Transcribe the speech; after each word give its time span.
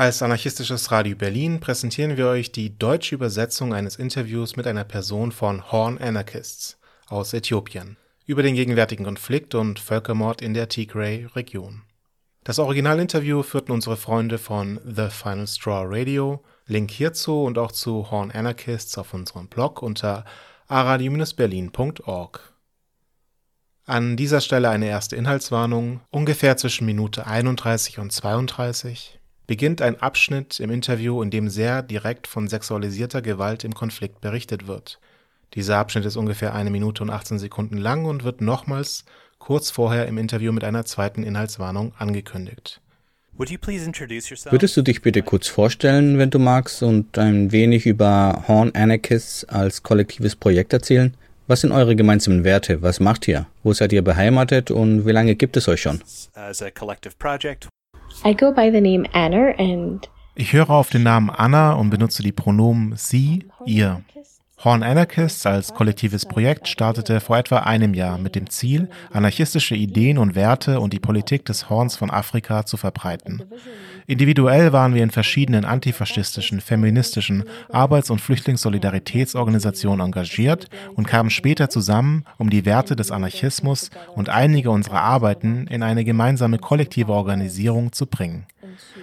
Als 0.00 0.22
anarchistisches 0.22 0.90
Radio 0.92 1.14
Berlin 1.14 1.60
präsentieren 1.60 2.16
wir 2.16 2.28
euch 2.28 2.50
die 2.50 2.78
deutsche 2.78 3.14
Übersetzung 3.14 3.74
eines 3.74 3.96
Interviews 3.96 4.56
mit 4.56 4.66
einer 4.66 4.84
Person 4.84 5.30
von 5.30 5.70
Horn 5.70 5.98
Anarchists 5.98 6.78
aus 7.08 7.34
Äthiopien 7.34 7.98
über 8.24 8.42
den 8.42 8.54
gegenwärtigen 8.54 9.04
Konflikt 9.04 9.54
und 9.54 9.78
Völkermord 9.78 10.40
in 10.40 10.54
der 10.54 10.70
Tigray-Region. 10.70 11.82
Das 12.44 12.58
Originalinterview 12.58 13.42
führten 13.42 13.72
unsere 13.72 13.98
Freunde 13.98 14.38
von 14.38 14.80
The 14.86 15.10
Final 15.10 15.46
Straw 15.46 15.84
Radio. 15.86 16.42
Link 16.64 16.90
hierzu 16.90 17.44
und 17.44 17.58
auch 17.58 17.70
zu 17.70 18.10
Horn 18.10 18.30
Anarchists 18.30 18.96
auf 18.96 19.12
unserem 19.12 19.48
Blog 19.48 19.82
unter 19.82 20.24
aradio-berlin.org. 20.68 22.54
An 23.84 24.16
dieser 24.16 24.40
Stelle 24.40 24.70
eine 24.70 24.88
erste 24.88 25.16
Inhaltswarnung. 25.16 26.00
Ungefähr 26.08 26.56
zwischen 26.56 26.86
Minute 26.86 27.26
31 27.26 27.98
und 27.98 28.12
32 28.12 29.19
beginnt 29.50 29.82
ein 29.82 30.00
Abschnitt 30.00 30.60
im 30.60 30.70
Interview, 30.70 31.20
in 31.22 31.30
dem 31.32 31.48
sehr 31.48 31.82
direkt 31.82 32.28
von 32.28 32.46
sexualisierter 32.46 33.20
Gewalt 33.20 33.64
im 33.64 33.74
Konflikt 33.74 34.20
berichtet 34.20 34.68
wird. 34.68 35.00
Dieser 35.54 35.76
Abschnitt 35.78 36.04
ist 36.04 36.14
ungefähr 36.14 36.54
eine 36.54 36.70
Minute 36.70 37.02
und 37.02 37.10
18 37.10 37.40
Sekunden 37.40 37.76
lang 37.76 38.04
und 38.04 38.22
wird 38.22 38.42
nochmals 38.42 39.04
kurz 39.40 39.72
vorher 39.72 40.06
im 40.06 40.18
Interview 40.18 40.52
mit 40.52 40.62
einer 40.62 40.84
zweiten 40.84 41.24
Inhaltswarnung 41.24 41.92
angekündigt. 41.98 42.80
Würdest 44.52 44.76
du 44.76 44.82
dich 44.82 45.02
bitte 45.02 45.22
kurz 45.22 45.48
vorstellen, 45.48 46.18
wenn 46.18 46.30
du 46.30 46.38
magst, 46.38 46.84
und 46.84 47.18
ein 47.18 47.50
wenig 47.50 47.86
über 47.86 48.44
Horn 48.46 48.70
Anarchists 48.76 49.44
als 49.46 49.82
kollektives 49.82 50.36
Projekt 50.36 50.72
erzählen? 50.72 51.12
Was 51.48 51.62
sind 51.62 51.72
eure 51.72 51.96
gemeinsamen 51.96 52.44
Werte? 52.44 52.82
Was 52.82 53.00
macht 53.00 53.26
ihr? 53.26 53.46
Wo 53.64 53.72
seid 53.72 53.92
ihr 53.92 54.02
beheimatet 54.02 54.70
und 54.70 55.06
wie 55.06 55.10
lange 55.10 55.34
gibt 55.34 55.56
es 55.56 55.66
euch 55.66 55.82
schon? 55.82 56.00
I 58.22 58.34
go 58.34 58.52
by 58.52 58.70
the 58.70 58.80
name 58.82 59.06
Anna 59.12 59.54
and 59.58 60.06
Ich 60.34 60.52
höre 60.52 60.70
auf 60.70 60.90
den 60.90 61.02
Namen 61.02 61.30
Anna 61.30 61.72
und 61.72 61.88
benutze 61.88 62.22
die 62.22 62.32
Pronomen 62.32 62.94
sie, 62.96 63.46
ihr. 63.64 64.02
Horn 64.62 64.82
Anarchists 64.82 65.46
als 65.46 65.72
kollektives 65.72 66.26
Projekt 66.26 66.68
startete 66.68 67.20
vor 67.20 67.38
etwa 67.38 67.60
einem 67.60 67.94
Jahr 67.94 68.18
mit 68.18 68.34
dem 68.34 68.50
Ziel, 68.50 68.90
anarchistische 69.10 69.74
Ideen 69.74 70.18
und 70.18 70.34
Werte 70.34 70.80
und 70.80 70.92
die 70.92 70.98
Politik 70.98 71.46
des 71.46 71.70
Horns 71.70 71.96
von 71.96 72.10
Afrika 72.10 72.66
zu 72.66 72.76
verbreiten. 72.76 73.42
Individuell 74.06 74.74
waren 74.74 74.92
wir 74.92 75.02
in 75.02 75.10
verschiedenen 75.10 75.64
antifaschistischen, 75.64 76.60
feministischen, 76.60 77.44
Arbeits- 77.70 78.10
und 78.10 78.20
Flüchtlingssolidaritätsorganisationen 78.20 80.04
engagiert 80.04 80.68
und 80.94 81.06
kamen 81.06 81.30
später 81.30 81.70
zusammen, 81.70 82.24
um 82.36 82.50
die 82.50 82.66
Werte 82.66 82.96
des 82.96 83.10
Anarchismus 83.10 83.88
und 84.14 84.28
einige 84.28 84.70
unserer 84.70 85.00
Arbeiten 85.00 85.68
in 85.68 85.82
eine 85.82 86.04
gemeinsame 86.04 86.58
kollektive 86.58 87.12
Organisierung 87.12 87.92
zu 87.92 88.06
bringen. 88.06 88.44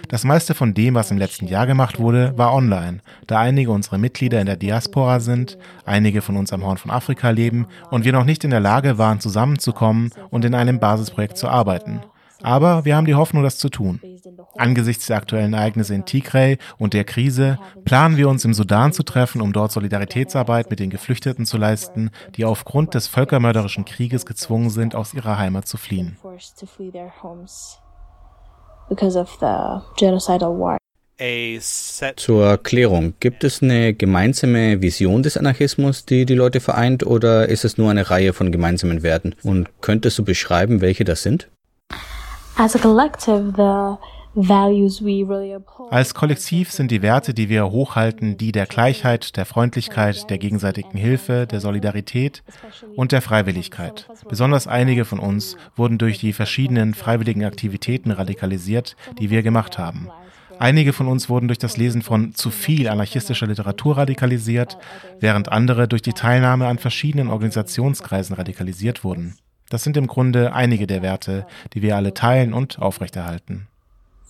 Das 0.08 0.24
meiste 0.24 0.54
von 0.54 0.74
dem, 0.74 0.94
was 0.94 1.10
im 1.10 1.18
letzten 1.18 1.46
Jahr 1.46 1.66
gemacht 1.66 1.98
wurde, 1.98 2.32
war 2.36 2.54
online, 2.54 2.98
da 3.26 3.40
einige 3.40 3.70
unserer 3.70 3.98
Mitglieder 3.98 4.40
in 4.40 4.46
der 4.46 4.56
Diaspora 4.56 5.20
sind, 5.20 5.58
einige 5.84 6.22
von 6.22 6.36
uns 6.36 6.52
am 6.52 6.64
Horn 6.64 6.78
von 6.78 6.90
Afrika 6.90 7.30
leben 7.30 7.66
und 7.90 8.04
wir 8.04 8.12
noch 8.12 8.24
nicht 8.24 8.44
in 8.44 8.50
der 8.50 8.60
Lage 8.60 8.98
waren, 8.98 9.20
zusammenzukommen 9.20 10.10
und 10.30 10.44
in 10.44 10.54
einem 10.54 10.78
Basisprojekt 10.80 11.36
zu 11.38 11.48
arbeiten. 11.48 12.00
Aber 12.42 12.84
wir 12.84 12.96
haben 12.96 13.06
die 13.06 13.14
Hoffnung, 13.14 13.42
das 13.42 13.58
zu 13.58 13.68
tun. 13.68 14.00
Angesichts 14.56 15.06
der 15.06 15.16
aktuellen 15.16 15.54
Ereignisse 15.54 15.94
in 15.94 16.04
Tigray 16.04 16.58
und 16.76 16.94
der 16.94 17.04
Krise 17.04 17.58
planen 17.84 18.16
wir 18.16 18.28
uns 18.28 18.44
im 18.44 18.54
Sudan 18.54 18.92
zu 18.92 19.02
treffen, 19.02 19.40
um 19.40 19.52
dort 19.52 19.72
Solidaritätsarbeit 19.72 20.70
mit 20.70 20.78
den 20.78 20.90
Geflüchteten 20.90 21.46
zu 21.46 21.58
leisten, 21.58 22.10
die 22.36 22.44
aufgrund 22.44 22.94
des 22.94 23.08
völkermörderischen 23.08 23.84
Krieges 23.84 24.26
gezwungen 24.26 24.70
sind, 24.70 24.94
aus 24.94 25.14
ihrer 25.14 25.38
Heimat 25.38 25.66
zu 25.66 25.76
fliehen. 25.76 26.16
Because 28.88 29.18
of 29.18 29.28
the 29.40 29.80
genocidal 29.96 30.58
war. 30.58 30.78
A 31.20 31.58
set 31.60 32.20
Zur 32.20 32.58
Klärung, 32.58 33.14
gibt 33.18 33.42
es 33.42 33.60
eine 33.60 33.92
gemeinsame 33.92 34.80
Vision 34.80 35.24
des 35.24 35.36
Anarchismus, 35.36 36.04
die 36.04 36.26
die 36.26 36.34
Leute 36.34 36.60
vereint, 36.60 37.04
oder 37.04 37.48
ist 37.48 37.64
es 37.64 37.76
nur 37.76 37.90
eine 37.90 38.08
Reihe 38.08 38.32
von 38.32 38.52
gemeinsamen 38.52 39.02
Werten? 39.02 39.34
Und 39.42 39.68
könntest 39.80 40.16
du 40.18 40.24
beschreiben, 40.24 40.80
welche 40.80 41.04
das 41.04 41.22
sind? 41.22 41.48
As 42.56 42.76
a 42.76 42.78
collective, 42.78 43.52
the 43.56 43.96
Als 45.90 46.14
Kollektiv 46.14 46.70
sind 46.70 46.90
die 46.90 47.02
Werte, 47.02 47.34
die 47.34 47.48
wir 47.48 47.70
hochhalten, 47.70 48.36
die 48.36 48.52
der 48.52 48.66
Gleichheit, 48.66 49.36
der 49.36 49.46
Freundlichkeit, 49.46 50.30
der 50.30 50.38
gegenseitigen 50.38 50.98
Hilfe, 50.98 51.46
der 51.46 51.60
Solidarität 51.60 52.42
und 52.94 53.12
der 53.12 53.22
Freiwilligkeit. 53.22 54.08
Besonders 54.28 54.66
einige 54.66 55.04
von 55.04 55.18
uns 55.18 55.56
wurden 55.76 55.98
durch 55.98 56.18
die 56.18 56.32
verschiedenen 56.32 56.94
freiwilligen 56.94 57.44
Aktivitäten 57.44 58.10
radikalisiert, 58.10 58.96
die 59.18 59.30
wir 59.30 59.42
gemacht 59.42 59.78
haben. 59.78 60.08
Einige 60.58 60.92
von 60.92 61.06
uns 61.06 61.28
wurden 61.28 61.48
durch 61.48 61.58
das 61.58 61.76
Lesen 61.76 62.02
von 62.02 62.34
zu 62.34 62.50
viel 62.50 62.88
anarchistischer 62.88 63.46
Literatur 63.46 63.96
radikalisiert, 63.96 64.76
während 65.20 65.50
andere 65.50 65.86
durch 65.86 66.02
die 66.02 66.12
Teilnahme 66.12 66.66
an 66.66 66.78
verschiedenen 66.78 67.28
Organisationskreisen 67.28 68.34
radikalisiert 68.34 69.04
wurden. 69.04 69.36
Das 69.70 69.84
sind 69.84 69.96
im 69.96 70.06
Grunde 70.06 70.54
einige 70.54 70.86
der 70.86 71.02
Werte, 71.02 71.46
die 71.74 71.82
wir 71.82 71.96
alle 71.96 72.14
teilen 72.14 72.52
und 72.54 72.78
aufrechterhalten. 72.80 73.68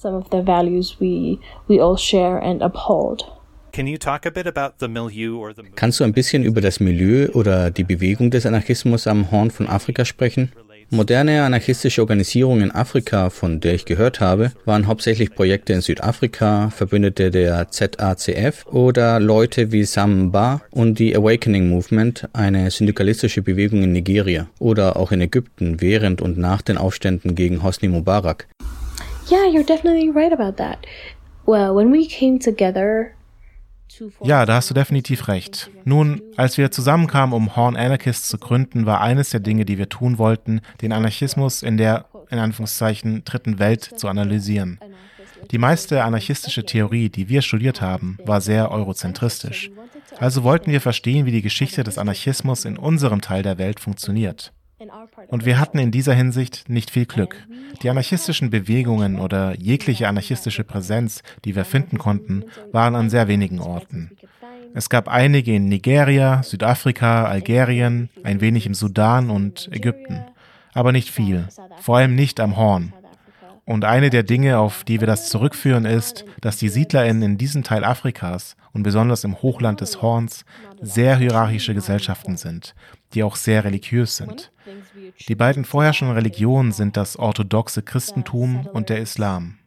Some 0.01 0.15
of 0.15 0.27
the 0.31 0.43
values 0.43 0.99
we 1.01 1.41
we 1.67 1.81
all 1.81 1.97
share 1.97 2.39
and 2.39 2.63
uphold. 2.63 3.25
Can 3.73 3.89
you 3.89 3.99
talk 3.99 4.27
a 4.27 4.31
bit 4.31 4.47
about 4.47 4.75
the 4.79 4.87
milieu 4.87 5.37
or 5.37 5.53
the 5.53 5.63
Kannst 5.75 5.99
du 5.99 6.05
ein 6.05 6.13
bisschen 6.13 6.45
über 6.45 6.61
das 6.61 6.79
Milieu 6.79 7.31
oder 7.33 7.73
die 7.73 7.83
Bewegung 7.83 8.31
des 8.31 8.47
Anarchismus 8.47 9.09
am 9.09 9.33
Horn 9.33 9.51
von 9.51 9.67
Afrika 9.67 10.05
sprechen? 10.05 10.53
Moderne 10.91 11.43
anarchistische 11.43 12.01
Organisierungen 12.01 12.63
in 12.63 12.71
Afrika, 12.71 13.29
von 13.29 13.59
der 13.59 13.75
ich 13.75 13.87
gehört 13.87 14.21
habe, 14.21 14.53
waren 14.65 14.87
hauptsächlich 14.87 15.35
Projekte 15.35 15.73
in 15.73 15.81
Südafrika, 15.81 16.71
Verbündete 16.71 17.33
der 17.33 17.69
ZACF 17.69 18.67
oder 18.67 19.19
Leute 19.19 19.73
wie 19.73 19.83
Sam 19.83 20.27
Mba 20.27 20.63
und 20.71 21.01
die 21.01 21.17
Awakening 21.17 21.69
Movement, 21.69 22.29
eine 22.33 22.71
syndikalistische 22.71 23.43
Bewegung 23.43 23.83
in 23.83 23.93
Nigeria 23.93 24.47
oder 24.61 24.97
auch 24.97 25.11
in 25.11 25.21
Ägypten 25.21 25.81
während 25.81 26.23
und 26.23 26.39
nach 26.39 26.63
den 26.63 26.79
Aufständen 26.79 27.35
gegen 27.35 27.65
Hosni 27.65 27.89
Mubarak. 27.89 28.47
Yeah, 29.31 29.47
you're 29.47 29.65
definitely 29.65 30.11
right 30.11 30.33
about 30.33 30.57
that. 30.57 30.87
Well, 31.47 31.75
when 31.75 31.93
we 31.93 32.07
came 32.07 32.39
together 32.39 33.15
Ja, 34.23 34.45
da 34.45 34.57
hast 34.57 34.71
du 34.71 34.75
definitiv 34.75 35.29
recht. 35.29 35.71
Nun, 35.85 36.21
als 36.37 36.59
wir 36.59 36.71
zusammenkamen, 36.71 37.35
um 37.35 37.57
Horn 37.57 37.77
Anarchists 37.77 38.29
zu 38.29 38.39
gründen, 38.39 38.87
war 38.87 39.01
eines 39.01 39.31
der 39.31 39.41
Dinge, 39.41 39.65
die 39.65 39.79
wir 39.79 39.89
tun 39.89 40.19
wollten, 40.19 40.61
den 40.83 40.93
Anarchismus 40.93 41.63
in 41.63 41.79
der, 41.79 42.07
in 42.31 42.39
Anführungszeichen, 42.39 43.25
dritten 43.25 43.59
Welt 43.59 43.83
zu 43.83 44.09
analysieren. 44.09 44.79
Die 45.51 45.59
meiste 45.59 46.05
anarchistische 46.05 46.65
Theorie, 46.65 47.09
die 47.09 47.29
wir 47.29 47.43
studiert 47.43 47.81
haben, 47.81 48.19
war 48.25 48.41
sehr 48.41 48.71
eurozentristisch. 48.71 49.71
Also 50.19 50.43
wollten 50.43 50.71
wir 50.71 50.81
verstehen, 50.81 51.27
wie 51.27 51.33
die 51.33 51.43
Geschichte 51.43 51.85
des 51.85 51.97
Anarchismus 51.97 52.65
in 52.65 52.77
unserem 52.77 53.21
Teil 53.21 53.43
der 53.43 53.59
Welt 53.59 53.81
funktioniert. 53.81 54.53
Und 55.29 55.45
wir 55.45 55.59
hatten 55.59 55.79
in 55.79 55.91
dieser 55.91 56.15
Hinsicht 56.15 56.69
nicht 56.69 56.91
viel 56.91 57.07
Glück. 57.07 57.47
Die 57.83 57.91
anarchistischen 57.91 58.51
Bewegungen 58.51 59.19
oder 59.19 59.55
jegliche 59.59 60.09
anarchistische 60.09 60.65
Präsenz, 60.65 61.23
die 61.45 61.57
wir 61.57 61.65
finden 61.65 61.99
konnten, 61.99 62.45
waren 62.73 62.95
an 62.95 63.11
sehr 63.11 63.29
wenigen 63.29 63.61
Orten. 63.61 64.11
Es 64.75 64.89
gab 64.89 65.09
einige 65.09 65.55
in 65.55 65.69
Nigeria, 65.69 66.43
Südafrika, 66.43 67.25
Algerien, 67.25 68.11
ein 68.23 68.41
wenig 68.41 68.67
im 68.67 68.75
Sudan 68.75 69.31
und 69.31 69.69
Ägypten. 69.73 70.25
Aber 70.75 70.93
nicht 70.93 71.11
viel, 71.11 71.49
vor 71.81 71.97
allem 71.97 72.15
nicht 72.15 72.39
am 72.39 72.57
Horn. 72.57 72.93
Und 73.65 73.85
eine 73.85 74.09
der 74.09 74.23
Dinge, 74.23 74.59
auf 74.59 74.85
die 74.85 75.01
wir 75.01 75.07
das 75.07 75.29
zurückführen, 75.29 75.85
ist, 75.85 76.25
dass 76.41 76.57
die 76.57 76.71
SiedlerInnen 76.71 77.23
in 77.23 77.39
diesem 77.39 77.65
Teil 77.65 77.85
Afrikas 77.85 78.57
und 78.73 78.83
besonders 78.83 79.25
im 79.25 79.43
Hochland 79.43 79.81
des 79.83 80.01
Horns 80.01 80.47
sehr 80.81 81.17
hierarchische 81.17 81.75
Gesellschaften 81.75 82.37
sind, 82.37 82.75
die 83.15 83.23
auch 83.23 83.37
sehr 83.37 83.65
religiös 83.65 84.17
sind. 84.17 84.53
Die 85.29 85.35
beiden 85.35 85.65
vorherrschenden 85.65 86.17
Religionen 86.17 86.73
sind 86.73 86.97
das 86.97 87.17
orthodoxe 87.17 87.83
Christentum 87.83 88.67
und 88.73 88.89
der 88.89 88.99
Islam. 88.99 89.59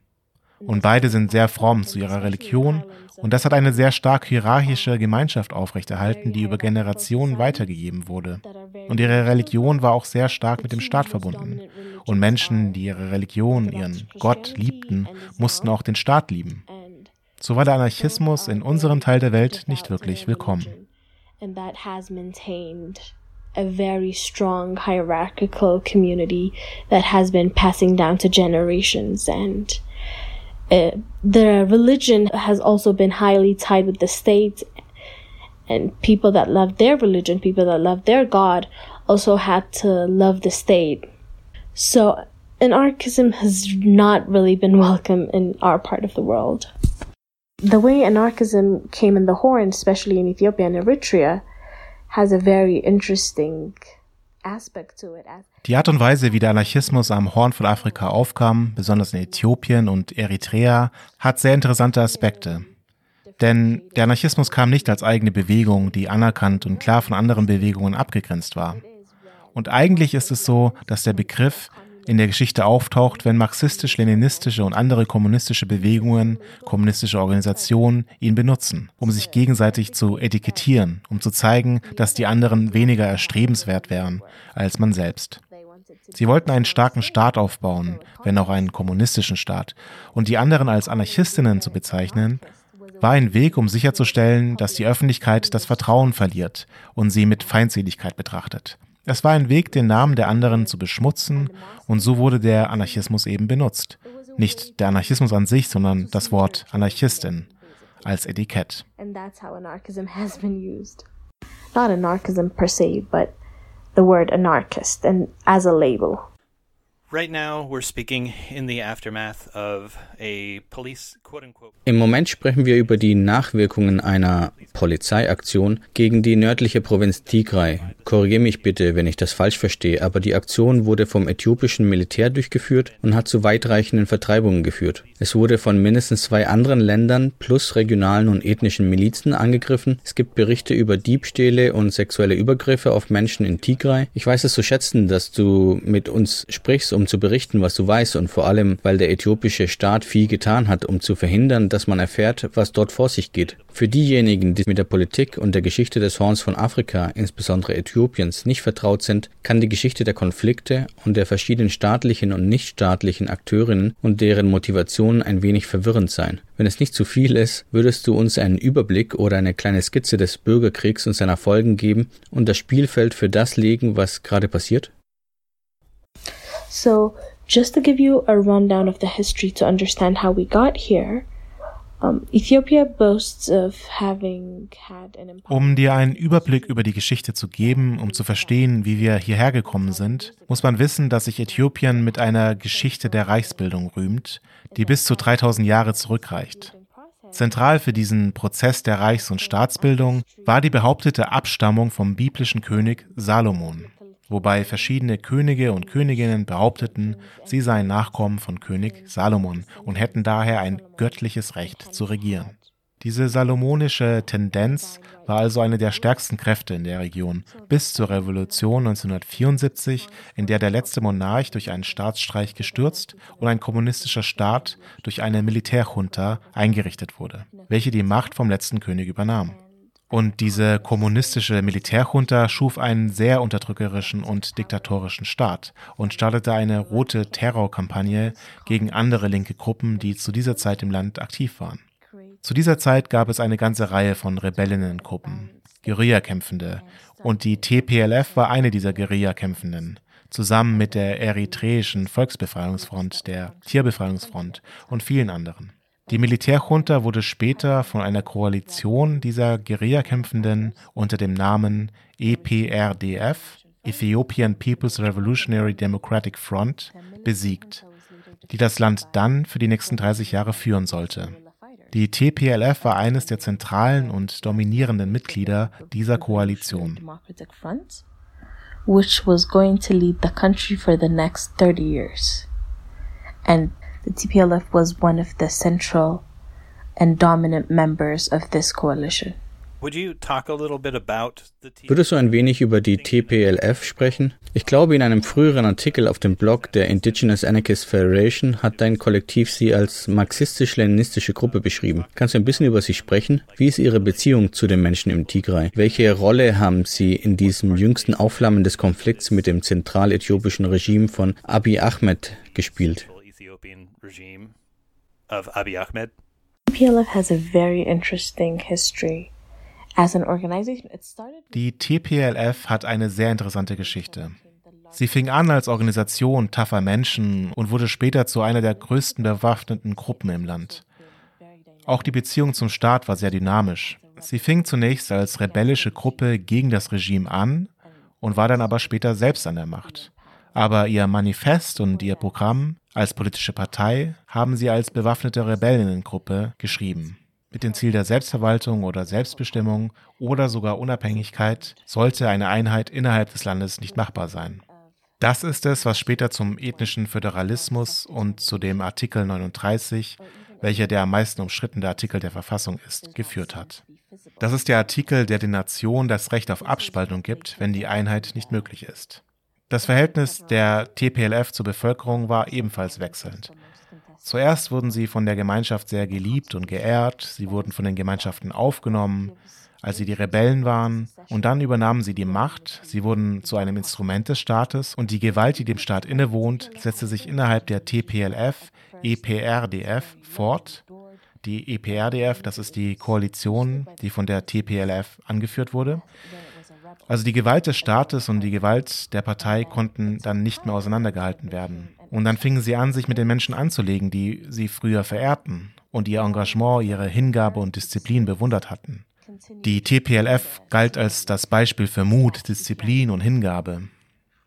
Und 0.59 0.81
beide 0.83 1.09
sind 1.09 1.31
sehr 1.31 1.47
fromm 1.47 1.83
zu 1.85 1.99
ihrer 1.99 2.23
Religion 2.23 2.83
und 3.17 3.33
das 3.33 3.45
hat 3.45 3.53
eine 3.53 3.73
sehr 3.73 3.91
stark 3.91 4.25
hierarchische 4.25 4.97
Gemeinschaft 4.97 5.53
aufrechterhalten, 5.53 6.33
die 6.33 6.41
über 6.43 6.57
Generationen 6.57 7.38
weitergegeben 7.38 8.07
wurde. 8.07 8.41
Und 8.88 8.99
ihre 8.99 9.25
Religion 9.25 9.81
war 9.81 9.91
auch 9.91 10.05
sehr 10.05 10.29
stark 10.29 10.63
mit 10.63 10.71
dem 10.71 10.81
Staat 10.81 11.09
verbunden. 11.09 11.61
Und 12.05 12.19
Menschen, 12.19 12.73
die 12.73 12.85
ihre 12.85 13.11
Religion, 13.11 13.71
ihren 13.71 14.07
Gott 14.17 14.53
liebten, 14.57 15.07
mussten 15.38 15.69
auch 15.69 15.83
den 15.83 15.95
Staat 15.95 16.31
lieben. 16.31 16.65
So 17.39 17.55
war 17.55 17.65
der 17.65 17.75
Anarchismus 17.75 18.47
in 18.47 18.61
unserem 18.61 19.01
Teil 19.01 19.19
der 19.19 19.31
Welt 19.31 19.63
nicht 19.67 19.89
wirklich 19.89 20.27
willkommen. 20.27 20.65
And 21.41 21.55
that 21.55 21.85
has 21.85 22.11
maintained 22.11 23.15
a 23.56 23.65
very 23.65 24.13
strong 24.13 24.77
hierarchical 24.77 25.81
community 25.81 26.53
that 26.89 27.03
has 27.03 27.31
been 27.31 27.50
passing 27.50 27.95
down 27.95 28.18
to 28.18 28.30
generations. 28.30 29.27
And 29.27 29.80
uh, 30.69 30.92
the 31.24 31.65
religion 31.69 32.27
has 32.27 32.59
also 32.59 32.94
been 32.94 33.12
highly 33.12 33.53
tied 33.53 33.86
with 33.86 34.00
the 34.00 34.07
state. 34.07 34.63
And 35.68 36.00
people 36.01 36.31
that 36.31 36.50
love 36.50 36.77
their 36.77 36.98
religion 36.98 37.39
people 37.39 37.65
that 37.65 37.80
love 37.80 38.06
their 38.06 38.25
god 38.25 38.68
also 39.07 39.36
had 39.36 39.71
to 39.74 39.88
love 40.06 40.42
the 40.42 40.51
state. 40.51 41.06
So 41.74 42.25
anarchism 42.59 43.33
has 43.33 43.74
not 43.75 44.27
really 44.30 44.56
been 44.56 44.77
welcome 44.88 45.30
in 45.33 45.57
our 45.62 45.80
part 45.80 46.06
of 46.06 46.13
the 46.13 46.21
world. 46.21 46.68
The 47.57 47.80
way 47.80 48.03
anarchism 48.03 48.88
came 48.89 49.15
in 49.15 49.27
the 49.27 49.36
horn 49.36 49.69
especially 49.69 50.19
in 50.19 50.27
ethiopia 50.27 50.65
and 50.65 50.75
eritrea 50.75 51.42
has 52.11 52.31
a 52.31 52.39
very 52.39 52.77
interesting 52.77 53.73
Die 55.67 55.75
Art 55.75 55.87
und 55.87 55.99
Weise, 55.99 56.33
wie 56.33 56.39
der 56.39 56.49
Anarchismus 56.49 57.11
am 57.11 57.35
Horn 57.35 57.53
von 57.53 57.67
Afrika 57.67 58.07
aufkam, 58.07 58.73
besonders 58.75 59.13
in 59.13 59.21
Äthiopien 59.21 59.87
und 59.87 60.17
Eritrea, 60.17 60.91
hat 61.19 61.39
sehr 61.39 61.53
interessante 61.53 62.01
Aspekte. 62.01 62.65
Denn 63.39 63.83
der 63.95 64.05
Anarchismus 64.05 64.49
kam 64.49 64.71
nicht 64.71 64.89
als 64.89 65.03
eigene 65.03 65.31
Bewegung, 65.31 65.91
die 65.91 66.09
anerkannt 66.09 66.65
und 66.65 66.79
klar 66.79 67.03
von 67.03 67.13
anderen 67.13 67.45
Bewegungen 67.45 67.93
abgegrenzt 67.93 68.55
war. 68.55 68.77
Und 69.53 69.69
eigentlich 69.69 70.15
ist 70.15 70.31
es 70.31 70.43
so, 70.43 70.73
dass 70.87 71.03
der 71.03 71.13
Begriff 71.13 71.69
in 72.11 72.17
der 72.17 72.27
Geschichte 72.27 72.65
auftaucht, 72.65 73.23
wenn 73.23 73.37
marxistisch-leninistische 73.37 74.65
und 74.65 74.73
andere 74.73 75.05
kommunistische 75.05 75.65
Bewegungen, 75.65 76.39
kommunistische 76.65 77.17
Organisationen 77.17 78.05
ihn 78.19 78.35
benutzen, 78.35 78.89
um 78.97 79.11
sich 79.11 79.31
gegenseitig 79.31 79.93
zu 79.93 80.17
etikettieren, 80.17 80.99
um 81.09 81.21
zu 81.21 81.31
zeigen, 81.31 81.79
dass 81.95 82.13
die 82.13 82.25
anderen 82.25 82.73
weniger 82.73 83.05
erstrebenswert 83.05 83.89
wären 83.89 84.21
als 84.53 84.77
man 84.77 84.91
selbst. 84.91 85.39
Sie 86.09 86.27
wollten 86.27 86.51
einen 86.51 86.65
starken 86.65 87.01
Staat 87.01 87.37
aufbauen, 87.37 87.99
wenn 88.25 88.37
auch 88.37 88.49
einen 88.49 88.73
kommunistischen 88.73 89.37
Staat, 89.37 89.73
und 90.11 90.27
die 90.27 90.37
anderen 90.37 90.67
als 90.67 90.89
Anarchistinnen 90.89 91.61
zu 91.61 91.71
bezeichnen, 91.71 92.41
war 92.99 93.11
ein 93.11 93.33
Weg, 93.33 93.55
um 93.55 93.69
sicherzustellen, 93.69 94.57
dass 94.57 94.73
die 94.73 94.85
Öffentlichkeit 94.85 95.53
das 95.53 95.63
Vertrauen 95.63 96.11
verliert 96.11 96.67
und 96.93 97.09
sie 97.09 97.25
mit 97.25 97.43
Feindseligkeit 97.43 98.17
betrachtet. 98.17 98.77
Es 99.06 99.24
war 99.24 99.31
ein 99.31 99.50
Weg, 99.50 99.71
den 99.71 99.88
Namen 99.88 100.15
der 100.15 100.27
anderen 100.27 100.68
zu 100.68 100.77
beschmutzen, 100.77 101.50
und 101.88 102.00
so 102.00 102.18
wurde 102.18 102.39
der 102.39 102.69
Anarchismus 102.69 103.25
eben 103.25 103.48
benutzt. 103.48 103.98
Nicht 104.38 104.80
der 104.80 104.89
Anarchismus 104.89 105.33
an 105.33 105.45
sich, 105.45 105.68
sondern 105.69 106.09
das 106.12 106.31
Wort 106.31 106.65
Anarchistin 106.71 107.48
als 108.03 108.25
Etikett. 108.25 108.86
not 111.74 111.89
anarchism 111.89 112.50
per 112.50 112.68
se 112.68 113.01
but 113.12 113.33
the 113.95 114.03
word 114.03 114.31
anarchist 114.31 115.06
and 115.06 115.30
as 115.45 115.65
a 115.65 115.71
label 115.71 116.30
Im 121.83 121.97
Moment 121.97 122.29
sprechen 122.29 122.65
wir 122.65 122.77
über 122.77 122.95
die 122.95 123.15
Nachwirkungen 123.15 123.99
einer 123.99 124.53
Polizeiaktion 124.71 125.81
gegen 125.93 126.21
die 126.21 126.37
nördliche 126.37 126.79
Provinz 126.79 127.25
Tigray. 127.25 127.81
Korrigiere 128.05 128.39
mich 128.39 128.61
bitte, 128.61 128.95
wenn 128.95 129.07
ich 129.07 129.17
das 129.17 129.33
falsch 129.33 129.57
verstehe, 129.57 130.01
aber 130.01 130.21
die 130.21 130.33
Aktion 130.33 130.85
wurde 130.85 131.05
vom 131.05 131.27
äthiopischen 131.27 131.89
Militär 131.89 132.29
durchgeführt 132.29 132.93
und 133.01 133.13
hat 133.13 133.27
zu 133.27 133.43
weitreichenden 133.43 134.07
Vertreibungen 134.07 134.63
geführt. 134.63 135.03
Es 135.19 135.35
wurde 135.35 135.57
von 135.57 135.81
mindestens 135.81 136.23
zwei 136.23 136.47
anderen 136.47 136.79
Ländern 136.79 137.33
plus 137.39 137.75
regionalen 137.75 138.29
und 138.29 138.45
ethnischen 138.45 138.89
Milizen 138.89 139.33
angegriffen. 139.33 139.99
Es 140.05 140.15
gibt 140.15 140.33
Berichte 140.33 140.73
über 140.73 140.95
Diebstähle 140.95 141.73
und 141.73 141.93
sexuelle 141.93 142.35
Übergriffe 142.35 142.93
auf 142.93 143.09
Menschen 143.09 143.45
in 143.45 143.59
Tigray. 143.59 144.07
Ich 144.13 144.25
weiß 144.25 144.45
es 144.45 144.53
zu 144.53 144.63
schätzen, 144.63 145.09
dass 145.09 145.31
du 145.31 145.81
mit 145.83 146.07
uns 146.07 146.47
sprichst, 146.47 146.93
um 146.93 147.00
zu 147.07 147.19
berichten, 147.19 147.62
was 147.62 147.75
du 147.75 147.88
weißt 147.88 148.15
und 148.15 148.27
vor 148.27 148.48
allem, 148.48 148.77
weil 148.83 148.98
der 148.98 149.12
äthiopische 149.12 149.68
Staat 149.68 150.06
viel 150.06 150.27
getan 150.27 150.68
hat, 150.68 150.86
um 150.86 151.00
zu 151.00 151.15
verhindern, 151.15 151.69
dass 151.69 151.88
man 151.88 152.00
erfährt, 152.00 152.50
was 152.53 152.71
dort 152.71 152.92
vor 152.92 153.09
sich 153.09 153.31
geht. 153.31 153.57
Für 153.74 153.88
diejenigen, 153.88 154.53
die 154.53 154.63
mit 154.65 154.77
der 154.77 154.83
Politik 154.83 155.38
und 155.38 155.56
der 155.56 155.62
Geschichte 155.62 156.00
des 156.00 156.19
Horns 156.19 156.42
von 156.42 156.56
Afrika, 156.56 157.07
insbesondere 157.15 157.75
Äthiopiens, 157.75 158.45
nicht 158.45 158.62
vertraut 158.62 159.01
sind, 159.01 159.30
kann 159.44 159.62
die 159.62 159.69
Geschichte 159.69 160.03
der 160.03 160.13
Konflikte 160.13 160.88
und 161.06 161.15
der 161.15 161.25
verschiedenen 161.25 161.69
staatlichen 161.69 162.33
und 162.33 162.50
nichtstaatlichen 162.50 163.30
Akteurinnen 163.30 163.95
und 164.01 164.21
deren 164.21 164.50
Motivationen 164.50 165.24
ein 165.24 165.42
wenig 165.42 165.68
verwirrend 165.68 166.12
sein. 166.12 166.42
Wenn 166.57 166.68
es 166.68 166.80
nicht 166.80 166.94
zu 166.94 167.06
viel 167.06 167.38
ist, 167.38 167.65
würdest 167.71 168.06
du 168.07 168.13
uns 168.13 168.38
einen 168.38 168.57
Überblick 168.57 169.15
oder 169.15 169.38
eine 169.38 169.53
kleine 169.53 169.81
Skizze 169.81 170.18
des 170.18 170.38
Bürgerkriegs 170.38 171.07
und 171.07 171.13
seiner 171.13 171.38
Folgen 171.38 171.77
geben 171.77 172.09
und 172.30 172.48
das 172.48 172.57
Spielfeld 172.57 173.13
für 173.13 173.30
das 173.30 173.57
legen, 173.57 173.95
was 173.95 174.21
gerade 174.21 174.48
passiert? 174.48 174.92
So, 176.71 177.15
just 177.45 177.73
to 177.73 177.81
give 177.81 178.01
you 178.01 178.23
a 178.27 178.33
rundown 178.33 178.88
of 178.88 179.00
the 179.01 179.07
history 179.07 179.51
to 179.51 179.65
understand 179.65 180.23
how 180.23 180.33
we 180.33 180.45
got 180.45 180.77
here, 180.77 181.25
um, 182.01 182.25
Ethiopia 182.33 182.85
boasts 182.85 183.50
of 183.50 183.75
having 184.00 184.69
had 184.88 185.18
an. 185.19 185.41
Um 185.50 185.75
dir 185.75 185.94
einen 185.94 186.15
Überblick 186.15 186.65
über 186.65 186.81
die 186.83 186.94
Geschichte 186.94 187.33
zu 187.33 187.50
geben, 187.50 188.00
um 188.00 188.13
zu 188.13 188.23
verstehen, 188.23 188.85
wie 188.85 189.00
wir 189.00 189.18
hierher 189.18 189.51
gekommen 189.51 189.91
sind, 189.91 190.33
muss 190.47 190.63
man 190.63 190.79
wissen, 190.79 191.09
dass 191.09 191.25
sich 191.25 191.41
Äthiopien 191.41 192.06
mit 192.06 192.19
einer 192.19 192.56
Geschichte 192.56 193.09
der 193.09 193.27
Reichsbildung 193.27 193.91
rühmt, 193.97 194.41
die 194.77 194.85
bis 194.85 195.03
zu 195.03 195.15
3000 195.15 195.67
Jahre 195.67 195.94
zurückreicht. 195.94 196.77
Zentral 197.31 197.79
für 197.79 197.94
diesen 197.94 198.31
Prozess 198.31 198.81
der 198.81 199.00
Reichs- 199.00 199.29
und 199.29 199.41
Staatsbildung 199.41 200.24
war 200.45 200.62
die 200.62 200.69
behauptete 200.69 201.33
Abstammung 201.33 201.91
vom 201.91 202.15
biblischen 202.15 202.62
König 202.62 203.06
Salomon, 203.17 203.88
wobei 204.31 204.63
verschiedene 204.63 205.17
Könige 205.17 205.73
und 205.73 205.87
Königinnen 205.87 206.45
behaupteten, 206.45 207.17
sie 207.45 207.61
seien 207.61 207.87
Nachkommen 207.87 208.39
von 208.39 208.59
König 208.59 209.03
Salomon 209.05 209.65
und 209.83 209.95
hätten 209.95 210.23
daher 210.23 210.61
ein 210.61 210.81
göttliches 210.97 211.55
Recht 211.55 211.93
zu 211.93 212.05
regieren. 212.05 212.57
Diese 213.03 213.29
salomonische 213.29 214.21
Tendenz 214.27 214.99
war 215.25 215.39
also 215.39 215.59
eine 215.61 215.79
der 215.79 215.91
stärksten 215.91 216.37
Kräfte 216.37 216.75
in 216.75 216.83
der 216.83 216.99
Region 216.99 217.43
bis 217.67 217.93
zur 217.93 218.11
Revolution 218.11 218.85
1974, 218.85 220.07
in 220.35 220.45
der 220.45 220.59
der 220.59 220.69
letzte 220.69 221.01
Monarch 221.01 221.49
durch 221.49 221.71
einen 221.71 221.83
Staatsstreich 221.83 222.53
gestürzt 222.53 223.15
und 223.38 223.47
ein 223.47 223.59
kommunistischer 223.59 224.21
Staat 224.21 224.77
durch 225.01 225.23
eine 225.23 225.41
Militärjunta 225.41 226.39
eingerichtet 226.53 227.19
wurde, 227.19 227.47
welche 227.69 227.89
die 227.89 228.03
Macht 228.03 228.35
vom 228.35 228.51
letzten 228.51 228.79
König 228.79 229.07
übernahm. 229.07 229.55
Und 230.12 230.41
diese 230.41 230.77
kommunistische 230.77 231.62
Militärjunta 231.62 232.50
schuf 232.50 232.77
einen 232.77 233.10
sehr 233.10 233.41
unterdrückerischen 233.41 234.25
und 234.25 234.58
diktatorischen 234.58 235.24
Staat 235.24 235.74
und 235.96 236.13
startete 236.13 236.51
eine 236.51 236.80
rote 236.80 237.27
Terrorkampagne 237.32 238.34
gegen 238.65 238.91
andere 238.91 239.30
linke 239.30 239.53
Gruppen, 239.53 240.00
die 240.00 240.18
zu 240.18 240.34
dieser 240.34 240.58
Zeit 240.58 240.84
im 240.84 240.91
Land 240.91 241.22
aktiv 241.22 241.62
waren. 241.62 241.80
Zu 242.41 242.53
dieser 242.53 242.77
Zeit 242.77 243.10
gab 243.10 243.30
es 243.30 243.39
eine 243.39 243.56
ganze 243.56 243.91
Reihe 243.91 244.15
von 244.15 244.38
Rebellennengruppen, 244.38 245.50
Guerillakämpfende, 245.86 246.82
und 247.24 247.46
die 247.46 247.62
TPLF 247.62 248.36
war 248.36 248.50
eine 248.50 248.70
dieser 248.70 248.91
Guerillakämpfenden, 248.91 250.00
zusammen 250.30 250.75
mit 250.75 250.94
der 250.94 251.22
Eritreischen 251.22 252.08
Volksbefreiungsfront, 252.10 253.27
der 253.27 253.53
Tierbefreiungsfront 253.65 254.62
und 254.89 255.03
vielen 255.03 255.30
anderen. 255.30 255.72
Die 256.12 256.18
Militärjunta 256.18 257.06
wurde 257.06 257.22
später 257.22 257.86
von 257.86 258.01
einer 258.01 258.22
Koalition 258.22 259.22
dieser 259.22 259.58
Guerillakämpfenden 259.58 260.74
unter 260.94 261.15
dem 261.15 261.34
Namen 261.34 261.89
EPRDF, 262.20 263.60
Ethiopian 263.84 264.56
People's 264.56 265.00
Revolutionary 265.00 265.74
Democratic 265.74 266.38
Front, 266.38 266.91
besiegt, 267.24 267.86
die 268.51 268.58
das 268.58 268.77
Land 268.77 269.08
dann 269.13 269.46
für 269.46 269.58
die 269.58 269.70
nächsten 269.70 269.96
30 269.96 270.34
Jahre 270.34 270.51
führen 270.51 270.86
sollte. 270.86 271.30
Die 271.94 272.12
TPLF 272.12 272.84
war 272.84 272.98
eines 272.98 273.25
der 273.25 273.39
zentralen 273.39 274.12
und 274.12 274.46
dominierenden 274.46 275.13
Mitglieder 275.13 275.72
dieser 275.94 276.18
Koalition. 276.18 277.00
Which 278.86 279.25
was 279.25 279.48
going 279.48 279.80
to 279.80 279.94
lead 279.94 280.18
the 280.22 280.30
country 280.30 280.75
for 280.75 281.00
the 281.00 281.08
next 281.08 281.58
30 281.58 281.82
years. 281.82 282.50
And 283.46 283.72
the 284.05 284.12
TPLF 284.12 284.63
was 284.72 284.96
one 285.01 285.20
of 285.20 285.27
the 285.39 285.48
central 285.50 286.24
and 286.98 287.17
dominant 287.17 287.70
members 287.70 288.27
of 288.31 288.50
this 288.51 288.74
coalition. 288.74 289.34
Would 289.81 289.96
you 289.96 290.13
talk 290.13 290.48
a 290.48 290.53
little 290.53 290.77
bit 290.77 290.93
about 290.93 291.41
the 291.63 291.72
T- 291.72 291.89
Würdest 291.89 292.12
du 292.12 292.15
ein 292.15 292.31
wenig 292.31 292.62
über 292.62 292.81
die 292.81 292.98
TPLF 292.98 293.84
sprechen? 293.84 294.36
Ich 294.53 294.67
glaube, 294.67 294.96
in 294.96 295.01
einem 295.01 295.24
früheren 295.24 295.65
Artikel 295.65 296.08
auf 296.08 296.20
dem 296.20 296.36
Blog 296.36 296.72
der 296.74 296.88
Indigenous 296.88 297.43
Anarchist 297.43 297.86
Federation 297.86 298.58
hat 298.62 298.79
dein 298.79 299.00
Kollektiv 299.00 299.50
sie 299.50 299.74
als 299.74 300.08
marxistisch-leninistische 300.08 301.34
Gruppe 301.34 301.62
beschrieben. 301.62 302.05
Kannst 302.13 302.36
du 302.36 302.38
ein 302.38 302.46
bisschen 302.46 302.67
über 302.67 302.79
sie 302.84 302.93
sprechen? 302.93 303.41
Wie 303.58 303.65
ist 303.65 303.79
ihre 303.79 304.00
Beziehung 304.00 304.53
zu 304.53 304.67
den 304.67 304.84
Menschen 304.84 305.12
im 305.12 305.25
Tigray? 305.25 305.72
Welche 305.74 306.12
Rolle 306.12 306.60
haben 306.60 306.86
sie 306.86 307.15
in 307.15 307.36
diesem 307.36 307.75
jüngsten 307.75 308.13
Aufflammen 308.13 308.63
des 308.63 308.77
Konflikts 308.77 309.31
mit 309.31 309.48
dem 309.48 309.63
zentraläthiopischen 309.63 310.65
Regime 310.65 311.08
von 311.08 311.34
Abiy 311.41 311.79
Ahmed 311.79 312.38
gespielt? 312.53 313.08
Regime 314.12 314.50
of 315.30 315.48
Abiy 315.56 315.77
Ahmed? 315.77 316.12
TPLF 316.70 317.08
has 317.15 317.32
a 317.32 317.38
very 317.38 317.82
interesting 317.82 318.60
history. 318.60 319.32
As 319.96 320.15
an 320.15 320.24
organization, 320.25 320.89
it 320.91 321.03
started 321.03 321.44
Die 321.53 321.72
TPLF 321.72 322.68
hat 322.68 322.84
eine 322.84 323.10
sehr 323.10 323.32
interessante 323.32 323.75
Geschichte. 323.75 324.32
Sie 324.89 325.08
fing 325.08 325.30
an 325.30 325.50
als 325.50 325.70
Organisation 325.70 326.51
taffer 326.51 326.82
Menschen 326.82 327.53
und 327.53 327.72
wurde 327.72 327.88
später 327.88 328.25
zu 328.25 328.41
einer 328.41 328.60
der 328.62 328.75
größten 328.75 329.24
bewaffneten 329.24 329.96
Gruppen 329.96 330.30
im 330.30 330.44
Land. 330.44 330.86
Auch 331.86 332.03
die 332.03 332.12
Beziehung 332.12 332.53
zum 332.53 332.68
Staat 332.68 333.08
war 333.08 333.15
sehr 333.15 333.32
dynamisch. 333.32 334.00
Sie 334.20 334.39
fing 334.39 334.65
zunächst 334.65 335.12
als 335.12 335.39
rebellische 335.39 335.91
Gruppe 335.91 336.38
gegen 336.38 336.70
das 336.70 336.91
Regime 336.91 337.32
an 337.32 337.70
und 338.20 338.36
war 338.36 338.50
dann 338.50 338.62
aber 338.62 338.80
später 338.80 339.15
selbst 339.15 339.48
an 339.48 339.56
der 339.56 339.65
Macht. 339.65 340.12
Aber 340.53 340.88
ihr 340.88 341.08
Manifest 341.08 341.79
und 341.79 342.03
ihr 342.03 342.15
Programm 342.15 342.75
als 342.93 343.13
politische 343.13 343.53
Partei 343.53 344.15
haben 344.27 344.58
sie 344.58 344.70
als 344.70 344.91
bewaffnete 344.91 345.48
Rebellengruppe 345.48 346.53
geschrieben. 346.58 347.17
Mit 347.51 347.63
dem 347.63 347.74
Ziel 347.74 347.91
der 347.91 348.05
Selbstverwaltung 348.05 348.84
oder 348.84 349.05
Selbstbestimmung 349.05 349.91
oder 350.20 350.50
sogar 350.50 350.79
Unabhängigkeit 350.79 351.75
sollte 351.86 352.29
eine 352.29 352.48
Einheit 352.48 352.89
innerhalb 352.89 353.31
des 353.31 353.43
Landes 353.43 353.81
nicht 353.81 353.98
machbar 353.98 354.29
sein. 354.29 354.62
Das 355.20 355.43
ist 355.43 355.65
es, 355.65 355.86
was 355.86 356.00
später 356.00 356.31
zum 356.31 356.58
ethnischen 356.58 357.08
Föderalismus 357.08 358.05
und 358.05 358.39
zu 358.39 358.58
dem 358.58 358.81
Artikel 358.81 359.25
39, 359.25 360.17
welcher 360.62 360.88
der 360.88 361.01
am 361.01 361.12
meisten 361.12 361.41
umstrittene 361.41 361.88
Artikel 361.88 362.20
der 362.20 362.31
Verfassung 362.31 362.79
ist, 362.88 363.13
geführt 363.15 363.55
hat. 363.55 363.84
Das 364.39 364.53
ist 364.53 364.67
der 364.67 364.77
Artikel, 364.77 365.25
der 365.25 365.38
den 365.38 365.51
Nationen 365.51 366.08
das 366.08 366.31
Recht 366.31 366.51
auf 366.51 366.65
Abspaltung 366.65 367.22
gibt, 367.22 367.60
wenn 367.60 367.74
die 367.74 367.86
Einheit 367.86 368.31
nicht 368.34 368.51
möglich 368.51 368.84
ist. 368.84 369.24
Das 369.71 369.85
Verhältnis 369.85 370.43
der 370.49 370.93
TPLF 370.95 371.53
zur 371.53 371.63
Bevölkerung 371.63 372.27
war 372.27 372.51
ebenfalls 372.51 372.99
wechselnd. 372.99 373.51
Zuerst 374.17 374.69
wurden 374.69 374.91
sie 374.91 375.07
von 375.07 375.25
der 375.25 375.37
Gemeinschaft 375.37 375.87
sehr 375.87 376.07
geliebt 376.07 376.55
und 376.55 376.67
geehrt, 376.67 377.21
sie 377.21 377.49
wurden 377.49 377.71
von 377.71 377.85
den 377.85 377.95
Gemeinschaften 377.95 378.51
aufgenommen, 378.51 379.31
als 379.81 379.95
sie 379.95 380.03
die 380.03 380.11
Rebellen 380.11 380.65
waren, 380.65 381.07
und 381.29 381.45
dann 381.45 381.61
übernahmen 381.61 382.03
sie 382.03 382.13
die 382.13 382.25
Macht, 382.25 382.81
sie 382.83 383.05
wurden 383.05 383.45
zu 383.45 383.55
einem 383.55 383.77
Instrument 383.77 384.27
des 384.27 384.39
Staates, 384.39 384.93
und 384.93 385.09
die 385.09 385.19
Gewalt, 385.19 385.57
die 385.57 385.63
dem 385.63 385.77
Staat 385.77 386.03
innewohnt, 386.03 386.69
setzte 386.77 387.07
sich 387.07 387.25
innerhalb 387.25 387.65
der 387.67 387.85
TPLF, 387.85 388.73
EPRDF 389.03 390.17
fort. 390.21 390.83
Die 391.45 391.73
EPRDF, 391.73 392.41
das 392.41 392.57
ist 392.57 392.75
die 392.75 392.97
Koalition, 392.97 393.87
die 394.01 394.09
von 394.09 394.25
der 394.25 394.45
TPLF 394.45 395.21
angeführt 395.23 395.73
wurde. 395.73 396.01
Also 397.07 397.24
die 397.24 397.33
Gewalt 397.33 397.67
des 397.67 397.77
Staates 397.77 398.29
und 398.29 398.41
die 398.41 398.51
Gewalt 398.51 399.13
der 399.13 399.21
Partei 399.21 399.63
konnten 399.63 400.17
dann 400.19 400.43
nicht 400.43 400.65
mehr 400.65 400.75
auseinandergehalten 400.75 401.51
werden. 401.51 401.89
Und 402.10 402.25
dann 402.25 402.38
fingen 402.38 402.62
sie 402.62 402.75
an, 402.75 402.93
sich 402.93 403.07
mit 403.07 403.17
den 403.17 403.27
Menschen 403.27 403.53
anzulegen, 403.53 404.12
die 404.12 404.45
sie 404.50 404.67
früher 404.67 405.03
verehrten 405.03 405.74
und 405.91 406.07
ihr 406.07 406.21
Engagement, 406.21 406.83
ihre 406.83 407.07
Hingabe 407.07 407.60
und 407.60 407.75
Disziplin 407.75 408.25
bewundert 408.25 408.69
hatten. 408.69 409.05
Die 409.65 409.81
TPLF 409.81 410.62
galt 410.69 410.98
als 410.98 411.25
das 411.25 411.48
Beispiel 411.48 411.88
für 411.88 412.03
Mut, 412.03 412.48
Disziplin 412.48 413.10
und 413.10 413.21
Hingabe. 413.21 413.83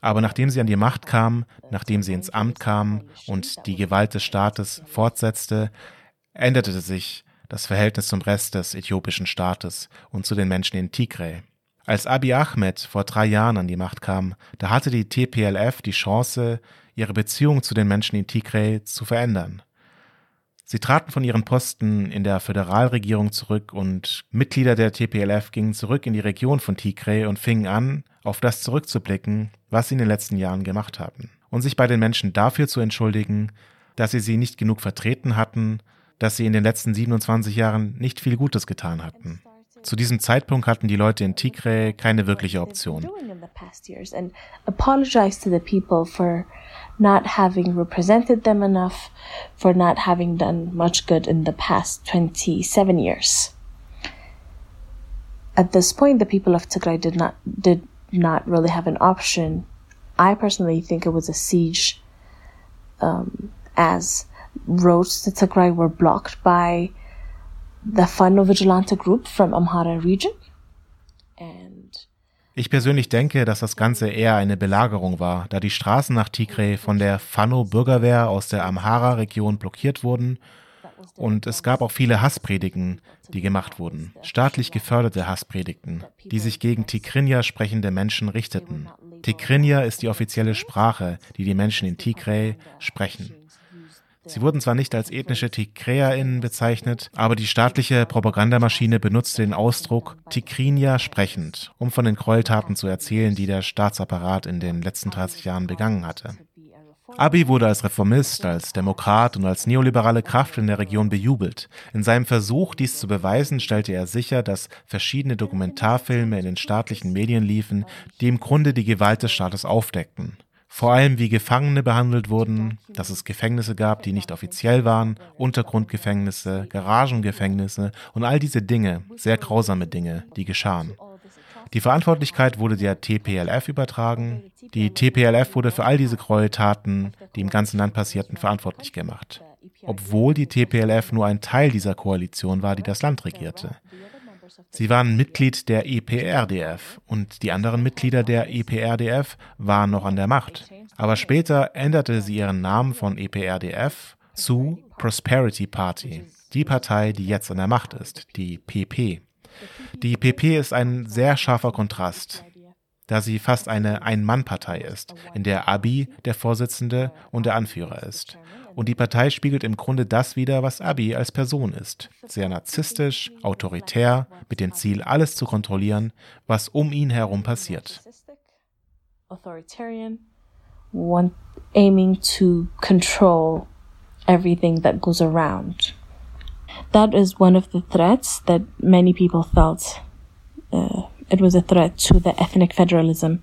Aber 0.01 0.21
nachdem 0.21 0.51
sie 0.51 0.61
an 0.61 0.67
die 0.67 0.77
Macht 0.77 1.07
kam, 1.07 1.47
nachdem 1.71 2.03
sie 2.03 2.13
ins 2.13 2.29
Amt 2.29 2.61
kam 2.61 3.05
und 3.27 3.67
die 3.67 3.77
Gewalt 3.77 4.13
des 4.13 4.23
Staates 4.23 4.83
fortsetzte, 4.85 5.71
änderte 6.35 6.79
sich 6.81 7.25
das 7.49 7.67
Verhältnis 7.67 8.09
zum 8.09 8.21
Rest 8.21 8.55
des 8.55 8.75
äthiopischen 8.75 9.27
Staates 9.27 9.89
und 10.11 10.27
zu 10.27 10.35
den 10.35 10.49
Menschen 10.49 10.77
in 10.77 10.93
Tigray. 10.93 11.43
Als 11.87 12.07
Abiy 12.07 12.33
Ahmed 12.33 12.81
vor 12.81 13.05
drei 13.05 13.27
Jahren 13.27 13.59
an 13.59 13.69
die 13.69 13.77
Macht 13.77 14.01
kam, 14.01 14.35
da 14.59 14.71
hatte 14.71 14.91
die 14.91 15.09
TPLF 15.09 15.83
die 15.83 15.91
Chance, 15.91 16.61
ihre 16.95 17.13
Beziehung 17.13 17.63
zu 17.63 17.75
den 17.75 17.89
Menschen 17.89 18.17
in 18.17 18.27
Tigray 18.27 18.83
zu 18.85 19.05
verändern. 19.05 19.63
Sie 20.65 20.79
traten 20.79 21.13
von 21.13 21.25
ihren 21.25 21.45
Posten 21.45 22.11
in 22.11 22.25
der 22.25 22.41
Föderalregierung 22.41 23.33
zurück 23.33 23.75
und 23.75 24.25
Mitglieder 24.31 24.77
der 24.77 24.93
TPLF 24.93 25.51
gingen 25.51 25.75
zurück 25.75 26.07
in 26.07 26.15
die 26.15 26.21
Region 26.21 26.59
von 26.59 26.77
Tigray 26.77 27.27
und 27.27 27.39
fingen 27.39 27.67
an, 27.67 28.05
auf 28.23 28.41
das 28.41 28.63
zurückzublicken, 28.63 29.51
was 29.69 29.89
sie 29.89 29.97
in 29.97 29.99
den 29.99 30.09
letzten 30.09 30.39
Jahren 30.39 30.65
gemacht 30.65 30.99
hatten. 30.99 31.31
Und 31.51 31.61
sich 31.61 31.77
bei 31.77 31.87
den 31.87 32.01
Menschen 32.01 32.33
dafür 32.33 32.67
zu 32.67 32.81
entschuldigen, 32.81 33.53
dass 33.95 34.13
sie 34.13 34.21
sie 34.21 34.39
nicht 34.39 34.57
genug 34.57 34.81
vertreten 34.81 35.37
hatten, 35.37 35.81
dass 36.19 36.39
sie 36.39 36.47
in 36.47 36.55
den 36.55 36.65
letzten 36.65 36.95
27 36.95 37.55
Jahren 37.55 37.95
nicht 37.99 38.21
viel 38.21 38.39
Gutes 38.39 38.67
getan 38.67 39.05
hatten. 39.05 39.43
Zu 39.85 39.97
diesem 39.97 40.19
Zeitpunkt 40.19 40.67
hatten 40.67 40.89
die 40.89 40.97
Leute 40.97 41.25
in 41.25 41.37
Tigray 41.37 41.93
keine 41.93 42.27
wirkliche 42.27 42.63
Option. 42.63 43.07
not 46.99 47.27
having 47.27 47.77
represented 47.77 48.45
them 48.45 48.63
enough, 48.63 49.11
for 49.57 49.75
not 49.75 49.99
having 49.99 50.39
done 50.39 50.71
much 50.73 51.07
good 51.07 51.27
in 51.27 51.45
the 51.45 51.53
past 51.53 52.07
27 52.07 52.99
years. 52.99 53.53
At 55.55 55.73
this 55.73 55.93
point, 55.93 56.19
the 56.19 56.25
people 56.27 56.55
of 56.55 56.67
Tigray 56.67 56.99
did 56.99 57.17
not 57.17 57.35
did 57.45 57.87
not 58.11 58.49
really 58.49 58.71
have 58.71 58.87
an 58.87 58.97
option. 59.01 59.67
I 60.19 60.35
personally 60.35 60.81
think 60.81 61.05
it 61.05 61.11
was 61.11 61.29
a 61.29 61.35
siege, 61.35 62.01
um, 63.03 63.53
as 63.77 64.25
roads 64.67 65.21
to 65.23 65.31
Tigray 65.31 65.75
were 65.75 65.91
blocked 65.91 66.43
by 66.43 66.91
the 67.85 68.07
Fano 68.07 68.47
Vigilante 68.47 68.97
group 68.97 69.29
from 69.29 69.55
Amhara 69.55 69.99
region. 69.99 70.33
And 71.39 72.09
ich 72.55 72.71
persönlich 72.71 73.09
denke, 73.09 73.45
dass 73.45 73.61
das 73.61 73.77
Ganze 73.77 74.09
eher 74.09 74.37
eine 74.37 74.57
Belagerung 74.57 75.19
war, 75.19 75.47
da 75.49 75.59
die 75.59 75.71
Straßen 75.71 76.15
nach 76.15 76.29
Tigray 76.29 76.77
von 76.77 76.99
der 76.99 77.19
Fano-Bürgerwehr 77.19 78.29
aus 78.29 78.49
der 78.49 78.65
Amhara-Region 78.65 79.59
blockiert 79.59 80.05
wurden 80.05 80.39
und 81.17 81.47
es 81.47 81.63
gab 81.63 81.83
auch 81.83 81.91
viele 81.91 82.23
Hasspredigen, 82.23 83.01
die 83.29 83.41
gemacht 83.41 83.79
wurden, 83.79 84.15
staatlich 84.23 84.71
geförderte 84.71 85.27
Hasspredigten, 85.27 86.05
die 86.25 86.39
sich 86.39 86.61
gegen 86.61 86.87
Tigrinya 86.87 87.43
sprechende 87.43 87.91
Menschen 87.91 88.29
richteten. 88.29 88.89
Tigrinya 89.23 89.81
ist 89.81 90.03
die 90.03 90.09
offizielle 90.09 90.55
Sprache, 90.55 91.19
die 91.37 91.45
die 91.45 91.55
Menschen 91.55 91.89
in 91.89 91.97
Tigray 91.97 92.57
sprechen. 92.79 93.35
Sie 94.27 94.41
wurden 94.41 94.61
zwar 94.61 94.75
nicht 94.75 94.95
als 94.95 95.11
ethnische 95.11 95.51
TigräerInnen 95.51 96.41
bezeichnet, 96.41 97.11
aber 97.15 97.37
die 97.37 97.47
staatliche 97.47 98.07
Propagandamaschine 98.07 98.99
benutzte 98.99 99.43
den 99.43 99.53
Ausdruck 99.53 100.17
Tigrinya 100.31 100.99
sprechend, 100.99 101.73
um 101.79 101.91
von 101.91 102.05
den 102.05 102.15
Gräueltaten 102.15 102.77
zu 102.77 102.87
erzählen, 102.87 103.35
die 103.35 103.47
der 103.47 103.63
Staatsapparat 103.63 104.47
in 104.47 104.61
den 104.61 104.83
letzten 104.83 105.11
30 105.11 105.45
Jahren 105.45 105.67
begangen 105.67 106.07
hatte. 106.07 106.37
Abi 107.17 107.47
wurde 107.47 107.67
als 107.67 107.85
Reformist, 107.85 108.45
als 108.45 108.73
Demokrat 108.73 109.37
und 109.37 109.45
als 109.45 109.67
neoliberale 109.67 110.23
Kraft 110.23 110.59
in 110.59 110.67
der 110.67 110.79
Region 110.79 111.11
bejubelt. 111.11 111.69
In 111.93 112.03
seinem 112.03 112.25
Versuch, 112.25 112.75
dies 112.75 112.99
zu 112.99 113.07
beweisen, 113.07 113.61
stellte 113.61 113.93
er 113.93 114.07
sicher, 114.07 114.43
dass 114.43 114.69
verschiedene 114.87 115.37
Dokumentarfilme 115.37 116.39
in 116.39 116.45
den 116.45 116.57
staatlichen 116.57 117.13
Medien 117.13 117.45
liefen, 117.45 117.85
die 118.21 118.29
im 118.29 118.41
Grunde 118.41 118.75
die 118.75 118.85
Gewalt 118.85 119.23
des 119.23 119.33
Staates 119.33 119.65
aufdeckten. 119.65 120.39
Vor 120.77 120.93
allem 120.93 121.21
wie 121.21 121.29
Gefangene 121.29 121.85
behandelt 121.85 122.31
wurden, 122.31 122.79
dass 122.89 123.09
es 123.09 123.23
Gefängnisse 123.23 123.77
gab, 123.77 124.03
die 124.03 124.13
nicht 124.13 124.33
offiziell 124.33 124.85
waren, 124.85 125.21
Untergrundgefängnisse, 125.37 126.67
Garagengefängnisse 126.69 127.93
und 128.13 128.25
all 128.25 128.41
diese 128.41 128.61
Dinge, 128.61 129.05
sehr 129.15 129.39
grausame 129.39 129.87
Dinge, 129.87 130.25
die 130.35 130.45
geschahen. 130.45 130.95
Die 131.75 131.81
Verantwortlichkeit 131.81 132.59
wurde 132.59 132.77
der 132.77 133.01
TPLF 133.01 133.69
übertragen. 133.69 134.51
Die 134.75 134.93
TPLF 134.93 135.55
wurde 135.55 135.71
für 135.71 135.85
all 135.85 135.97
diese 135.97 136.17
Gräueltaten, 136.17 137.13
die 137.37 137.41
im 137.43 137.51
ganzen 137.51 137.79
Land 137.79 137.95
passierten, 137.95 138.37
verantwortlich 138.37 138.93
gemacht. 138.93 139.45
Obwohl 139.85 140.35
die 140.35 140.49
TPLF 140.49 141.13
nur 141.13 141.27
ein 141.27 141.41
Teil 141.41 141.71
dieser 141.71 141.95
Koalition 141.95 142.65
war, 142.65 142.75
die 142.75 142.83
das 142.83 143.01
Land 143.01 143.25
regierte. 143.25 143.77
Sie 144.71 144.91
waren 144.91 145.17
Mitglied 145.17 145.69
der 145.69 145.87
EPRDF 145.87 147.01
und 147.07 147.43
die 147.43 147.53
anderen 147.53 147.83
Mitglieder 147.83 148.23
der 148.23 148.49
EPRDF 148.53 149.37
waren 149.59 149.91
noch 149.91 150.05
an 150.05 150.17
der 150.17 150.27
Macht. 150.27 150.71
Aber 150.97 151.17
später 151.17 151.73
änderte 151.75 152.23
sie 152.23 152.37
ihren 152.37 152.61
Namen 152.61 152.95
von 152.95 153.19
EPRDF 153.19 154.17
zu 154.35 154.79
Prosperity 154.99 155.67
Party, 155.67 156.25
die 156.53 156.65
Partei, 156.65 157.13
die 157.13 157.27
jetzt 157.27 157.51
an 157.51 157.57
der 157.57 157.67
Macht 157.67 157.95
ist, 157.95 158.29
die 158.37 158.59
PP. 158.59 159.23
Die 160.03 160.17
PP 160.17 160.59
ist 160.59 160.73
ein 160.73 161.07
sehr 161.07 161.37
scharfer 161.37 161.73
Kontrast, 161.73 162.45
da 163.07 163.21
sie 163.21 163.39
fast 163.39 163.69
eine 163.69 164.03
Ein-Mann-Partei 164.03 164.79
ist, 164.79 165.15
in 165.35 165.43
der 165.43 165.69
Abi 165.69 166.09
der 166.25 166.35
Vorsitzende 166.35 167.13
und 167.31 167.47
der 167.47 167.55
Anführer 167.55 168.03
ist. 168.03 168.39
Und 168.75 168.89
die 168.89 168.95
Partei 168.95 169.31
spiegelt 169.31 169.63
im 169.63 169.77
Grunde 169.77 170.05
das 170.05 170.37
wider, 170.37 170.63
was 170.63 170.81
Abi 170.81 171.15
als 171.15 171.31
Person 171.31 171.73
ist. 171.73 172.11
Sehr 172.27 172.49
narzisstisch, 172.49 173.31
autoritär, 173.43 174.27
mit 174.49 174.61
dem 174.61 174.73
Ziel, 174.73 175.03
alles 175.03 175.37
zu 175.37 175.45
kontrollieren, 175.45 176.13
was 176.47 176.69
um 176.69 176.93
ihn 176.93 177.11
herum 177.11 177.43
passiert. 177.43 178.03
Authoritarian, 179.29 180.19
aiming 181.75 182.21
to 182.21 182.67
control 182.81 183.67
everything 184.27 184.83
that 184.83 185.01
goes 185.01 185.21
around. 185.21 185.95
That 186.93 187.15
is 187.15 187.39
one 187.39 187.57
of 187.57 187.71
the 187.73 187.83
threats 187.91 188.41
that 188.47 188.63
many 188.81 189.13
people 189.13 189.43
felt. 189.43 190.01
Uh, 190.73 191.03
it 191.35 191.41
was 191.41 191.55
a 191.55 191.63
threat 191.63 191.97
to 191.97 192.19
the 192.21 192.31
ethnic 192.39 192.75
federalism 192.75 193.37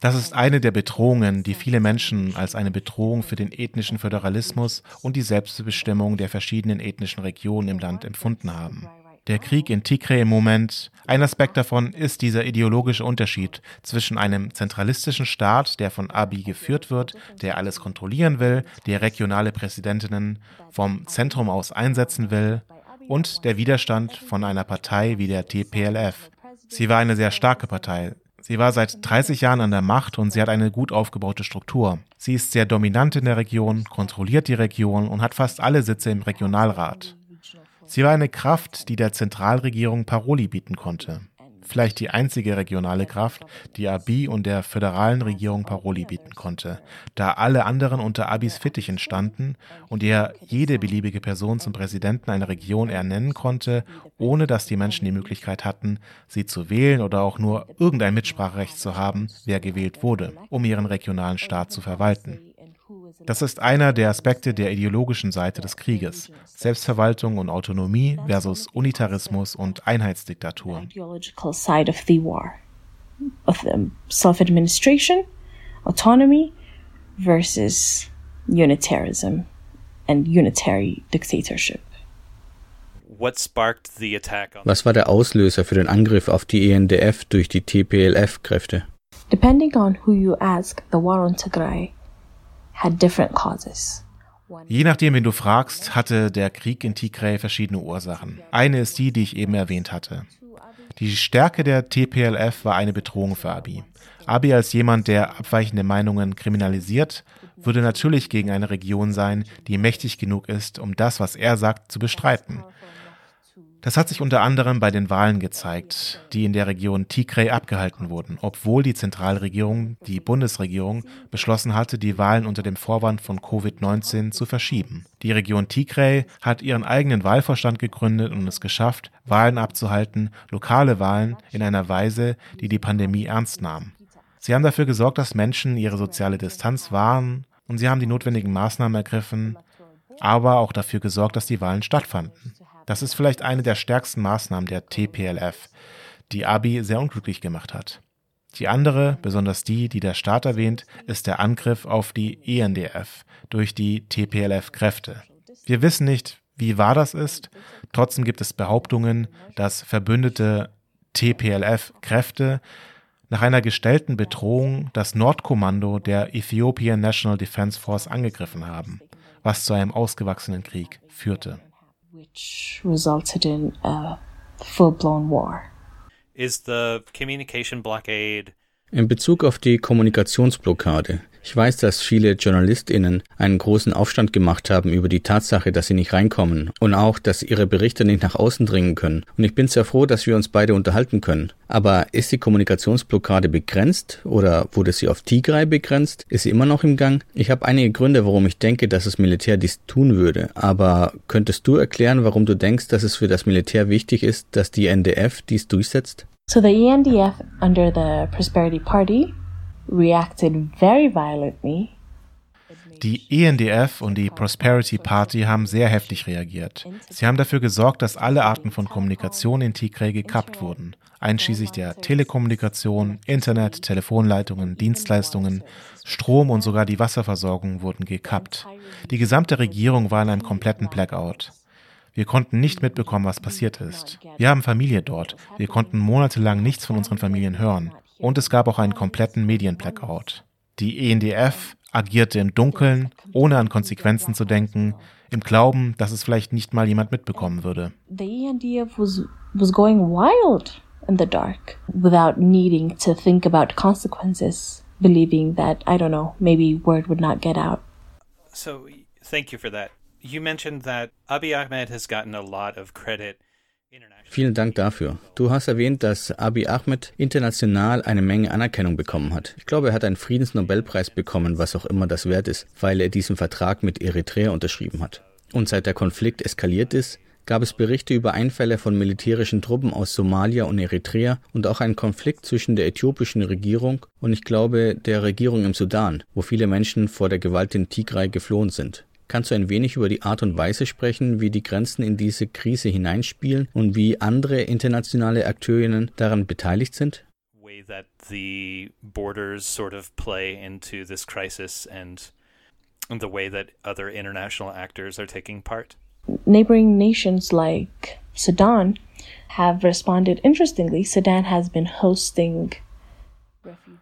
Das 0.00 0.14
ist 0.14 0.34
eine 0.34 0.60
der 0.60 0.70
Bedrohungen, 0.70 1.44
die 1.44 1.54
viele 1.54 1.80
Menschen 1.80 2.36
als 2.36 2.54
eine 2.54 2.70
Bedrohung 2.70 3.22
für 3.22 3.36
den 3.36 3.52
ethnischen 3.52 3.98
Föderalismus 3.98 4.82
und 5.02 5.16
die 5.16 5.22
Selbstbestimmung 5.22 6.16
der 6.16 6.28
verschiedenen 6.28 6.80
ethnischen 6.80 7.22
Regionen 7.22 7.68
im 7.68 7.78
Land 7.78 8.04
empfunden 8.04 8.52
haben. 8.52 8.86
Der 9.26 9.38
Krieg 9.38 9.70
in 9.70 9.82
Tigray 9.82 10.20
im 10.20 10.28
Moment, 10.28 10.90
ein 11.06 11.22
Aspekt 11.22 11.56
davon 11.56 11.94
ist 11.94 12.20
dieser 12.20 12.44
ideologische 12.44 13.04
Unterschied 13.06 13.62
zwischen 13.82 14.18
einem 14.18 14.52
zentralistischen 14.52 15.24
Staat, 15.24 15.80
der 15.80 15.90
von 15.90 16.10
Abiy 16.10 16.42
geführt 16.42 16.90
wird, 16.90 17.14
der 17.40 17.56
alles 17.56 17.80
kontrollieren 17.80 18.38
will, 18.38 18.64
der 18.84 19.00
regionale 19.00 19.52
Präsidentinnen 19.52 20.40
vom 20.70 21.06
Zentrum 21.06 21.48
aus 21.48 21.72
einsetzen 21.72 22.30
will, 22.30 22.60
und 23.08 23.44
der 23.44 23.56
Widerstand 23.56 24.16
von 24.16 24.44
einer 24.44 24.64
Partei 24.64 25.18
wie 25.18 25.26
der 25.26 25.46
TPLF. 25.46 26.30
Sie 26.68 26.88
war 26.88 26.98
eine 26.98 27.16
sehr 27.16 27.30
starke 27.30 27.66
Partei. 27.66 28.14
Sie 28.40 28.58
war 28.58 28.72
seit 28.72 28.98
30 29.00 29.40
Jahren 29.40 29.62
an 29.62 29.70
der 29.70 29.80
Macht 29.80 30.18
und 30.18 30.30
sie 30.30 30.42
hat 30.42 30.50
eine 30.50 30.70
gut 30.70 30.92
aufgebaute 30.92 31.44
Struktur. 31.44 31.98
Sie 32.18 32.34
ist 32.34 32.52
sehr 32.52 32.66
dominant 32.66 33.16
in 33.16 33.24
der 33.24 33.38
Region, 33.38 33.84
kontrolliert 33.84 34.48
die 34.48 34.54
Region 34.54 35.08
und 35.08 35.22
hat 35.22 35.34
fast 35.34 35.60
alle 35.60 35.82
Sitze 35.82 36.10
im 36.10 36.20
Regionalrat. 36.20 37.16
Sie 37.86 38.02
war 38.02 38.12
eine 38.12 38.28
Kraft, 38.28 38.88
die 38.88 38.96
der 38.96 39.12
Zentralregierung 39.12 40.04
Paroli 40.04 40.48
bieten 40.48 40.76
konnte. 40.76 41.20
Vielleicht 41.66 41.98
die 42.00 42.10
einzige 42.10 42.56
regionale 42.56 43.06
Kraft, 43.06 43.44
die 43.76 43.88
Abiy 43.88 44.28
und 44.28 44.44
der 44.44 44.62
föderalen 44.62 45.22
Regierung 45.22 45.64
Paroli 45.64 46.04
bieten 46.04 46.34
konnte, 46.34 46.80
da 47.14 47.32
alle 47.32 47.64
anderen 47.64 48.00
unter 48.00 48.28
Abis 48.28 48.58
Fittichen 48.58 48.98
standen 48.98 49.56
und 49.88 50.02
er 50.02 50.34
jede 50.46 50.78
beliebige 50.78 51.20
Person 51.20 51.60
zum 51.60 51.72
Präsidenten 51.72 52.30
einer 52.30 52.48
Region 52.48 52.88
ernennen 52.88 53.34
konnte, 53.34 53.84
ohne 54.18 54.46
dass 54.46 54.66
die 54.66 54.76
Menschen 54.76 55.04
die 55.04 55.12
Möglichkeit 55.12 55.64
hatten, 55.64 55.98
sie 56.28 56.46
zu 56.46 56.70
wählen 56.70 57.00
oder 57.00 57.22
auch 57.22 57.38
nur 57.38 57.66
irgendein 57.78 58.14
Mitspracherecht 58.14 58.78
zu 58.78 58.96
haben, 58.96 59.28
wer 59.44 59.60
gewählt 59.60 60.02
wurde, 60.02 60.32
um 60.50 60.64
ihren 60.64 60.86
regionalen 60.86 61.38
Staat 61.38 61.72
zu 61.72 61.80
verwalten. 61.80 62.53
Das 63.24 63.40
ist 63.40 63.60
einer 63.60 63.92
der 63.92 64.10
Aspekte 64.10 64.52
der 64.52 64.70
ideologischen 64.72 65.32
Seite 65.32 65.60
des 65.60 65.76
Krieges. 65.76 66.30
Selbstverwaltung 66.44 67.38
und 67.38 67.48
Autonomie 67.48 68.18
versus 68.26 68.66
Unitarismus 68.72 69.56
und 69.56 69.86
Einheitsdiktatur. 69.86 70.82
Self-administration, 74.10 75.24
autonomy 75.84 76.52
versus 77.18 78.10
unitarism 78.48 79.44
and 80.08 80.28
unitary 80.28 81.02
dictatorship. 81.12 81.80
Was 83.16 83.54
war 84.84 84.92
der 84.92 85.08
Auslöser 85.08 85.64
für 85.64 85.76
den 85.76 85.86
Angriff 85.86 86.28
auf 86.28 86.44
die 86.44 86.70
ENDF 86.70 87.24
durch 87.24 87.48
die 87.48 87.60
TPLF-Kräfte? 87.62 88.84
Depending 89.30 89.74
on 89.76 89.96
who 90.04 90.12
you 90.12 90.34
ask, 90.40 90.82
the 90.92 90.98
war 90.98 91.24
on 91.24 91.34
Tigray 91.36 91.92
had 92.84 93.00
different 93.02 93.34
causes. 93.34 94.04
Je 94.68 94.84
nachdem, 94.84 95.14
wen 95.14 95.24
du 95.24 95.32
fragst, 95.32 95.96
hatte 95.96 96.30
der 96.30 96.50
Krieg 96.50 96.84
in 96.84 96.94
Tigray 96.94 97.38
verschiedene 97.38 97.80
Ursachen. 97.80 98.40
Eine 98.50 98.80
ist 98.80 98.98
die, 98.98 99.10
die 99.10 99.22
ich 99.22 99.36
eben 99.36 99.54
erwähnt 99.54 99.90
hatte. 99.90 100.26
Die 100.98 101.16
Stärke 101.16 101.64
der 101.64 101.88
TPLF 101.88 102.64
war 102.64 102.76
eine 102.76 102.92
Bedrohung 102.92 103.36
für 103.36 103.50
Abiy. 103.50 103.82
Abiy 104.26 104.52
als 104.52 104.72
jemand, 104.72 105.08
der 105.08 105.38
abweichende 105.38 105.82
Meinungen 105.82 106.36
kriminalisiert, 106.36 107.24
würde 107.56 107.80
natürlich 107.80 108.28
gegen 108.28 108.50
eine 108.50 108.70
Region 108.70 109.12
sein, 109.12 109.44
die 109.66 109.78
mächtig 109.78 110.18
genug 110.18 110.48
ist, 110.48 110.78
um 110.78 110.94
das, 110.94 111.20
was 111.20 111.36
er 111.36 111.56
sagt, 111.56 111.90
zu 111.90 111.98
bestreiten. 111.98 112.62
Das 113.84 113.98
hat 113.98 114.08
sich 114.08 114.22
unter 114.22 114.40
anderem 114.40 114.80
bei 114.80 114.90
den 114.90 115.10
Wahlen 115.10 115.40
gezeigt, 115.40 116.22
die 116.32 116.46
in 116.46 116.54
der 116.54 116.66
Region 116.66 117.06
Tigray 117.06 117.50
abgehalten 117.50 118.08
wurden, 118.08 118.38
obwohl 118.40 118.82
die 118.82 118.94
Zentralregierung, 118.94 119.98
die 120.06 120.20
Bundesregierung, 120.20 121.04
beschlossen 121.30 121.74
hatte, 121.74 121.98
die 121.98 122.16
Wahlen 122.16 122.46
unter 122.46 122.62
dem 122.62 122.76
Vorwand 122.76 123.20
von 123.20 123.40
Covid-19 123.40 124.30
zu 124.30 124.46
verschieben. 124.46 125.04
Die 125.22 125.32
Region 125.32 125.68
Tigray 125.68 126.24
hat 126.40 126.62
ihren 126.62 126.82
eigenen 126.82 127.24
Wahlvorstand 127.24 127.78
gegründet 127.78 128.32
und 128.32 128.48
es 128.48 128.62
geschafft, 128.62 129.10
Wahlen 129.26 129.58
abzuhalten, 129.58 130.30
lokale 130.50 130.98
Wahlen 130.98 131.36
in 131.52 131.62
einer 131.62 131.86
Weise, 131.86 132.38
die 132.62 132.70
die 132.70 132.78
Pandemie 132.78 133.26
ernst 133.26 133.60
nahm. 133.60 133.92
Sie 134.38 134.54
haben 134.54 134.62
dafür 134.62 134.86
gesorgt, 134.86 135.18
dass 135.18 135.34
Menschen 135.34 135.76
ihre 135.76 135.98
soziale 135.98 136.38
Distanz 136.38 136.90
wahren 136.90 137.46
und 137.68 137.76
sie 137.76 137.90
haben 137.90 138.00
die 138.00 138.06
notwendigen 138.06 138.50
Maßnahmen 138.50 138.94
ergriffen, 138.94 139.58
aber 140.20 140.56
auch 140.56 140.72
dafür 140.72 141.00
gesorgt, 141.00 141.36
dass 141.36 141.44
die 141.44 141.60
Wahlen 141.60 141.82
stattfanden. 141.82 142.54
Das 142.86 143.02
ist 143.02 143.14
vielleicht 143.14 143.42
eine 143.42 143.62
der 143.62 143.74
stärksten 143.74 144.20
Maßnahmen 144.22 144.66
der 144.66 144.86
TPLF, 144.86 145.68
die 146.32 146.46
Abi 146.46 146.82
sehr 146.84 147.00
unglücklich 147.00 147.40
gemacht 147.40 147.74
hat. 147.74 148.00
Die 148.58 148.68
andere, 148.68 149.18
besonders 149.20 149.64
die, 149.64 149.88
die 149.88 150.00
der 150.00 150.14
Staat 150.14 150.44
erwähnt, 150.44 150.86
ist 151.06 151.26
der 151.26 151.40
Angriff 151.40 151.86
auf 151.86 152.12
die 152.12 152.38
ENDF 152.60 153.24
durch 153.50 153.74
die 153.74 154.08
TPLF-Kräfte. 154.08 155.22
Wir 155.64 155.82
wissen 155.82 156.04
nicht, 156.04 156.38
wie 156.56 156.78
wahr 156.78 156.94
das 156.94 157.14
ist. 157.14 157.50
Trotzdem 157.92 158.24
gibt 158.24 158.40
es 158.40 158.52
Behauptungen, 158.52 159.26
dass 159.56 159.82
verbündete 159.82 160.70
TPLF-Kräfte 161.14 162.60
nach 163.28 163.42
einer 163.42 163.60
gestellten 163.60 164.16
Bedrohung 164.16 164.90
das 164.92 165.16
Nordkommando 165.16 165.98
der 165.98 166.34
Ethiopian 166.34 167.00
National 167.00 167.38
Defense 167.38 167.80
Force 167.80 168.06
angegriffen 168.06 168.66
haben, 168.66 169.00
was 169.42 169.64
zu 169.64 169.74
einem 169.74 169.90
ausgewachsenen 169.90 170.62
Krieg 170.62 171.00
führte 171.08 171.58
which 172.14 172.80
resulted 172.84 173.44
in 173.44 173.76
a 173.82 174.16
full-blown 174.62 175.28
war. 175.28 175.72
Is 176.34 176.60
the 176.60 177.02
communication 177.12 177.82
blockade 177.82 178.52
in 178.92 179.08
Bezug 179.08 179.42
auf 179.42 179.58
die 179.58 179.78
Kommunikationsblockade. 179.78 181.20
Ich 181.46 181.54
weiß, 181.54 181.76
dass 181.76 182.00
viele 182.00 182.32
JournalistInnen 182.32 183.22
einen 183.36 183.58
großen 183.58 183.92
Aufstand 183.92 184.32
gemacht 184.32 184.70
haben 184.70 184.90
über 184.90 185.10
die 185.10 185.20
Tatsache, 185.20 185.72
dass 185.72 185.88
sie 185.88 185.94
nicht 185.94 186.14
reinkommen 186.14 186.70
und 186.80 186.94
auch, 186.94 187.18
dass 187.18 187.42
ihre 187.42 187.66
Berichte 187.66 188.06
nicht 188.06 188.22
nach 188.22 188.34
außen 188.34 188.64
dringen 188.64 188.94
können. 188.94 189.26
Und 189.36 189.44
ich 189.44 189.54
bin 189.54 189.68
sehr 189.68 189.84
froh, 189.84 190.06
dass 190.06 190.26
wir 190.26 190.36
uns 190.36 190.48
beide 190.48 190.72
unterhalten 190.72 191.20
können. 191.20 191.52
Aber 191.68 192.06
ist 192.12 192.32
die 192.32 192.38
Kommunikationsblockade 192.38 193.50
begrenzt 193.50 194.20
oder 194.24 194.68
wurde 194.72 194.92
sie 194.92 195.06
auf 195.06 195.20
Tigray 195.20 195.66
begrenzt? 195.66 196.24
Ist 196.30 196.44
sie 196.44 196.50
immer 196.50 196.64
noch 196.64 196.82
im 196.82 196.96
Gang? 196.96 197.22
Ich 197.34 197.50
habe 197.50 197.66
einige 197.66 197.90
Gründe, 197.90 198.24
warum 198.24 198.46
ich 198.46 198.56
denke, 198.56 198.88
dass 198.88 199.04
das 199.04 199.18
Militär 199.18 199.58
dies 199.58 199.80
tun 199.86 200.16
würde. 200.16 200.48
Aber 200.54 201.12
könntest 201.28 201.66
du 201.66 201.76
erklären, 201.76 202.24
warum 202.24 202.46
du 202.46 202.56
denkst, 202.56 202.88
dass 202.88 203.02
es 203.02 203.16
für 203.16 203.28
das 203.28 203.44
Militär 203.44 203.90
wichtig 203.90 204.22
ist, 204.22 204.46
dass 204.52 204.70
die 204.70 204.86
NDF 204.86 205.42
dies 205.42 205.68
durchsetzt? 205.68 206.24
So 206.50 206.62
the 206.62 206.68
ENDF 206.68 207.34
under 207.60 207.92
the 207.94 208.34
Prosperity 208.34 208.78
Party 208.78 209.34
die 213.02 213.44
ENDF 213.44 214.00
und 214.00 214.16
die 214.16 214.30
Prosperity 214.30 214.98
Party 214.98 215.42
haben 215.42 215.66
sehr 215.66 215.88
heftig 215.88 216.26
reagiert. 216.26 216.88
Sie 217.10 217.26
haben 217.26 217.36
dafür 217.36 217.60
gesorgt, 217.60 218.02
dass 218.02 218.16
alle 218.16 218.44
Arten 218.44 218.70
von 218.70 218.88
Kommunikation 218.88 219.60
in 219.60 219.74
Tigray 219.74 220.12
gekappt 220.12 220.60
wurden, 220.62 220.96
einschließlich 221.20 221.70
der 221.70 221.96
Telekommunikation, 221.96 223.18
Internet, 223.26 223.82
Telefonleitungen, 223.82 224.76
Dienstleistungen, 224.76 225.62
Strom 226.04 226.50
und 226.50 226.62
sogar 226.62 226.86
die 226.86 226.98
Wasserversorgung 226.98 227.82
wurden 227.82 228.04
gekappt. 228.04 228.66
Die 229.10 229.18
gesamte 229.18 229.58
Regierung 229.58 230.10
war 230.10 230.22
in 230.22 230.30
einem 230.30 230.42
kompletten 230.42 230.88
Blackout. 230.88 231.52
Wir 232.14 232.24
konnten 232.24 232.60
nicht 232.60 232.80
mitbekommen, 232.80 233.24
was 233.24 233.40
passiert 233.40 233.80
ist. 233.80 234.20
Wir 234.38 234.48
haben 234.48 234.62
Familie 234.62 235.02
dort. 235.02 235.36
Wir 235.58 235.66
konnten 235.66 235.98
monatelang 235.98 236.62
nichts 236.62 236.86
von 236.86 236.96
unseren 236.96 237.18
Familien 237.18 237.58
hören. 237.58 237.92
Und 238.18 238.38
es 238.38 238.50
gab 238.50 238.68
auch 238.68 238.78
einen 238.78 238.94
kompletten 238.94 239.44
Medienblackout. 239.46 240.44
Die 240.78 241.10
ENDF 241.10 241.76
agierte 241.92 242.40
im 242.40 242.54
Dunkeln, 242.54 243.14
ohne 243.32 243.58
an 243.58 243.68
Konsequenzen 243.68 244.34
zu 244.34 244.44
denken, 244.44 244.94
im 245.30 245.40
Glauben, 245.40 245.94
dass 245.98 246.12
es 246.12 246.24
vielleicht 246.24 246.52
nicht 246.52 246.74
mal 246.74 246.88
jemand 246.88 247.10
mitbekommen 247.12 247.64
würde. 247.64 247.92
The 248.08 248.46
ENDF 248.46 248.98
was, 248.98 249.22
was 249.52 249.72
going 249.72 250.10
wild 250.10 250.80
in 251.08 251.18
the 251.18 251.26
dark 251.26 251.78
without 251.88 252.38
needing 252.38 252.96
to 252.98 253.14
think 253.14 253.46
about 253.46 253.74
consequences, 253.76 254.84
believing 255.00 255.54
that, 255.56 255.82
I 255.86 255.96
don't 255.96 256.10
know, 256.10 256.34
maybe 256.38 256.80
word 256.84 257.08
would 257.08 257.20
not 257.20 257.40
get 257.40 257.56
out. 257.56 257.80
So, 258.52 258.86
thank 259.22 259.52
you 259.52 259.58
for 259.58 259.70
that. 259.70 259.90
You 260.20 260.40
mentioned 260.40 260.82
that 260.82 261.10
Abiy 261.28 261.54
Ahmed 261.54 261.90
has 261.90 262.06
gotten 262.06 262.34
a 262.34 262.40
lot 262.40 262.78
of 262.78 262.94
credit 262.94 263.38
Vielen 264.24 264.54
Dank 264.54 264.74
dafür. 264.74 265.18
Du 265.34 265.50
hast 265.50 265.68
erwähnt, 265.68 266.02
dass 266.02 266.32
Abiy 266.32 266.66
Ahmed 266.66 267.12
international 267.16 268.02
eine 268.02 268.22
Menge 268.22 268.50
Anerkennung 268.50 268.96
bekommen 268.96 269.32
hat. 269.32 269.54
Ich 269.58 269.66
glaube, 269.66 269.88
er 269.88 269.94
hat 269.94 270.04
einen 270.04 270.16
Friedensnobelpreis 270.16 271.10
bekommen, 271.10 271.58
was 271.58 271.76
auch 271.76 271.86
immer 271.86 272.06
das 272.06 272.26
wert 272.26 272.48
ist, 272.48 272.66
weil 272.80 273.00
er 273.00 273.10
diesen 273.10 273.36
Vertrag 273.36 273.82
mit 273.82 274.02
Eritrea 274.02 274.50
unterschrieben 274.50 275.02
hat. 275.02 275.22
Und 275.52 275.68
seit 275.68 275.86
der 275.86 275.94
Konflikt 275.94 276.42
eskaliert 276.42 276.94
ist, 276.94 277.20
gab 277.46 277.62
es 277.62 277.74
Berichte 277.74 278.14
über 278.14 278.32
Einfälle 278.32 278.78
von 278.78 278.96
militärischen 278.96 279.62
Truppen 279.62 279.92
aus 279.92 280.14
Somalia 280.14 280.64
und 280.64 280.78
Eritrea 280.78 281.38
und 281.52 281.66
auch 281.66 281.80
einen 281.80 281.96
Konflikt 281.96 282.46
zwischen 282.46 282.74
der 282.76 282.86
äthiopischen 282.86 283.42
Regierung 283.42 284.06
und 284.20 284.32
ich 284.32 284.44
glaube 284.44 284.94
der 284.94 285.22
Regierung 285.22 285.64
im 285.64 285.74
Sudan, 285.74 286.22
wo 286.34 286.42
viele 286.42 286.66
Menschen 286.66 287.08
vor 287.08 287.28
der 287.28 287.38
Gewalt 287.38 287.74
in 287.74 287.88
Tigray 287.88 288.28
geflohen 288.28 288.70
sind. 288.70 289.04
Kannst 289.28 289.50
du 289.50 289.54
ein 289.54 289.68
wenig 289.68 289.96
über 289.96 290.08
die 290.08 290.22
Art 290.22 290.42
und 290.42 290.56
Weise 290.58 290.86
sprechen, 290.86 291.40
wie 291.40 291.50
die 291.50 291.62
Grenzen 291.62 292.02
in 292.02 292.16
diese 292.16 292.46
Krise 292.46 292.88
hineinspielen 292.88 293.68
und 293.72 293.96
wie 293.96 294.20
andere 294.20 294.62
internationale 294.62 295.46
Akteurinnen 295.46 296.10
daran 296.16 296.46
beteiligt 296.46 296.94
sind? 296.94 297.24
way 297.74 297.82
that 297.82 298.06
the 298.28 298.90
borders 299.02 299.64
sort 299.64 299.94
of 299.94 300.14
play 300.16 300.54
into 300.54 301.04
this 301.04 301.24
crisis 301.24 301.86
and 301.86 302.30
the 303.08 303.28
way 303.28 303.48
that 303.48 303.70
other 303.84 304.08
international 304.08 304.70
actors 304.70 305.18
are 305.18 305.26
taking 305.26 305.62
part. 305.62 305.96
Neighboring 306.46 306.98
nations 306.98 307.52
like 307.52 308.18
Sudan 308.34 308.98
have 309.48 309.82
responded 309.82 310.40
interestingly. 310.44 311.04
Sudan 311.04 311.44
has 311.44 311.68
been 311.68 311.86
hosting 311.86 312.72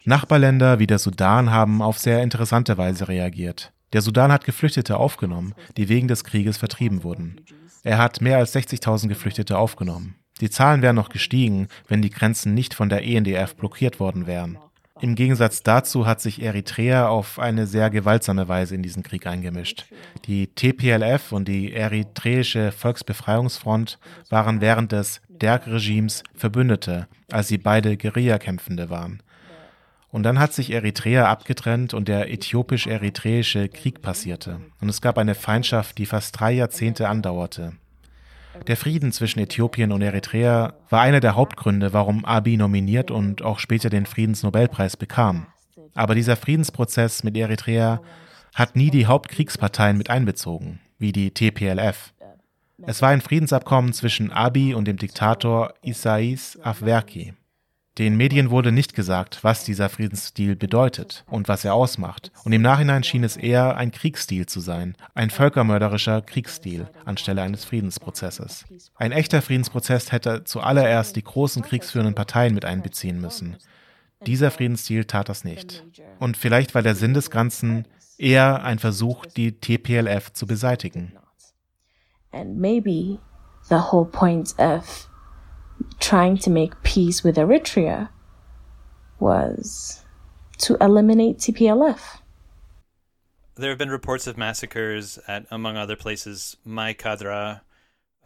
Nachbarländer 0.05 0.81
wie 0.81 0.89
der 0.89 0.99
Sudan 0.99 1.53
haben 1.53 1.83
auf 1.83 1.97
sehr 1.99 2.21
interessante 2.23 2.77
Weise 2.77 3.07
reagiert. 3.07 3.73
Der 3.93 4.01
Sudan 4.01 4.33
hat 4.33 4.45
Geflüchtete 4.45 4.97
aufgenommen, 4.97 5.55
die 5.77 5.89
wegen 5.89 6.09
des 6.09 6.25
Krieges 6.25 6.57
vertrieben 6.57 7.03
wurden. 7.03 7.41
Er 7.83 7.99
hat 7.99 8.21
mehr 8.21 8.39
als 8.39 8.55
60.000 8.55 9.09
Geflüchtete 9.09 9.59
aufgenommen. 9.59 10.15
Die 10.41 10.51
Zahlen 10.51 10.83
wären 10.83 10.97
noch 10.97 11.09
gestiegen, 11.09 11.69
wenn 11.89 12.03
die 12.03 12.11
Grenzen 12.11 12.55
nicht 12.55 12.75
von 12.75 12.89
der 12.89 13.05
ENDF 13.05 13.55
blockiert 13.55 14.01
worden 14.01 14.27
wären. 14.27 14.59
Im 15.01 15.17
Gegensatz 15.17 15.65
dazu 15.65 16.07
hat 16.07 16.21
sich 16.21 16.43
Eritrea 16.43 17.09
auf 17.09 17.41
eine 17.41 17.67
sehr 17.67 17.91
gewaltsame 17.91 18.47
Weise 18.47 18.77
in 18.77 18.85
diesen 18.85 19.03
Krieg 19.03 19.27
eingemischt. 19.27 19.87
Die 20.27 20.47
TPLF 20.47 21.33
und 21.33 21.49
die 21.49 21.73
Eritreische 21.73 22.71
Volksbefreiungsfront 22.71 23.99
waren 24.31 24.61
während 24.61 24.93
des 24.93 25.21
Derg-Regimes 25.29 26.23
Verbündete, 26.35 27.09
als 27.33 27.49
sie 27.49 27.59
beide 27.59 27.97
Guerillakämpfende 27.97 28.91
waren. 28.91 29.23
Und 30.13 30.25
dann 30.25 30.39
hat 30.39 30.53
sich 30.53 30.71
Eritrea 30.71 31.31
abgetrennt 31.31 31.95
und 31.95 32.07
der 32.07 32.31
äthiopisch-eritreische 32.31 33.71
Krieg 33.71 34.03
passierte. 34.03 34.61
Und 34.81 34.91
es 34.91 35.01
gab 35.01 35.17
eine 35.17 35.35
Feindschaft, 35.35 35.97
die 35.97 36.05
fast 36.05 36.39
drei 36.39 36.53
Jahrzehnte 36.53 37.09
andauerte. 37.09 37.73
Der 38.67 38.77
Frieden 38.77 39.11
zwischen 39.11 39.41
Äthiopien 39.41 39.91
und 39.91 40.03
Eritrea 40.03 40.75
war 40.91 41.01
einer 41.01 41.21
der 41.21 41.35
Hauptgründe, 41.35 41.95
warum 41.95 42.27
Abiy 42.27 42.59
nominiert 42.59 43.11
und 43.11 43.41
auch 43.41 43.59
später 43.59 43.89
den 43.89 44.05
Friedensnobelpreis 44.05 44.99
bekam. 44.99 45.47
Aber 45.95 46.15
dieser 46.15 46.37
Friedensprozess 46.37 47.25
mit 47.25 47.35
Eritrea 47.35 48.03
hat 48.55 48.77
nie 48.77 48.91
die 48.91 49.07
Hauptkriegsparteien 49.07 49.97
mit 49.97 50.11
einbezogen, 50.11 50.81
wie 50.99 51.13
die 51.13 51.31
TPLF. 51.31 52.13
Es 52.87 53.01
war 53.01 53.09
ein 53.09 53.23
Friedensabkommen 53.23 53.95
zwischen 53.95 54.31
Abiy 54.31 54.75
und 54.75 54.87
dem 54.87 54.99
Diktator 54.99 55.73
Isais 55.83 56.59
Afwerki. 56.63 57.33
Den 57.99 58.17
Medien 58.17 58.51
wurde 58.51 58.73
nicht 58.73 58.95
gesagt, 58.95 59.45
was 59.45 59.65
dieser 59.65 59.91
Friedensstil 59.91 60.57
bedeutet 60.57 61.25
und 61.29 61.49
was 61.49 61.63
er 61.65 61.75
ausmacht. 61.75 62.33
Und 62.43 62.53
im 62.53 62.63
Nachhinein 62.63 63.05
schien 63.05 63.23
es 63.23 63.37
eher 63.37 63.77
ein 63.77 63.91
Kriegsstil 63.91 64.47
zu 64.47 64.61
sein, 64.61 64.97
ein 65.15 65.29
völkermörderischer 65.29 66.23
Kriegsstil 66.23 66.89
anstelle 67.05 67.43
eines 67.43 67.67
Friedensprozesses. 67.67 68.65
Ein 68.95 69.13
echter 69.13 69.43
Friedensprozess 69.43 70.11
hätte 70.11 70.45
zuallererst 70.45 71.17
die 71.17 71.25
großen 71.25 71.63
kriegsführenden 71.63 72.15
Parteien 72.15 72.55
mit 72.55 72.65
einbeziehen 72.65 73.21
müssen. 73.21 73.59
Dieser 74.27 74.51
Friedensstil 74.51 75.05
tat 75.05 75.29
das 75.29 75.45
nicht. 75.45 75.85
Und 76.19 76.39
vielleicht 76.39 76.75
war 76.75 76.83
der 76.83 76.95
Sinn 76.95 77.13
des 77.13 77.31
Ganzen 77.31 77.87
eher 78.17 78.65
ein 78.65 78.79
Versuch, 78.79 79.27
die 79.27 79.61
TPLF 79.61 80.33
zu 80.33 80.47
beseitigen. 80.47 81.13
And 82.31 82.57
maybe 82.57 83.19
the 83.69 83.77
whole 83.77 84.07
point 84.07 84.55
of 84.59 85.11
trying 86.01 86.39
to 86.39 86.51
make 86.51 86.83
peace 86.83 87.23
with 87.23 87.37
Eritrea 87.37 88.09
was 89.19 90.05
to 90.59 90.77
eliminate 90.81 91.39
TPLF. 91.39 92.19
There 93.55 93.71
have 93.71 93.79
been 93.79 93.91
reports 93.91 94.27
of 94.27 94.39
massacres 94.39 95.19
at, 95.29 95.47
among 95.51 95.77
other 95.77 95.97
places, 95.97 96.57
Mai 96.65 96.95
Kadra, 96.95 97.61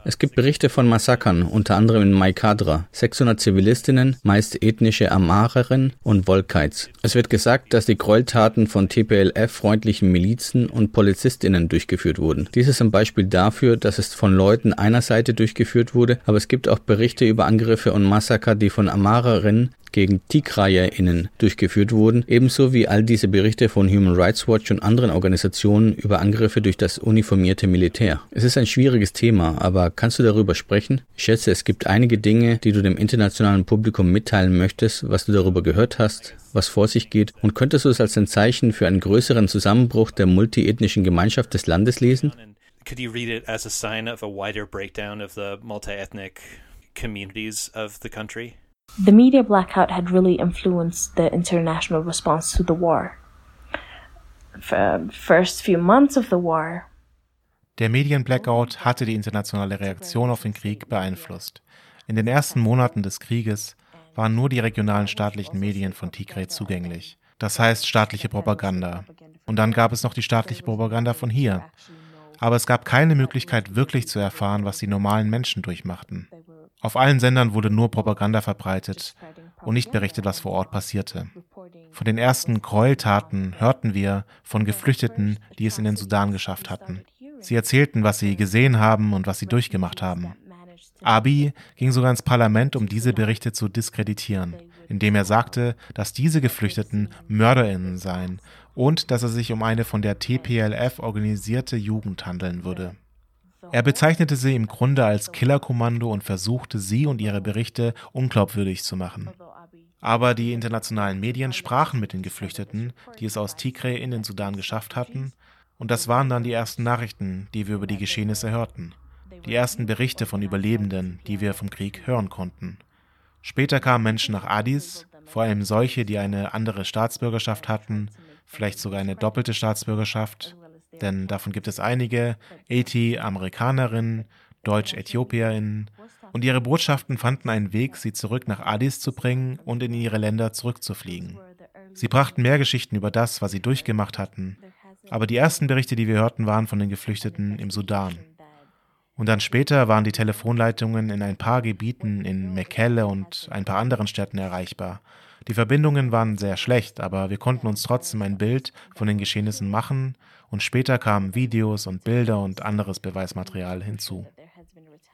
Es 0.04 0.18
gibt 0.18 0.36
Berichte 0.36 0.68
von 0.68 0.86
Massakern, 0.86 1.42
unter 1.42 1.74
anderem 1.74 2.02
in 2.02 2.12
Maikadra. 2.12 2.86
600 2.92 3.40
Zivilistinnen, 3.40 4.16
meist 4.22 4.62
ethnische 4.62 5.10
Amareren 5.10 5.94
und 6.04 6.28
Wolkites. 6.28 6.90
Es 7.02 7.16
wird 7.16 7.28
gesagt, 7.28 7.74
dass 7.74 7.86
die 7.86 7.98
Gräueltaten 7.98 8.68
von 8.68 8.88
TPLF-freundlichen 8.88 10.12
Milizen 10.12 10.68
und 10.68 10.92
Polizistinnen 10.92 11.68
durchgeführt 11.68 12.20
wurden. 12.20 12.48
Dies 12.54 12.68
ist 12.68 12.80
ein 12.80 12.92
Beispiel 12.92 13.24
dafür, 13.24 13.76
dass 13.76 13.98
es 13.98 14.14
von 14.14 14.32
Leuten 14.32 14.72
einer 14.72 15.02
Seite 15.02 15.34
durchgeführt 15.34 15.92
wurde, 15.92 16.20
aber 16.24 16.36
es 16.36 16.46
gibt 16.46 16.68
auch 16.68 16.78
Berichte 16.78 17.24
über 17.24 17.46
Angriffe 17.46 17.92
und 17.92 18.04
Massaker, 18.04 18.54
die 18.54 18.70
von 18.70 18.88
Amarerinnen 18.88 19.74
gegen 19.92 20.20
TigrayerInnen 20.28 21.28
durchgeführt 21.38 21.92
wurden, 21.92 22.24
ebenso 22.26 22.72
wie 22.72 22.88
all 22.88 23.02
diese 23.02 23.28
Berichte 23.28 23.68
von 23.68 23.88
Human 23.88 24.14
Rights 24.14 24.48
Watch 24.48 24.70
und 24.70 24.82
anderen 24.82 25.10
Organisationen 25.10 25.94
über 25.94 26.20
Angriffe 26.20 26.60
durch 26.60 26.76
das 26.76 26.98
uniformierte 26.98 27.66
Militär. 27.66 28.20
Es 28.30 28.44
ist 28.44 28.58
ein 28.58 28.66
schwieriges 28.66 29.12
Thema, 29.12 29.60
aber 29.60 29.90
kannst 29.90 30.18
du 30.18 30.22
darüber 30.22 30.54
sprechen? 30.54 31.02
Ich 31.16 31.24
schätze, 31.24 31.50
es 31.50 31.64
gibt 31.64 31.86
einige 31.86 32.18
Dinge, 32.18 32.58
die 32.58 32.72
du 32.72 32.82
dem 32.82 32.96
internationalen 32.96 33.64
Publikum 33.64 34.10
mitteilen 34.10 34.56
möchtest, 34.56 35.08
was 35.08 35.26
du 35.26 35.32
darüber 35.32 35.62
gehört 35.62 35.98
hast, 35.98 36.34
was 36.52 36.68
vor 36.68 36.88
sich 36.88 37.10
geht, 37.10 37.32
und 37.42 37.54
könntest 37.54 37.84
du 37.84 37.88
es 37.88 38.00
als 38.00 38.16
ein 38.16 38.26
Zeichen 38.26 38.72
für 38.72 38.86
einen 38.86 39.00
größeren 39.00 39.48
Zusammenbruch 39.48 40.10
der 40.10 40.26
multiethnischen 40.26 41.04
Gemeinschaft 41.04 41.54
des 41.54 41.66
Landes 41.66 42.00
lesen? 42.00 42.32
Could 42.86 43.00
you 43.00 43.10
read 43.10 43.28
it 43.28 43.48
as 43.48 43.66
a 43.66 43.70
sign 43.70 44.08
of 44.08 44.22
a 44.22 44.28
wider 44.28 44.64
breakdown 44.64 45.20
of 45.20 45.32
the 45.32 45.56
multi-ethnic 45.60 46.40
communities 46.94 47.68
of 47.74 47.98
the 48.00 48.08
country? 48.08 48.54
The 49.04 49.12
media 49.12 49.42
blackout 49.42 49.90
had 49.90 50.10
really 50.10 50.36
influenced 50.36 51.16
the 51.16 51.26
international 51.32 52.02
response 52.02 52.56
to 52.56 52.62
the 52.62 52.80
war. 52.80 53.18
For 54.60 55.06
first 55.10 55.62
few 55.62 55.78
months 55.78 56.16
of 56.16 56.26
the 56.30 56.42
war, 56.42 56.86
Der 57.78 57.90
Medienblackout 57.90 58.86
hatte 58.86 59.04
die 59.04 59.14
internationale 59.14 59.78
Reaktion 59.80 60.30
auf 60.30 60.40
den 60.40 60.54
Krieg 60.54 60.88
beeinflusst. 60.88 61.60
In 62.06 62.16
den 62.16 62.26
ersten 62.26 62.58
Monaten 62.60 63.02
des 63.02 63.20
Krieges 63.20 63.76
waren 64.14 64.34
nur 64.34 64.48
die 64.48 64.60
regionalen 64.60 65.08
staatlichen 65.08 65.60
Medien 65.60 65.92
von 65.92 66.10
Tigray 66.10 66.46
zugänglich. 66.46 67.18
Das 67.38 67.58
heißt 67.58 67.86
staatliche 67.86 68.30
Propaganda. 68.30 69.04
Und 69.44 69.56
dann 69.56 69.72
gab 69.72 69.92
es 69.92 70.02
noch 70.04 70.14
die 70.14 70.22
staatliche 70.22 70.62
Propaganda 70.62 71.12
von 71.12 71.28
hier. 71.28 71.64
Aber 72.38 72.56
es 72.56 72.66
gab 72.66 72.86
keine 72.86 73.14
Möglichkeit 73.14 73.74
wirklich 73.74 74.08
zu 74.08 74.18
erfahren, 74.18 74.64
was 74.64 74.78
die 74.78 74.86
normalen 74.86 75.28
Menschen 75.28 75.60
durchmachten. 75.60 76.28
Auf 76.80 76.96
allen 76.96 77.20
Sendern 77.20 77.54
wurde 77.54 77.70
nur 77.70 77.90
Propaganda 77.90 78.40
verbreitet 78.40 79.14
und 79.62 79.74
nicht 79.74 79.90
berichtet, 79.90 80.24
was 80.24 80.40
vor 80.40 80.52
Ort 80.52 80.70
passierte. 80.70 81.28
Von 81.90 82.04
den 82.04 82.18
ersten 82.18 82.60
Gräueltaten 82.62 83.58
hörten 83.58 83.94
wir 83.94 84.24
von 84.42 84.64
Geflüchteten, 84.64 85.38
die 85.58 85.66
es 85.66 85.78
in 85.78 85.84
den 85.84 85.96
Sudan 85.96 86.32
geschafft 86.32 86.70
hatten. 86.70 87.04
Sie 87.40 87.54
erzählten, 87.54 88.02
was 88.02 88.18
sie 88.18 88.36
gesehen 88.36 88.78
haben 88.78 89.12
und 89.12 89.26
was 89.26 89.38
sie 89.38 89.46
durchgemacht 89.46 90.02
haben. 90.02 90.34
Abiy 91.02 91.52
ging 91.76 91.92
sogar 91.92 92.10
ins 92.10 92.22
Parlament, 92.22 92.76
um 92.76 92.88
diese 92.88 93.12
Berichte 93.12 93.52
zu 93.52 93.68
diskreditieren, 93.68 94.54
indem 94.88 95.14
er 95.14 95.24
sagte, 95.24 95.76
dass 95.94 96.12
diese 96.12 96.40
Geflüchteten 96.40 97.10
Mörderinnen 97.28 97.98
seien 97.98 98.40
und 98.74 99.10
dass 99.10 99.22
es 99.22 99.32
sich 99.32 99.52
um 99.52 99.62
eine 99.62 99.84
von 99.84 100.02
der 100.02 100.18
TPLF 100.18 100.98
organisierte 100.98 101.76
Jugend 101.76 102.26
handeln 102.26 102.64
würde. 102.64 102.94
Er 103.72 103.82
bezeichnete 103.82 104.36
sie 104.36 104.54
im 104.54 104.66
Grunde 104.66 105.04
als 105.04 105.32
Killerkommando 105.32 106.10
und 106.10 106.24
versuchte, 106.24 106.78
sie 106.78 107.06
und 107.06 107.20
ihre 107.20 107.40
Berichte 107.40 107.94
unglaubwürdig 108.12 108.82
zu 108.82 108.96
machen. 108.96 109.30
Aber 110.00 110.34
die 110.34 110.52
internationalen 110.52 111.20
Medien 111.20 111.52
sprachen 111.52 112.00
mit 112.00 112.12
den 112.12 112.22
Geflüchteten, 112.22 112.92
die 113.18 113.24
es 113.24 113.36
aus 113.36 113.56
Tigray 113.56 113.96
in 113.96 114.10
den 114.10 114.24
Sudan 114.24 114.56
geschafft 114.56 114.96
hatten, 114.96 115.32
und 115.78 115.90
das 115.90 116.08
waren 116.08 116.28
dann 116.28 116.42
die 116.42 116.52
ersten 116.52 116.82
Nachrichten, 116.82 117.48
die 117.52 117.66
wir 117.66 117.74
über 117.76 117.86
die 117.86 117.98
Geschehnisse 117.98 118.50
hörten. 118.50 118.94
Die 119.44 119.54
ersten 119.54 119.86
Berichte 119.86 120.26
von 120.26 120.42
Überlebenden, 120.42 121.20
die 121.26 121.40
wir 121.40 121.54
vom 121.54 121.70
Krieg 121.70 122.06
hören 122.06 122.30
konnten. 122.30 122.78
Später 123.42 123.78
kamen 123.78 124.04
Menschen 124.04 124.32
nach 124.32 124.44
Addis, 124.44 125.06
vor 125.26 125.42
allem 125.42 125.62
solche, 125.62 126.04
die 126.04 126.18
eine 126.18 126.54
andere 126.54 126.84
Staatsbürgerschaft 126.84 127.68
hatten, 127.68 128.10
vielleicht 128.44 128.78
sogar 128.78 129.00
eine 129.00 129.16
doppelte 129.16 129.54
Staatsbürgerschaft, 129.54 130.56
denn 131.00 131.26
davon 131.26 131.52
gibt 131.52 131.68
es 131.68 131.80
einige, 131.80 132.36
Eti, 132.68 133.18
Amerikanerinnen, 133.18 134.24
Deutsch-Äthiopierinnen, 134.64 135.90
und 136.32 136.44
ihre 136.44 136.60
Botschaften 136.60 137.16
fanden 137.16 137.48
einen 137.48 137.72
Weg, 137.72 137.96
sie 137.96 138.12
zurück 138.12 138.46
nach 138.46 138.60
Addis 138.60 139.00
zu 139.00 139.12
bringen 139.12 139.58
und 139.64 139.82
in 139.82 139.94
ihre 139.94 140.18
Länder 140.18 140.52
zurückzufliegen. 140.52 141.38
Sie 141.94 142.08
brachten 142.08 142.42
mehr 142.42 142.58
Geschichten 142.58 142.96
über 142.96 143.10
das, 143.10 143.40
was 143.40 143.52
sie 143.52 143.62
durchgemacht 143.62 144.18
hatten, 144.18 144.58
aber 145.08 145.26
die 145.26 145.36
ersten 145.36 145.66
Berichte, 145.66 145.96
die 145.96 146.06
wir 146.06 146.16
hörten, 146.16 146.46
waren 146.46 146.66
von 146.66 146.78
den 146.78 146.90
Geflüchteten 146.90 147.58
im 147.58 147.70
Sudan. 147.70 148.18
Und 149.14 149.30
dann 149.30 149.40
später 149.40 149.88
waren 149.88 150.04
die 150.04 150.12
Telefonleitungen 150.12 151.08
in 151.08 151.22
ein 151.22 151.36
paar 151.36 151.62
Gebieten 151.62 152.24
in 152.24 152.52
Mekelle 152.52 153.06
und 153.06 153.48
ein 153.50 153.64
paar 153.64 153.78
anderen 153.78 154.06
Städten 154.06 154.36
erreichbar. 154.36 155.00
Die 155.48 155.54
Verbindungen 155.54 156.12
waren 156.12 156.36
sehr 156.36 156.56
schlecht, 156.56 157.00
aber 157.00 157.30
wir 157.30 157.38
konnten 157.38 157.66
uns 157.66 157.82
trotzdem 157.82 158.20
ein 158.20 158.36
Bild 158.36 158.72
von 158.94 159.06
den 159.06 159.16
Geschehnissen 159.16 159.70
machen 159.70 160.16
und 160.50 160.62
später 160.62 160.98
kamen 160.98 161.34
Videos 161.34 161.86
und 161.86 162.04
Bilder 162.04 162.40
und 162.40 162.62
anderes 162.62 163.00
Beweismaterial 163.00 163.82
hinzu. 163.82 164.26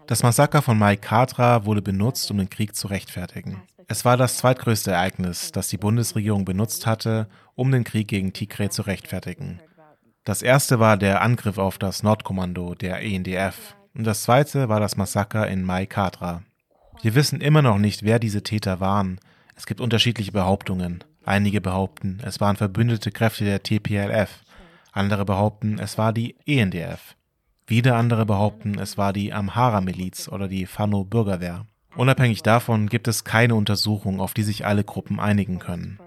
Das 0.06 0.22
Massaker 0.22 0.62
von 0.62 0.78
Mai 0.78 0.96
Kadra 0.96 1.64
wurde 1.64 1.82
benutzt, 1.82 2.30
um 2.30 2.38
den 2.38 2.50
Krieg 2.50 2.74
zu 2.74 2.88
rechtfertigen. 2.88 3.62
Es 3.88 4.04
war 4.04 4.16
das 4.16 4.36
zweitgrößte 4.38 4.92
Ereignis, 4.92 5.52
das 5.52 5.68
die 5.68 5.76
Bundesregierung 5.76 6.44
benutzt 6.44 6.86
hatte, 6.86 7.28
um 7.54 7.70
den 7.70 7.84
Krieg 7.84 8.08
gegen 8.08 8.32
Tigray 8.32 8.68
zu 8.70 8.82
rechtfertigen. 8.82 9.60
Das 10.24 10.42
erste 10.42 10.78
war 10.78 10.96
der 10.96 11.20
Angriff 11.22 11.58
auf 11.58 11.78
das 11.78 12.02
Nordkommando 12.02 12.74
der 12.74 13.02
ENDF 13.02 13.74
und 13.94 14.04
das 14.04 14.22
zweite 14.22 14.68
war 14.68 14.80
das 14.80 14.96
Massaker 14.96 15.48
in 15.48 15.64
Mai 15.64 15.86
Kadra. 15.86 16.42
Wir 17.02 17.14
wissen 17.14 17.40
immer 17.40 17.62
noch 17.62 17.78
nicht, 17.78 18.04
wer 18.04 18.18
diese 18.18 18.42
Täter 18.42 18.80
waren. 18.80 19.18
Es 19.56 19.66
gibt 19.66 19.80
unterschiedliche 19.80 20.32
Behauptungen. 20.32 21.04
Einige 21.24 21.60
behaupten, 21.60 22.20
es 22.24 22.40
waren 22.40 22.56
verbündete 22.56 23.10
Kräfte 23.10 23.44
der 23.44 23.62
TPLF. 23.62 24.30
Andere 24.92 25.24
behaupten, 25.24 25.78
es 25.78 25.96
war 25.96 26.12
die 26.12 26.36
ENDF. 26.46 27.16
Wieder 27.66 27.96
andere 27.96 28.26
behaupten, 28.26 28.78
es 28.78 28.98
war 28.98 29.14
die 29.14 29.32
Amhara-Miliz 29.32 30.28
oder 30.28 30.48
die 30.48 30.66
Fano-Bürgerwehr. 30.66 31.64
Unabhängig 31.96 32.42
davon 32.42 32.88
gibt 32.88 33.08
es 33.08 33.24
keine 33.24 33.54
Untersuchung, 33.54 34.20
auf 34.20 34.34
die 34.34 34.42
sich 34.42 34.66
alle 34.66 34.84
Gruppen 34.84 35.18
einigen 35.18 35.58
können. 35.58 35.98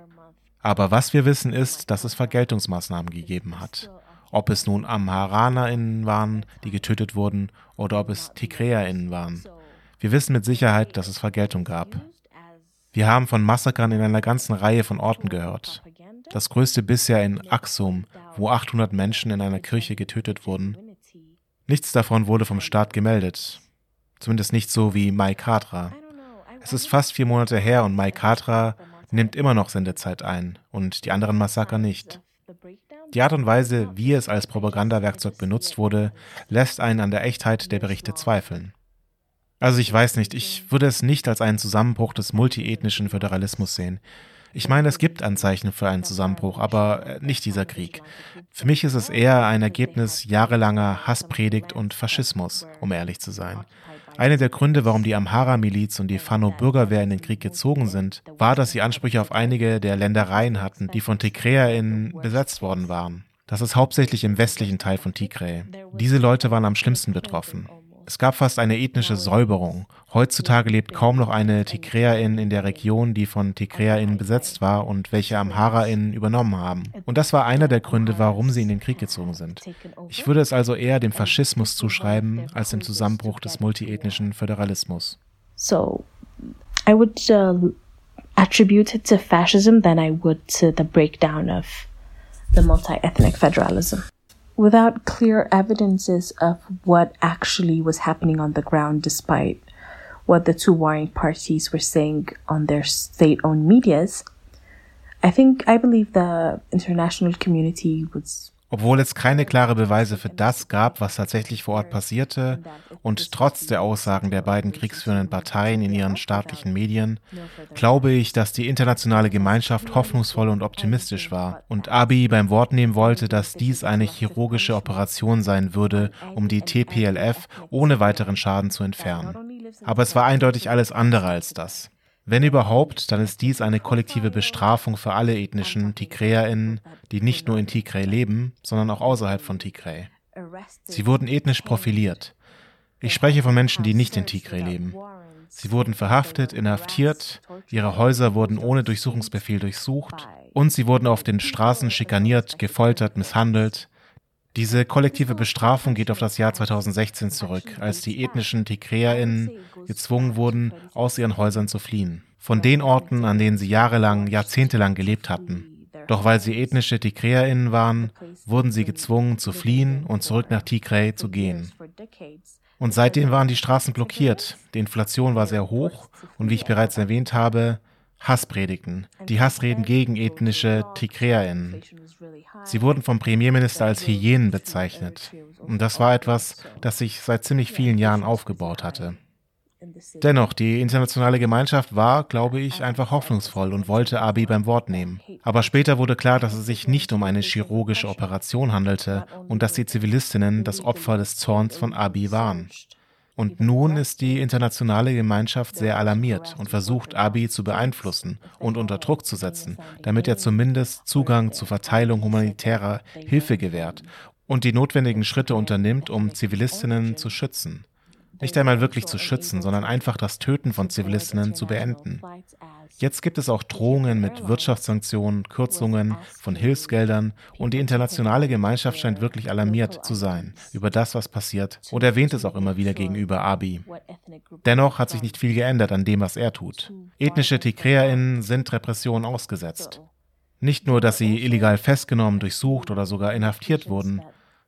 Aber 0.60 0.92
was 0.92 1.14
wir 1.14 1.26
wissen 1.26 1.52
ist, 1.52 1.90
dass 1.90 2.04
es 2.04 2.14
Vergeltungsmaßnahmen 2.14 3.10
gegeben 3.10 3.60
hat. 3.60 3.90
Ob 4.32 4.50
es 4.50 4.68
nun 4.68 4.86
AmharanerInnen 4.86 6.06
waren, 6.06 6.46
die 6.64 6.72
getötet 6.72 7.16
wurden, 7.16 7.52
oder 7.78 8.00
ob 8.00 8.10
es 8.10 8.34
TigräerInnen 8.36 9.10
waren. 9.10 9.44
Wir 10.00 10.12
wissen 10.12 10.34
mit 10.34 10.46
Sicherheit, 10.46 10.98
dass 10.98 11.08
es 11.08 11.18
Vergeltung 11.18 11.64
gab. 11.64 11.96
Wir 12.94 13.08
haben 13.08 13.28
von 13.28 13.42
Massakern 13.42 13.92
in 13.92 14.02
einer 14.02 14.22
ganzen 14.22 14.54
Reihe 14.54 14.84
von 14.84 15.00
Orten 15.00 15.30
gehört. 15.30 15.84
Das 16.30 16.50
größte 16.50 16.82
bisher 16.84 17.24
in 17.24 17.46
Aksum, 17.50 18.06
wo 18.38 18.50
800 18.50 18.94
Menschen 18.94 19.32
in 19.32 19.42
einer 19.42 19.60
Kirche 19.60 19.96
getötet 19.96 20.46
wurden. 20.46 20.78
Nichts 21.68 21.92
davon 21.92 22.28
wurde 22.28 22.46
vom 22.46 22.62
Staat 22.62 22.94
gemeldet. 22.94 23.60
Zumindest 24.20 24.54
nicht 24.54 24.72
so 24.72 24.94
wie 24.94 25.12
Mai 25.12 25.34
Kadra. 25.34 25.94
Es 26.62 26.74
ist 26.74 26.88
fast 26.88 27.14
vier 27.14 27.26
Monate 27.26 27.60
her 27.60 27.84
und 27.84 27.96
Mai 27.96 28.12
Kadra 28.12 28.76
nimmt 29.12 29.36
immer 29.36 29.54
noch 29.54 29.70
Sendezeit 29.70 30.24
ein 30.24 30.60
und 30.72 31.06
die 31.06 31.12
anderen 31.12 31.38
Massaker 31.38 31.78
nicht. 31.78 32.22
Die 33.14 33.22
Art 33.22 33.34
und 33.34 33.46
Weise, 33.46 33.90
wie 33.96 34.14
es 34.14 34.30
als 34.30 34.48
Propagandawerkzeug 34.48 35.38
benutzt 35.38 35.78
wurde, 35.78 36.12
lässt 36.50 36.80
einen 36.80 37.00
an 37.00 37.12
der 37.12 37.24
Echtheit 37.24 37.72
der 37.72 37.80
Berichte 37.80 38.14
zweifeln. 38.14 38.74
Also 39.60 39.80
ich 39.80 39.92
weiß 39.92 40.18
nicht, 40.18 40.34
ich 40.34 40.72
würde 40.72 40.86
es 40.86 41.02
nicht 41.02 41.28
als 41.28 41.42
einen 41.42 41.58
Zusammenbruch 41.58 42.14
des 42.14 42.34
multiethnischen 42.34 43.10
Föderalismus 43.10 43.76
sehen. 43.76 44.00
Ich 44.58 44.70
meine, 44.70 44.88
es 44.88 45.00
gibt 45.00 45.22
Anzeichen 45.22 45.74
für 45.74 45.90
einen 45.90 46.06
Zusammenbruch, 46.06 46.60
aber 46.60 47.06
äh, 47.06 47.20
nicht 47.20 47.44
dieser 47.44 47.66
Krieg. 47.66 48.02
Für 48.52 48.66
mich 48.66 48.86
ist 48.86 48.94
es 48.94 49.10
eher 49.10 49.46
ein 49.46 49.62
Ergebnis 49.62 50.24
jahrelanger 50.24 51.06
Hasspredigt 51.06 51.74
und 51.74 51.94
Faschismus, 51.94 52.66
um 52.80 52.94
ehrlich 52.94 53.20
zu 53.20 53.32
sein. 53.32 53.66
Einer 54.16 54.38
der 54.38 54.48
Gründe, 54.48 54.86
warum 54.86 55.04
die 55.04 55.14
Amhara-Miliz 55.14 56.00
und 56.00 56.08
die 56.08 56.20
Fano-Bürgerwehr 56.20 57.04
in 57.04 57.10
den 57.10 57.20
Krieg 57.20 57.42
gezogen 57.42 57.88
sind, 57.88 58.24
war, 58.38 58.56
dass 58.56 58.72
sie 58.72 58.82
Ansprüche 58.82 59.20
auf 59.20 59.34
einige 59.34 59.82
der 59.82 59.98
Ländereien 59.98 60.62
hatten, 60.62 60.88
die 60.88 61.02
von 61.02 61.20
TigräerInnen 61.20 62.14
besetzt 62.22 62.62
worden 62.62 62.88
waren. 62.88 63.26
Das 63.48 63.60
ist 63.60 63.76
hauptsächlich 63.76 64.24
im 64.24 64.38
westlichen 64.38 64.80
Teil 64.80 64.98
von 64.98 65.14
Tigray. 65.14 65.66
Diese 65.92 66.18
Leute 66.18 66.50
waren 66.50 66.64
am 66.64 66.76
schlimmsten 66.76 67.12
betroffen. 67.12 67.68
Es 68.06 68.20
gab 68.20 68.36
fast 68.36 68.60
eine 68.60 68.78
ethnische 68.78 69.18
Säuberung. 69.18 69.88
Heutzutage 70.16 70.70
lebt 70.70 70.94
kaum 70.94 71.18
noch 71.18 71.28
eine 71.28 71.66
Tigräerin 71.66 72.38
in 72.38 72.50
der 72.50 72.64
Region, 72.64 73.14
die 73.14 73.26
von 73.26 73.54
Tigräerinnen 73.54 74.18
besetzt 74.18 74.62
war 74.62 74.88
und 74.88 75.12
welche 75.12 75.38
AmharaInnen 75.38 76.14
übernommen 76.14 76.56
haben. 76.56 76.84
Und 77.04 77.18
das 77.18 77.34
war 77.34 77.46
einer 77.46 77.68
der 77.68 77.82
Gründe, 77.82 78.18
warum 78.18 78.50
sie 78.50 78.62
in 78.62 78.70
den 78.70 78.80
Krieg 78.80 78.98
gezogen 78.98 79.34
sind. 79.34 79.62
Ich 80.08 80.26
würde 80.26 80.40
es 80.40 80.54
also 80.54 80.74
eher 80.74 81.02
dem 81.02 81.12
Faschismus 81.12 81.76
zuschreiben, 81.76 82.48
als 82.54 82.70
dem 82.70 82.80
Zusammenbruch 82.80 83.42
des 83.42 83.60
multiethnischen 83.60 84.32
Föderalismus. 84.32 85.20
So, 85.58 86.06
I 86.88 86.94
would 86.94 87.20
uh, 87.30 87.74
attribute 88.36 88.96
it 88.96 89.06
to 89.10 89.18
fascism 89.18 89.82
than 89.82 90.00
I 90.00 90.18
would 90.24 90.40
to 90.60 90.72
the 90.72 90.86
breakdown 90.86 91.50
of 91.50 91.66
the 92.54 92.62
multi-ethnic 92.62 93.36
federalism. 93.36 94.02
without 94.58 95.04
clear 95.06 95.48
evidences 95.52 96.32
of 96.40 96.60
what 96.86 97.14
actually 97.22 97.82
was 97.82 98.00
happening 98.00 98.40
on 98.40 98.54
the 98.54 98.62
ground, 98.62 99.02
despite 99.02 99.62
what 100.26 100.46
the 100.46 100.54
two 100.54 100.74
warring 100.74 101.08
parties 101.10 101.72
were 101.72 101.80
saying 101.80 102.30
on 102.48 102.66
their 102.66 102.84
state 102.84 103.40
owned 103.44 103.68
medias, 103.68 104.24
I 105.22 105.32
think, 105.32 105.64
I 105.68 105.78
believe 105.78 106.14
the 106.14 106.62
international 106.72 107.34
community 107.34 108.06
was 108.14 108.52
Obwohl 108.70 109.00
es 109.00 109.14
keine 109.16 109.46
klare 109.46 109.76
Beweise 109.76 110.18
für 110.18 110.30
das 110.30 110.68
gab, 110.68 111.00
was 111.00 111.16
tatsächlich 111.16 111.64
vor 111.64 111.76
Ort 111.76 111.90
passierte, 111.92 112.64
und 113.04 113.32
trotz 113.32 113.68
der 113.68 113.82
Aussagen 113.82 114.32
der 114.32 114.42
beiden 114.42 114.72
kriegsführenden 114.72 115.30
Parteien 115.30 115.82
in 115.82 115.94
ihren 115.94 116.18
staatlichen 116.18 116.74
Medien, 116.74 117.20
glaube 117.74 118.12
ich, 118.12 118.34
dass 118.34 118.54
die 118.54 118.68
internationale 118.68 119.30
Gemeinschaft 119.30 119.94
hoffnungsvoll 119.94 120.50
und 120.50 120.64
optimistisch 120.64 121.32
war 121.32 121.64
und 121.68 121.90
Abiy 121.90 122.28
beim 122.28 122.50
Wort 122.50 122.74
nehmen 122.74 122.96
wollte, 122.96 123.28
dass 123.28 123.54
dies 123.54 123.84
eine 123.84 124.06
chirurgische 124.06 124.76
Operation 124.76 125.44
sein 125.44 125.76
würde, 125.76 126.12
um 126.34 126.48
die 126.48 126.62
TPLF 126.62 127.48
ohne 127.70 128.00
weiteren 128.00 128.36
Schaden 128.36 128.72
zu 128.72 128.84
entfernen. 128.84 129.36
Aber 129.84 130.04
es 130.04 130.16
war 130.16 130.26
eindeutig 130.26 130.70
alles 130.70 130.92
andere 130.92 131.28
als 131.28 131.54
das. 131.54 131.92
Wenn 132.26 132.42
überhaupt, 132.42 133.12
dann 133.12 133.22
ist 133.22 133.42
dies 133.42 133.62
eine 133.62 133.80
kollektive 133.80 134.32
Bestrafung 134.32 134.98
für 134.98 135.14
alle 135.14 135.38
ethnischen 135.38 135.94
TigräerInnen, 135.94 136.82
die 137.12 137.22
nicht 137.22 137.48
nur 137.48 137.60
in 137.60 137.68
Tigray 137.68 138.06
leben, 138.06 138.54
sondern 138.64 138.90
auch 138.90 139.02
außerhalb 139.02 139.42
von 139.42 139.60
Tigray. 139.60 140.08
Sie 140.86 141.06
wurden 141.06 141.28
ethnisch 141.28 141.62
profiliert. 141.62 142.34
Ich 143.00 143.14
spreche 143.14 143.44
von 143.44 143.54
Menschen, 143.54 143.84
die 143.84 143.94
nicht 143.94 144.18
in 144.18 144.26
Tigray 144.26 144.64
leben. 144.64 144.96
Sie 145.50 145.72
wurden 145.72 145.94
verhaftet, 145.94 146.52
inhaftiert, 146.52 147.42
ihre 147.70 147.96
Häuser 147.96 148.34
wurden 148.34 148.58
ohne 148.58 148.84
Durchsuchungsbefehl 148.84 149.60
durchsucht 149.60 150.28
und 150.52 150.72
sie 150.72 150.88
wurden 150.88 151.06
auf 151.06 151.22
den 151.22 151.40
Straßen 151.40 151.92
schikaniert, 151.92 152.58
gefoltert, 152.58 153.18
misshandelt, 153.18 153.88
diese 154.56 154.86
kollektive 154.86 155.36
Bestrafung 155.36 155.96
geht 155.96 156.10
auf 156.12 156.20
das 156.20 156.38
Jahr 156.38 156.54
2016 156.54 157.32
zurück, 157.32 157.78
als 157.80 158.02
die 158.02 158.24
ethnischen 158.24 158.66
TigräerInnen 158.66 159.52
gezwungen 159.88 160.36
wurden, 160.36 160.74
aus 160.94 161.18
ihren 161.18 161.38
Häusern 161.38 161.68
zu 161.68 161.80
fliehen. 161.80 162.24
Von 162.38 162.62
den 162.62 162.82
Orten, 162.82 163.26
an 163.26 163.38
denen 163.38 163.58
sie 163.58 163.68
jahrelang, 163.68 164.28
jahrzehntelang 164.28 164.96
gelebt 164.96 165.30
hatten. 165.30 165.88
Doch 166.08 166.24
weil 166.24 166.40
sie 166.40 166.62
ethnische 166.62 167.00
TigräerInnen 167.00 167.72
waren, 167.72 168.12
wurden 168.46 168.72
sie 168.72 168.86
gezwungen 168.86 169.40
zu 169.40 169.52
fliehen 169.52 170.06
und 170.06 170.24
zurück 170.24 170.48
nach 170.50 170.62
Tigray 170.62 171.16
zu 171.16 171.30
gehen. 171.30 171.72
Und 172.78 172.94
seitdem 172.94 173.32
waren 173.32 173.48
die 173.48 173.56
Straßen 173.56 173.94
blockiert, 173.94 174.58
die 174.74 174.80
Inflation 174.80 175.36
war 175.36 175.48
sehr 175.48 175.70
hoch 175.70 176.10
und 176.38 176.50
wie 176.50 176.56
ich 176.56 176.66
bereits 176.66 176.98
erwähnt 176.98 177.34
habe, 177.34 177.80
Hasspredigten, 178.20 179.08
die 179.28 179.40
Hassreden 179.40 179.84
gegen 179.84 180.16
ethnische 180.16 180.84
TigräerInnen. 180.96 181.82
Sie 182.64 182.82
wurden 182.82 183.04
vom 183.04 183.20
Premierminister 183.20 183.86
als 183.86 184.08
Hyänen 184.08 184.52
bezeichnet. 184.52 185.32
Und 185.60 185.82
das 185.82 186.00
war 186.00 186.14
etwas, 186.14 186.64
das 186.82 186.98
sich 186.98 187.22
seit 187.22 187.44
ziemlich 187.44 187.72
vielen 187.72 187.98
Jahren 187.98 188.24
aufgebaut 188.24 188.84
hatte. 188.84 189.18
Dennoch, 190.16 190.54
die 190.54 190.82
internationale 190.82 191.38
Gemeinschaft 191.40 191.96
war, 191.96 192.24
glaube 192.24 192.60
ich, 192.60 192.82
einfach 192.82 193.12
hoffnungsvoll 193.12 193.74
und 193.74 193.88
wollte 193.88 194.22
Abi 194.22 194.46
beim 194.46 194.66
Wort 194.66 194.90
nehmen. 194.90 195.22
Aber 195.44 195.64
später 195.64 195.98
wurde 195.98 196.16
klar, 196.16 196.40
dass 196.40 196.54
es 196.54 196.66
sich 196.66 196.88
nicht 196.88 197.14
um 197.14 197.24
eine 197.24 197.42
chirurgische 197.42 198.08
Operation 198.08 198.72
handelte 198.72 199.26
und 199.48 199.62
dass 199.62 199.74
die 199.74 199.86
Zivilistinnen 199.86 200.64
das 200.64 200.84
Opfer 200.84 201.18
des 201.18 201.36
Zorns 201.38 201.78
von 201.78 201.94
Abi 201.94 202.32
waren. 202.32 202.70
Und 203.36 203.60
nun 203.60 203.98
ist 203.98 204.22
die 204.22 204.40
internationale 204.40 205.14
Gemeinschaft 205.14 205.76
sehr 205.76 205.98
alarmiert 205.98 206.56
und 206.58 206.70
versucht, 206.70 207.16
Abiy 207.16 207.50
zu 207.50 207.64
beeinflussen 207.64 208.40
und 208.60 208.78
unter 208.78 208.98
Druck 208.98 209.26
zu 209.26 209.36
setzen, 209.36 209.78
damit 210.02 210.28
er 210.28 210.38
zumindest 210.38 211.08
Zugang 211.08 211.52
zur 211.52 211.68
Verteilung 211.68 212.24
humanitärer 212.24 213.02
Hilfe 213.14 213.58
gewährt 213.58 214.04
und 214.48 214.64
die 214.64 214.74
notwendigen 214.74 215.24
Schritte 215.24 215.56
unternimmt, 215.56 216.10
um 216.10 216.34
Zivilistinnen 216.34 217.18
zu 217.18 217.30
schützen. 217.30 217.84
Nicht 218.42 218.58
einmal 218.58 218.82
wirklich 218.82 219.06
zu 219.06 219.18
schützen, 219.18 219.62
sondern 219.62 219.84
einfach 219.84 220.18
das 220.18 220.40
Töten 220.40 220.74
von 220.74 220.90
Zivilistinnen 220.90 221.56
zu 221.56 221.66
beenden. 221.66 222.22
Jetzt 222.98 223.22
gibt 223.22 223.38
es 223.38 223.50
auch 223.50 223.64
Drohungen 223.64 224.22
mit 224.22 224.48
Wirtschaftssanktionen, 224.48 225.44
Kürzungen 225.50 226.16
von 226.40 226.56
Hilfsgeldern 226.56 227.34
und 227.58 227.74
die 227.74 227.80
internationale 227.80 228.48
Gemeinschaft 228.48 229.00
scheint 229.00 229.22
wirklich 229.22 229.50
alarmiert 229.50 230.06
zu 230.06 230.16
sein 230.16 230.54
über 230.72 230.90
das, 230.90 231.16
was 231.16 231.28
passiert 231.28 231.80
und 231.92 232.04
erwähnt 232.04 232.34
es 232.34 232.46
auch 232.46 232.56
immer 232.56 232.78
wieder 232.78 232.94
gegenüber 232.94 233.42
Abi. 233.42 233.84
Dennoch 234.66 235.00
hat 235.00 235.10
sich 235.10 235.22
nicht 235.22 235.38
viel 235.38 235.54
geändert 235.54 235.92
an 235.92 236.06
dem, 236.06 236.22
was 236.22 236.38
er 236.38 236.54
tut. 236.54 236.94
Ethnische 237.20 237.60
TigräerInnen 237.60 238.42
sind 238.42 238.72
Repressionen 238.72 239.26
ausgesetzt. 239.26 240.02
Nicht 240.62 240.88
nur, 240.88 241.02
dass 241.02 241.18
sie 241.18 241.44
illegal 241.44 241.78
festgenommen, 241.78 242.40
durchsucht 242.40 242.90
oder 242.92 243.06
sogar 243.06 243.34
inhaftiert 243.34 243.90
wurden, 243.90 244.22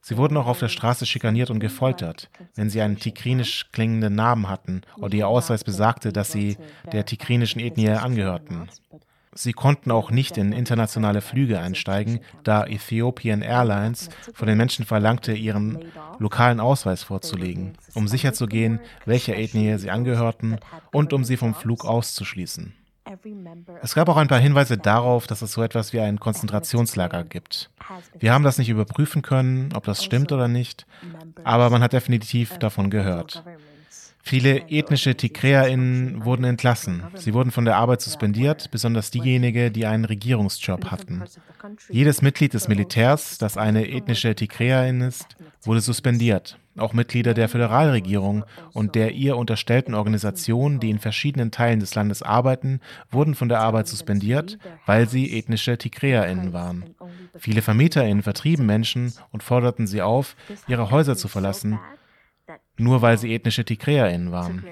Sie 0.08 0.16
wurden 0.16 0.38
auch 0.38 0.48
auf 0.48 0.60
der 0.60 0.70
Straße 0.70 1.06
schikaniert 1.06 1.50
und 1.50 1.60
gefoltert, 1.60 2.30
wenn 2.56 2.70
sie 2.70 2.80
einen 2.80 2.98
tigrinisch 2.98 3.74
klingenden 3.74 4.16
Namen 4.16 4.48
hatten 4.48 4.84
oder 4.96 5.14
ihr 5.14 5.28
Ausweis 5.28 5.66
besagte, 5.66 6.14
dass 6.14 6.32
sie 6.32 6.56
der 6.94 7.06
tigrinischen 7.06 7.60
Ethnie 7.60 7.90
angehörten. 7.90 8.70
Sie 9.34 9.52
konnten 9.52 9.92
auch 9.92 10.10
nicht 10.10 10.38
in 10.38 10.54
internationale 10.54 11.20
Flüge 11.20 11.60
einsteigen, 11.60 12.22
da 12.46 12.66
Ethiopian 12.66 13.42
Airlines 13.42 14.08
von 14.34 14.48
den 14.48 14.58
Menschen 14.58 14.86
verlangte, 14.86 15.34
ihren 15.34 15.84
lokalen 16.20 16.62
Ausweis 16.62 17.04
vorzulegen, 17.04 17.74
um 17.94 18.08
sicherzugehen, 18.08 18.80
welcher 19.04 19.36
Ethnie 19.36 19.78
sie 19.78 19.92
angehörten 19.92 20.58
und 20.94 21.12
um 21.12 21.26
sie 21.26 21.36
vom 21.36 21.54
Flug 21.54 21.84
auszuschließen. 21.84 22.74
Es 23.82 23.96
gab 23.96 24.10
auch 24.10 24.18
ein 24.18 24.28
paar 24.28 24.40
Hinweise 24.40 24.78
darauf, 24.78 25.28
dass 25.28 25.42
es 25.42 25.54
so 25.54 25.64
etwas 25.64 25.94
wie 25.94 26.00
ein 26.00 26.20
Konzentrationslager 26.20 27.24
gibt. 27.24 27.70
Wir 28.20 28.34
haben 28.34 28.44
das 28.44 28.58
nicht 28.58 28.70
überprüfen 28.70 29.22
können, 29.22 29.70
ob 29.74 29.86
das 29.86 30.04
stimmt 30.04 30.32
oder 30.32 30.48
nicht, 30.48 30.86
aber 31.44 31.70
man 31.70 31.82
hat 31.82 31.94
definitiv 31.94 32.58
davon 32.58 32.90
gehört. 32.90 33.44
Viele 34.28 34.68
ethnische 34.70 35.16
TigräerInnen 35.16 36.26
wurden 36.26 36.44
entlassen. 36.44 37.02
Sie 37.16 37.34
wurden 37.34 37.52
von 37.52 37.64
der 37.64 37.78
Arbeit 37.78 38.02
suspendiert, 38.02 38.70
besonders 38.72 39.10
diejenigen, 39.10 39.72
die 39.72 39.86
einen 39.86 40.04
Regierungsjob 40.04 40.92
hatten. 40.92 41.24
Jedes 41.90 42.22
Mitglied 42.22 42.54
des 42.54 42.68
Militärs, 42.68 43.38
das 43.38 43.56
eine 43.56 43.90
ethnische 43.90 44.36
Tigräerin 44.36 45.00
ist, 45.00 45.38
wurde 45.64 45.80
suspendiert. 45.80 46.58
Auch 46.78 46.94
Mitglieder 46.94 47.34
der 47.34 47.50
Föderalregierung 47.50 48.46
und 48.74 48.96
der 48.96 49.12
ihr 49.14 49.38
unterstellten 49.38 49.96
Organisationen, 49.96 50.80
die 50.80 50.90
in 50.90 51.00
verschiedenen 51.00 51.52
Teilen 51.52 51.80
des 51.80 51.96
Landes 51.96 52.22
arbeiten, 52.22 52.80
wurden 53.10 53.36
von 53.36 53.50
der 53.50 53.62
Arbeit 53.62 53.88
suspendiert, 53.88 54.58
weil 54.86 55.10
sie 55.10 55.38
ethnische 55.38 55.78
TigräerInnen 55.78 56.54
waren. 56.54 56.96
Viele 57.38 57.62
VermieterInnen 57.62 58.24
vertrieben 58.24 58.66
Menschen 58.66 59.14
und 59.32 59.44
forderten 59.44 59.88
sie 59.88 60.02
auf, 60.02 60.36
ihre 60.68 60.92
Häuser 60.92 61.16
zu 61.16 61.28
verlassen, 61.28 61.80
nur 62.78 63.02
weil 63.02 63.18
sie 63.18 63.34
ethnische 63.34 63.66
TigräerInnen 63.66 64.32
waren. 64.32 64.64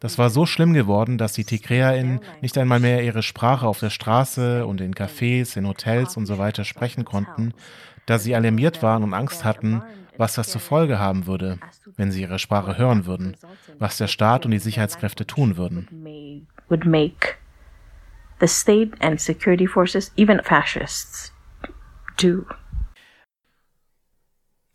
Das 0.00 0.18
war 0.18 0.30
so 0.30 0.46
schlimm 0.46 0.72
geworden, 0.72 1.18
dass 1.18 1.32
die 1.32 1.44
TigräerInnen 1.44 2.20
nicht 2.40 2.56
einmal 2.58 2.80
mehr 2.80 3.02
ihre 3.02 3.22
Sprache 3.22 3.66
auf 3.66 3.80
der 3.80 3.90
Straße 3.90 4.66
und 4.66 4.80
in 4.80 4.94
Cafés, 4.94 5.56
in 5.56 5.66
Hotels 5.66 6.16
und 6.16 6.26
so 6.26 6.38
weiter 6.38 6.64
sprechen 6.64 7.04
konnten, 7.04 7.52
da 8.06 8.18
sie 8.18 8.34
alarmiert 8.34 8.82
waren 8.82 9.02
und 9.02 9.14
Angst 9.14 9.44
hatten, 9.44 9.82
was 10.18 10.34
das 10.34 10.48
zur 10.48 10.60
Folge 10.60 10.98
haben 10.98 11.26
würde, 11.26 11.58
wenn 11.96 12.10
sie 12.10 12.22
ihre 12.22 12.38
Sprache 12.38 12.76
hören 12.76 13.06
würden, 13.06 13.36
was 13.78 13.96
der 13.96 14.08
Staat 14.08 14.44
und 14.44 14.50
die 14.50 14.58
Sicherheitskräfte 14.58 15.26
tun 15.26 15.56
würden. 15.56 16.46
Would 16.68 16.84
make 16.84 17.36
the 18.40 18.46
state 18.46 18.92
and 19.00 19.20
security 19.20 19.66
forces, 19.66 20.12
even 20.16 20.42
fascists, 20.42 21.32
do. 22.20 22.44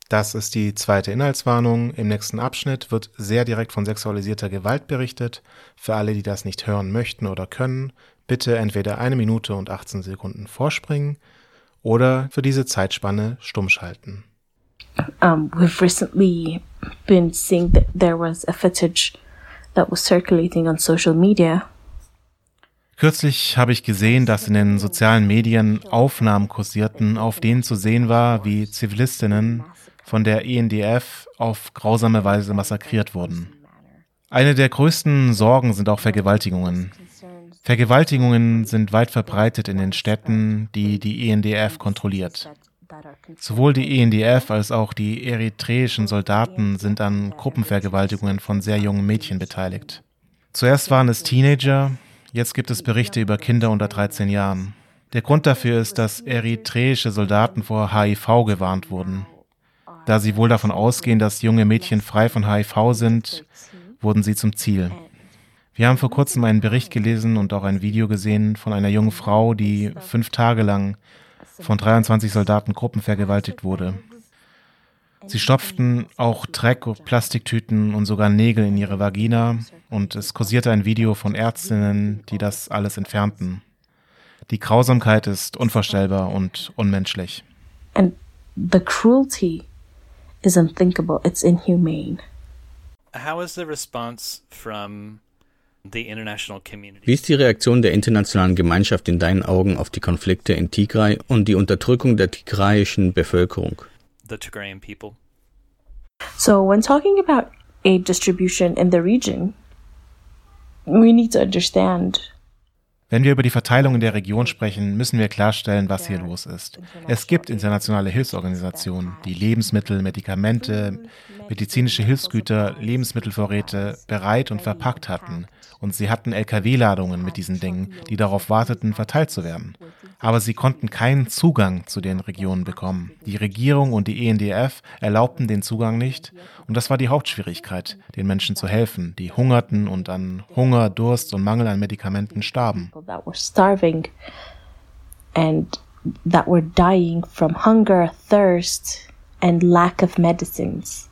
Das 0.10 0.36
ist 0.36 0.54
die 0.54 0.76
zweite 0.76 1.12
Inhaltswarnung. 1.12 1.92
Im 1.92 2.08
nächsten 2.08 2.40
Abschnitt 2.40 2.92
wird 2.92 3.10
sehr 3.18 3.46
direkt 3.46 3.72
von 3.72 3.86
sexualisierter 3.86 4.50
Gewalt 4.50 4.88
berichtet. 4.88 5.42
Für 5.76 5.96
alle, 5.96 6.14
die 6.14 6.24
das 6.24 6.46
nicht 6.46 6.68
hören 6.68 6.92
möchten 6.92 7.26
oder 7.26 7.48
können, 7.48 7.94
bitte 8.28 8.58
entweder 8.58 9.00
eine 9.00 9.16
Minute 9.16 9.56
und 9.56 9.70
18 9.70 10.04
Sekunden 10.04 10.48
vorspringen 10.48 11.18
oder 11.82 12.30
für 12.32 12.42
diese 12.42 12.66
Zeitspanne 12.66 13.38
stumm 13.40 13.70
schalten. 13.70 14.24
Um, 15.22 15.52
we've 15.56 15.82
recently 15.82 16.62
been 17.08 17.34
seeing 17.34 17.72
that 17.72 17.86
there 17.96 18.18
was 18.18 18.46
a 18.48 18.54
footage 18.54 19.14
that 19.74 19.90
was 19.90 20.04
circulating 20.04 20.68
on 20.68 20.78
social 20.78 21.16
media 21.16 21.68
Kürzlich 22.98 23.58
habe 23.58 23.72
ich 23.72 23.84
gesehen, 23.84 24.26
dass 24.26 24.48
in 24.48 24.54
den 24.54 24.80
sozialen 24.80 25.28
Medien 25.28 25.84
Aufnahmen 25.90 26.48
kursierten, 26.48 27.18
auf 27.18 27.40
denen 27.40 27.64
zu 27.64 27.76
sehen 27.76 28.08
war, 28.08 28.46
wie 28.46 28.70
Zivilistinnen 28.70 29.64
von 30.06 30.24
der 30.24 30.46
ENDF 30.46 31.28
auf 31.38 31.74
grausame 31.74 32.24
Weise 32.24 32.54
massakriert 32.54 33.16
wurden. 33.16 33.50
Eine 34.30 34.56
der 34.56 34.70
größten 34.70 35.34
Sorgen 35.34 35.74
sind 35.74 35.90
auch 35.90 36.00
Vergewaltigungen. 36.00 36.92
Vergewaltigungen 37.64 38.66
sind 38.66 38.94
weit 38.94 39.12
verbreitet 39.12 39.68
in 39.68 39.78
den 39.78 39.94
Städten, 39.94 40.70
die 40.76 41.00
die 41.00 41.30
ENDF 41.30 41.80
kontrolliert. 41.80 42.52
Sowohl 43.38 43.74
die 43.74 44.00
ENDF 44.00 44.52
als 44.52 44.72
auch 44.72 44.94
die 44.94 45.26
eritreischen 45.26 46.08
Soldaten 46.08 46.78
sind 46.78 47.02
an 47.02 47.32
Gruppenvergewaltigungen 47.32 48.40
von 48.40 48.62
sehr 48.62 48.78
jungen 48.78 49.06
Mädchen 49.06 49.40
beteiligt. 49.40 50.04
Zuerst 50.54 50.92
waren 50.92 51.10
es 51.10 51.24
Teenager, 51.24 51.92
jetzt 52.32 52.54
gibt 52.54 52.70
es 52.70 52.84
Berichte 52.84 53.22
über 53.22 53.38
Kinder 53.38 53.72
unter 53.72 53.88
13 53.88 54.30
Jahren. 54.30 54.74
Der 55.14 55.22
Grund 55.22 55.46
dafür 55.46 55.80
ist, 55.80 55.98
dass 55.98 56.22
eritreische 56.22 57.12
Soldaten 57.12 57.64
vor 57.64 57.94
HIV 57.94 58.46
gewarnt 58.46 58.90
wurden. 58.90 59.26
Da 60.06 60.20
sie 60.20 60.36
wohl 60.36 60.50
davon 60.50 60.72
ausgehen, 60.72 61.20
dass 61.20 61.42
junge 61.42 61.66
Mädchen 61.66 62.02
frei 62.02 62.30
von 62.30 62.52
HIV 62.52 62.94
sind, 62.94 63.46
wurden 64.02 64.24
sie 64.24 64.36
zum 64.36 64.56
Ziel. 64.56 64.92
Wir 65.76 65.88
haben 65.88 65.98
vor 65.98 66.12
kurzem 66.12 66.44
einen 66.44 66.62
Bericht 66.62 66.92
gelesen 66.92 67.38
und 67.38 67.54
auch 67.54 67.64
ein 67.64 67.82
Video 67.82 68.08
gesehen 68.08 68.56
von 68.56 68.74
einer 68.74 68.90
jungen 68.90 69.12
Frau, 69.12 69.54
die 69.54 69.92
fünf 70.00 70.30
Tage 70.30 70.62
lang 70.62 70.98
von 71.60 71.78
23 71.78 72.32
Soldaten 72.32 72.74
gruppenvergewaltigt 72.74 73.64
wurde. 73.64 73.94
Sie 75.26 75.40
stopften 75.40 76.08
auch 76.18 76.46
Dreck, 76.46 76.86
Plastiktüten 77.06 77.96
und 77.96 78.06
sogar 78.06 78.30
Nägel 78.30 78.66
in 78.66 78.76
ihre 78.78 79.00
Vagina 79.00 79.58
und 79.90 80.16
es 80.16 80.34
kursierte 80.34 80.72
ein 80.72 80.84
Video 80.84 81.14
von 81.14 81.34
Ärztinnen, 81.34 82.24
die 82.30 82.38
das 82.38 82.68
alles 82.70 82.98
entfernten. 82.98 83.62
Die 84.52 84.60
Grausamkeit 84.60 85.28
ist 85.28 85.56
unvorstellbar 85.56 86.30
und 86.30 86.74
unmenschlich. 86.76 87.44
and 87.96 88.14
the 88.56 88.80
cruelty 88.80 89.64
is 90.42 90.58
unthinkable 90.58 91.20
it's 91.24 91.44
inhumane 91.44 92.18
How 93.16 93.42
is 93.44 93.54
the 93.54 93.62
response 93.64 94.42
from? 94.50 95.20
Wie 95.86 97.14
ist 97.14 97.28
die 97.28 97.34
Reaktion 97.34 97.82
der 97.82 97.92
internationalen 97.92 98.56
Gemeinschaft 98.56 99.10
in 99.10 99.20
deinen 99.20 99.44
Augen 99.44 99.76
auf 99.76 99.90
die 99.90 100.00
Konflikte 100.00 100.54
in 100.54 100.72
Tigray 100.72 101.20
und 101.28 101.50
die 101.50 101.56
Unterdrückung 101.56 102.16
der 102.16 102.32
tigrayischen 102.32 103.12
Bevölkerung? 103.12 103.82
The 104.30 104.38
Tigrayan 104.38 104.80
people. 104.80 105.12
so 106.38 106.66
when 106.66 106.80
talking 106.80 107.20
about 107.20 107.50
aid 107.84 108.08
distribution 108.08 108.78
in 108.78 108.92
the 108.92 109.00
region 109.00 109.54
we 110.86 111.12
need 111.12 111.34
to 111.34 111.40
understand 111.40 112.34
Wenn 113.10 113.26
wir 113.26 113.34
über 113.34 113.44
die 113.44 113.50
Verteilung 113.50 113.94
in 113.94 114.00
der 114.00 114.16
Region 114.16 114.48
sprechen, 114.48 114.98
müssen 114.98 115.20
wir 115.20 115.28
klarstellen, 115.28 115.88
was 115.90 116.08
hier 116.08 116.18
los 116.18 116.48
ist. 116.48 116.80
Es 117.08 117.28
gibt 117.28 117.52
internationale 117.52 118.10
Hilfsorganisationen, 118.10 119.12
die 119.24 119.36
Lebensmittel, 119.36 120.02
Medikamente, 120.02 120.98
medizinische 121.48 122.02
Hilfsgüter, 122.02 122.76
Lebensmittelvorräte 122.80 124.00
bereit 124.08 124.50
und 124.50 124.64
verpackt 124.64 125.10
hatten. 125.10 125.46
Und 125.84 125.94
sie 125.94 126.10
hatten 126.10 126.32
Lkw-Ladungen 126.32 127.26
mit 127.26 127.36
diesen 127.36 127.60
Dingen, 127.60 127.92
die 128.10 128.16
darauf 128.16 128.50
warteten, 128.50 128.94
verteilt 128.94 129.30
zu 129.30 129.44
werden. 129.44 129.78
Aber 130.18 130.40
sie 130.40 130.54
konnten 130.54 130.90
keinen 130.90 131.28
Zugang 131.28 131.86
zu 131.88 132.00
den 132.00 132.22
Regionen 132.22 132.64
bekommen. 132.64 133.12
Die 133.26 133.36
Regierung 133.36 133.92
und 133.92 134.08
die 134.08 134.30
ENDF 134.30 134.82
erlaubten 135.02 135.46
den 135.46 135.62
Zugang 135.62 135.98
nicht. 135.98 136.32
Und 136.70 136.78
das 136.78 136.90
war 136.90 136.98
die 136.98 137.10
Hauptschwierigkeit, 137.10 137.98
den 138.16 138.28
Menschen 138.28 138.56
zu 138.56 138.66
helfen, 138.66 139.14
die 139.20 139.34
hungerten 139.34 139.90
und 139.90 140.08
an 140.08 140.44
Hunger, 140.56 140.90
Durst 140.90 141.34
und 141.34 141.44
Mangel 141.44 141.68
an 141.68 141.82
Medikamenten 141.82 142.44
starben. 142.44 142.94
and 145.36 145.80
that 146.26 146.48
were 146.48 146.62
dying 146.62 147.24
from 147.26 147.56
hunger 147.66 148.12
thirst 148.30 149.10
and 149.42 149.64
lack 149.64 150.04
of 150.04 150.18
medicines 150.18 151.10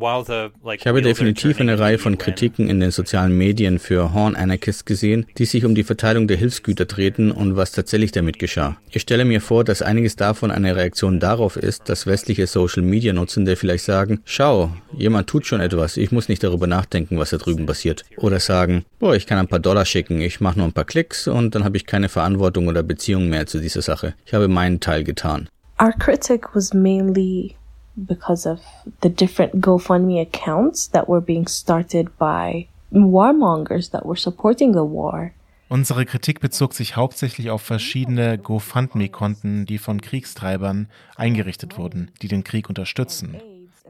Ich 0.00 0.86
habe 0.86 1.02
definitiv 1.02 1.60
eine 1.60 1.78
Reihe 1.78 1.98
von 1.98 2.18
Kritiken 2.18 2.68
in 2.68 2.80
den 2.80 2.90
sozialen 2.90 3.36
Medien 3.36 3.78
für 3.78 4.12
Horn 4.14 4.36
Anarchists 4.36 4.84
gesehen, 4.84 5.26
die 5.38 5.44
sich 5.44 5.64
um 5.64 5.74
die 5.74 5.82
Verteilung 5.82 6.28
der 6.28 6.36
Hilfsgüter 6.36 6.84
drehten 6.84 7.32
und 7.32 7.56
was 7.56 7.72
tatsächlich 7.72 8.12
damit 8.12 8.38
geschah. 8.38 8.76
Ich 8.90 9.02
stelle 9.02 9.24
mir 9.24 9.40
vor, 9.40 9.64
dass 9.64 9.82
einiges 9.82 10.16
davon 10.16 10.50
eine 10.50 10.76
Reaktion 10.76 11.20
darauf 11.20 11.56
ist, 11.56 11.88
dass 11.88 12.06
westliche 12.06 12.46
Social 12.46 12.82
Media 12.82 13.12
Nutzende 13.12 13.56
vielleicht 13.56 13.84
sagen, 13.84 14.20
schau, 14.24 14.70
jemand 14.96 15.28
tut 15.28 15.46
schon 15.46 15.60
etwas, 15.60 15.96
ich 15.96 16.12
muss 16.12 16.28
nicht 16.28 16.44
darüber 16.44 16.66
nachdenken, 16.66 17.18
was 17.18 17.30
da 17.30 17.38
drüben 17.38 17.66
passiert. 17.66 18.04
Oder 18.16 18.40
sagen, 18.40 18.84
boah, 18.98 19.14
ich 19.14 19.26
kann 19.26 19.38
ein 19.38 19.48
paar 19.48 19.58
Dollar 19.58 19.84
schicken, 19.84 20.20
ich 20.20 20.40
mache 20.40 20.58
nur 20.58 20.68
ein 20.68 20.72
paar 20.72 20.84
Klicks 20.84 21.26
und 21.26 21.54
dann 21.54 21.64
habe 21.64 21.76
ich 21.76 21.86
keine 21.86 22.08
Verantwortung 22.08 22.68
oder 22.68 22.82
Beziehung 22.82 23.28
mehr 23.28 23.46
zu 23.46 23.58
dieser 23.60 23.82
Sache. 23.82 24.14
Ich 24.26 24.34
habe 24.34 24.48
meinen 24.48 24.80
Teil 24.80 25.04
getan. 25.04 25.48
our 25.80 25.92
critic 25.92 26.54
was 26.54 26.74
mainly 26.74 27.56
because 28.06 28.48
of 28.48 28.60
the 29.02 29.08
different 29.08 29.60
GoFundMe 29.60 30.20
accounts 30.20 30.88
that 30.90 31.08
were 31.08 31.20
being 31.20 31.46
started 31.46 32.16
by 32.18 32.68
warmongers 32.90 33.90
that 33.90 34.04
were 34.04 34.16
supporting 34.16 34.72
the 34.72 34.84
war. 34.84 35.32
Unsere 35.70 36.06
Kritik 36.06 36.40
bezog 36.40 36.72
sich 36.72 36.96
hauptsächlich 36.96 37.50
auf 37.50 37.60
verschiedene 37.60 38.38
GoFundMe-Konten, 38.38 39.66
die 39.66 39.76
von 39.76 40.00
Kriegstreibern 40.00 40.88
eingerichtet 41.16 41.76
wurden, 41.76 42.10
die 42.22 42.28
den 42.28 42.42
Krieg 42.42 42.70
unterstützen. 42.70 43.36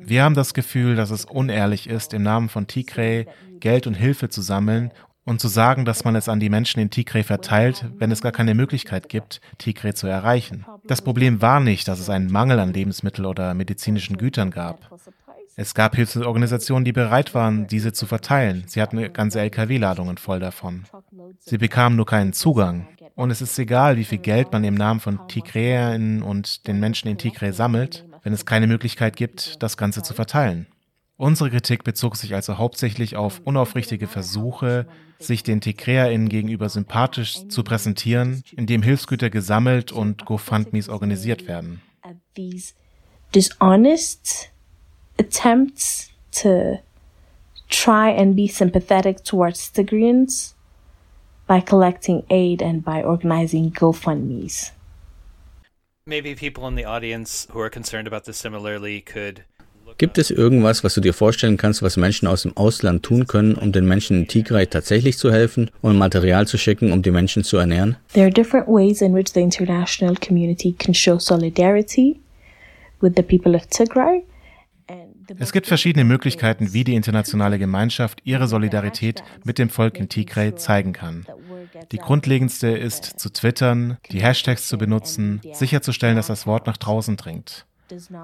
Wir 0.01 0.25
haben 0.25 0.35
das 0.35 0.55
Gefühl, 0.55 0.97
dass 0.97 1.11
es 1.11 1.25
unehrlich 1.25 1.89
ist, 1.89 2.15
im 2.15 2.23
Namen 2.23 2.49
von 2.49 2.67
Tigray 2.67 3.27
Geld 3.61 3.87
und 3.87 3.95
Hilfe 3.95 4.29
zu 4.29 4.43
sammeln 4.43 4.93
und 5.25 5.41
zu 5.41 5.49
sagen, 5.49 5.85
dass 5.85 6.05
man 6.05 6.17
es 6.17 6.29
an 6.29 6.41
die 6.41 6.49
Menschen 6.49 6.81
in 6.81 6.91
Tigray 6.91 7.23
verteilt, 7.23 7.85
wenn 7.99 8.11
es 8.11 8.23
gar 8.23 8.33
keine 8.33 8.55
Möglichkeit 8.55 9.09
gibt, 9.09 9.41
Tigray 9.59 9.93
zu 9.95 10.07
erreichen. 10.07 10.65
Das 10.89 11.03
Problem 11.03 11.41
war 11.43 11.61
nicht, 11.61 11.87
dass 11.87 12.01
es 12.01 12.11
einen 12.11 12.33
Mangel 12.33 12.59
an 12.59 12.73
Lebensmitteln 12.73 13.27
oder 13.27 13.55
medizinischen 13.55 14.17
Gütern 14.17 14.51
gab. 14.51 14.91
Es 15.55 15.75
gab 15.75 15.97
Hilfsorganisationen, 15.97 16.85
die 16.85 16.93
bereit 16.93 17.35
waren, 17.35 17.67
diese 17.67 17.93
zu 17.93 18.07
verteilen. 18.07 18.65
Sie 18.67 18.81
hatten 18.81 19.13
ganze 19.13 19.41
Lkw-Ladungen 19.41 20.17
voll 20.17 20.41
davon. 20.41 20.85
Sie 21.41 21.59
bekamen 21.59 21.97
nur 21.97 22.07
keinen 22.07 22.33
Zugang. 22.33 22.87
Und 23.17 23.31
es 23.31 23.43
ist 23.43 23.59
egal, 23.59 23.97
wie 23.97 24.05
viel 24.05 24.19
Geld 24.19 24.53
man 24.53 24.65
im 24.65 24.75
Namen 24.75 25.01
von 25.01 25.27
Tigrayern 25.29 26.23
und 26.23 26.67
den 26.69 26.79
Menschen 26.81 27.09
in 27.09 27.19
Tigray 27.19 27.53
sammelt, 27.53 28.05
wenn 28.23 28.33
es 28.33 28.47
keine 28.47 28.67
Möglichkeit 28.67 29.17
gibt, 29.17 29.63
das 29.63 29.77
Ganze 29.77 30.03
zu 30.03 30.15
verteilen. 30.15 30.69
Unsere 31.19 31.51
Kritik 31.51 31.83
bezog 31.83 32.17
sich 32.17 32.33
also 32.37 32.59
hauptsächlich 32.59 33.17
auf 33.17 33.41
unaufrichtige 33.45 34.07
Versuche, 34.07 34.87
sich 35.19 35.43
den 35.43 35.61
TigräerInnen 35.61 36.29
gegenüber 36.29 36.69
sympathisch 36.69 37.49
zu 37.49 37.65
präsentieren, 37.65 38.45
indem 38.57 38.83
Hilfsgüter 38.83 39.29
gesammelt 39.29 39.91
und 39.91 40.25
GoFundMes 40.25 40.89
organisiert 40.89 41.49
werden. 41.49 41.83
Dishonest 43.35 44.53
attempts 45.19 46.13
to 46.31 46.79
try 47.69 48.17
and 48.17 48.37
be 48.37 48.47
sympathetic 48.47 49.25
towards 49.25 49.73
Tigrayans 49.73 50.55
by 51.49 51.61
collecting 51.61 52.23
aid 52.31 52.63
and 52.63 52.85
by 52.85 53.03
organizing 53.03 53.73
GoFundMe's. 53.73 54.73
Maybe 56.07 56.37
people 56.37 56.69
in 56.69 56.77
the 56.77 56.87
audience 56.87 57.49
who 57.53 57.61
are 57.61 57.69
concerned 57.69 58.07
about 58.07 58.25
this 58.25 58.39
similarly 58.39 59.01
could 59.01 59.43
Gibt 59.99 60.17
es 60.17 60.31
irgendwas, 60.31 60.85
was 60.85 60.95
du 60.95 61.01
dir 61.01 61.13
vorstellen 61.13 61.57
kannst, 61.57 61.83
was 61.83 61.97
Menschen 61.97 62.29
aus 62.29 62.43
dem 62.43 62.57
Ausland 62.57 63.03
tun 63.03 63.27
können, 63.27 63.57
um 63.57 63.73
den 63.73 63.85
Menschen 63.85 64.19
in 64.19 64.29
Tigray 64.29 64.67
tatsächlich 64.67 65.19
zu 65.19 65.33
helfen 65.33 65.73
und 65.83 65.99
Material 65.99 66.47
zu 66.47 66.57
schicken, 66.57 66.93
um 66.93 67.03
die 67.03 67.11
Menschen 67.11 67.43
zu 67.43 67.57
ernähren? 67.57 67.97
There 68.13 68.27
are 68.27 68.33
different 68.33 68.69
ways 68.69 69.01
in 69.01 69.13
which 69.13 69.33
the 69.35 69.41
international 69.41 70.15
community 70.15 70.73
can 70.79 70.95
show 70.95 71.19
solidarity 71.19 72.21
with 73.01 73.15
the 73.17 73.23
people 73.23 73.57
of 73.57 73.67
Tigray. 73.67 74.23
Es 75.37 75.51
gibt 75.51 75.67
verschiedene 75.67 76.05
Möglichkeiten, 76.05 76.73
wie 76.73 76.85
die 76.85 76.95
internationale 76.95 77.59
Gemeinschaft 77.59 78.21
ihre 78.23 78.47
Solidarität 78.47 79.25
mit 79.45 79.59
dem 79.59 79.69
Volk 79.69 79.99
in 79.99 80.09
Tigray 80.09 80.55
zeigen 80.55 80.93
kann. 80.93 81.27
Die 81.91 81.99
grundlegendste 81.99 82.69
ist 82.69 83.19
zu 83.19 83.31
twittern, 83.31 83.99
die 84.13 84.23
Hashtags 84.23 84.69
zu 84.69 84.79
benutzen, 84.79 85.41
sicherzustellen, 85.53 86.17
dass 86.17 86.29
das 86.29 86.47
Wort 86.47 86.69
nach 86.69 86.77
draußen 86.77 87.17
dringt 87.17 87.67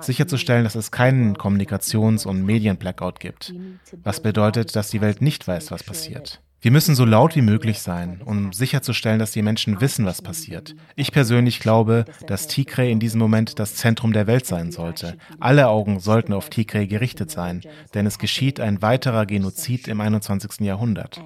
sicherzustellen, 0.01 0.65
dass 0.65 0.75
es 0.75 0.91
keinen 0.91 1.37
Kommunikations- 1.37 2.27
und 2.27 2.45
Medienblackout 2.45 3.21
gibt, 3.21 3.55
was 4.03 4.21
bedeutet, 4.21 4.77
dass 4.77 4.91
die 4.91 5.01
Welt 5.01 5.23
nicht 5.23 5.47
weiß, 5.47 5.71
was 5.71 5.83
passiert. 5.83 6.41
Wir 6.65 6.71
müssen 6.71 6.95
so 6.95 7.05
laut 7.05 7.37
wie 7.37 7.43
möglich 7.43 7.81
sein, 7.81 8.23
um 8.25 8.55
sicherzustellen, 8.55 9.19
dass 9.19 9.33
die 9.33 9.43
Menschen 9.43 9.83
wissen, 9.83 10.07
was 10.07 10.23
passiert. 10.23 10.75
Ich 10.97 11.13
persönlich 11.13 11.61
glaube, 11.61 12.07
dass 12.27 12.47
Tigray 12.47 12.91
in 12.91 13.01
diesem 13.01 13.21
Moment 13.21 13.59
das 13.59 13.75
Zentrum 13.75 14.15
der 14.15 14.27
Welt 14.27 14.47
sein 14.47 14.73
sollte. 14.73 15.19
Alle 15.39 15.69
Augen 15.69 16.01
sollten 16.01 16.33
auf 16.33 16.49
Tigray 16.49 16.87
gerichtet 16.87 17.31
sein, 17.31 17.61
denn 17.93 18.07
es 18.07 18.19
geschieht 18.19 18.61
ein 18.61 18.81
weiterer 18.81 19.27
Genozid 19.27 19.89
im 19.89 20.01
21. 20.01 20.61
Jahrhundert. 20.61 21.23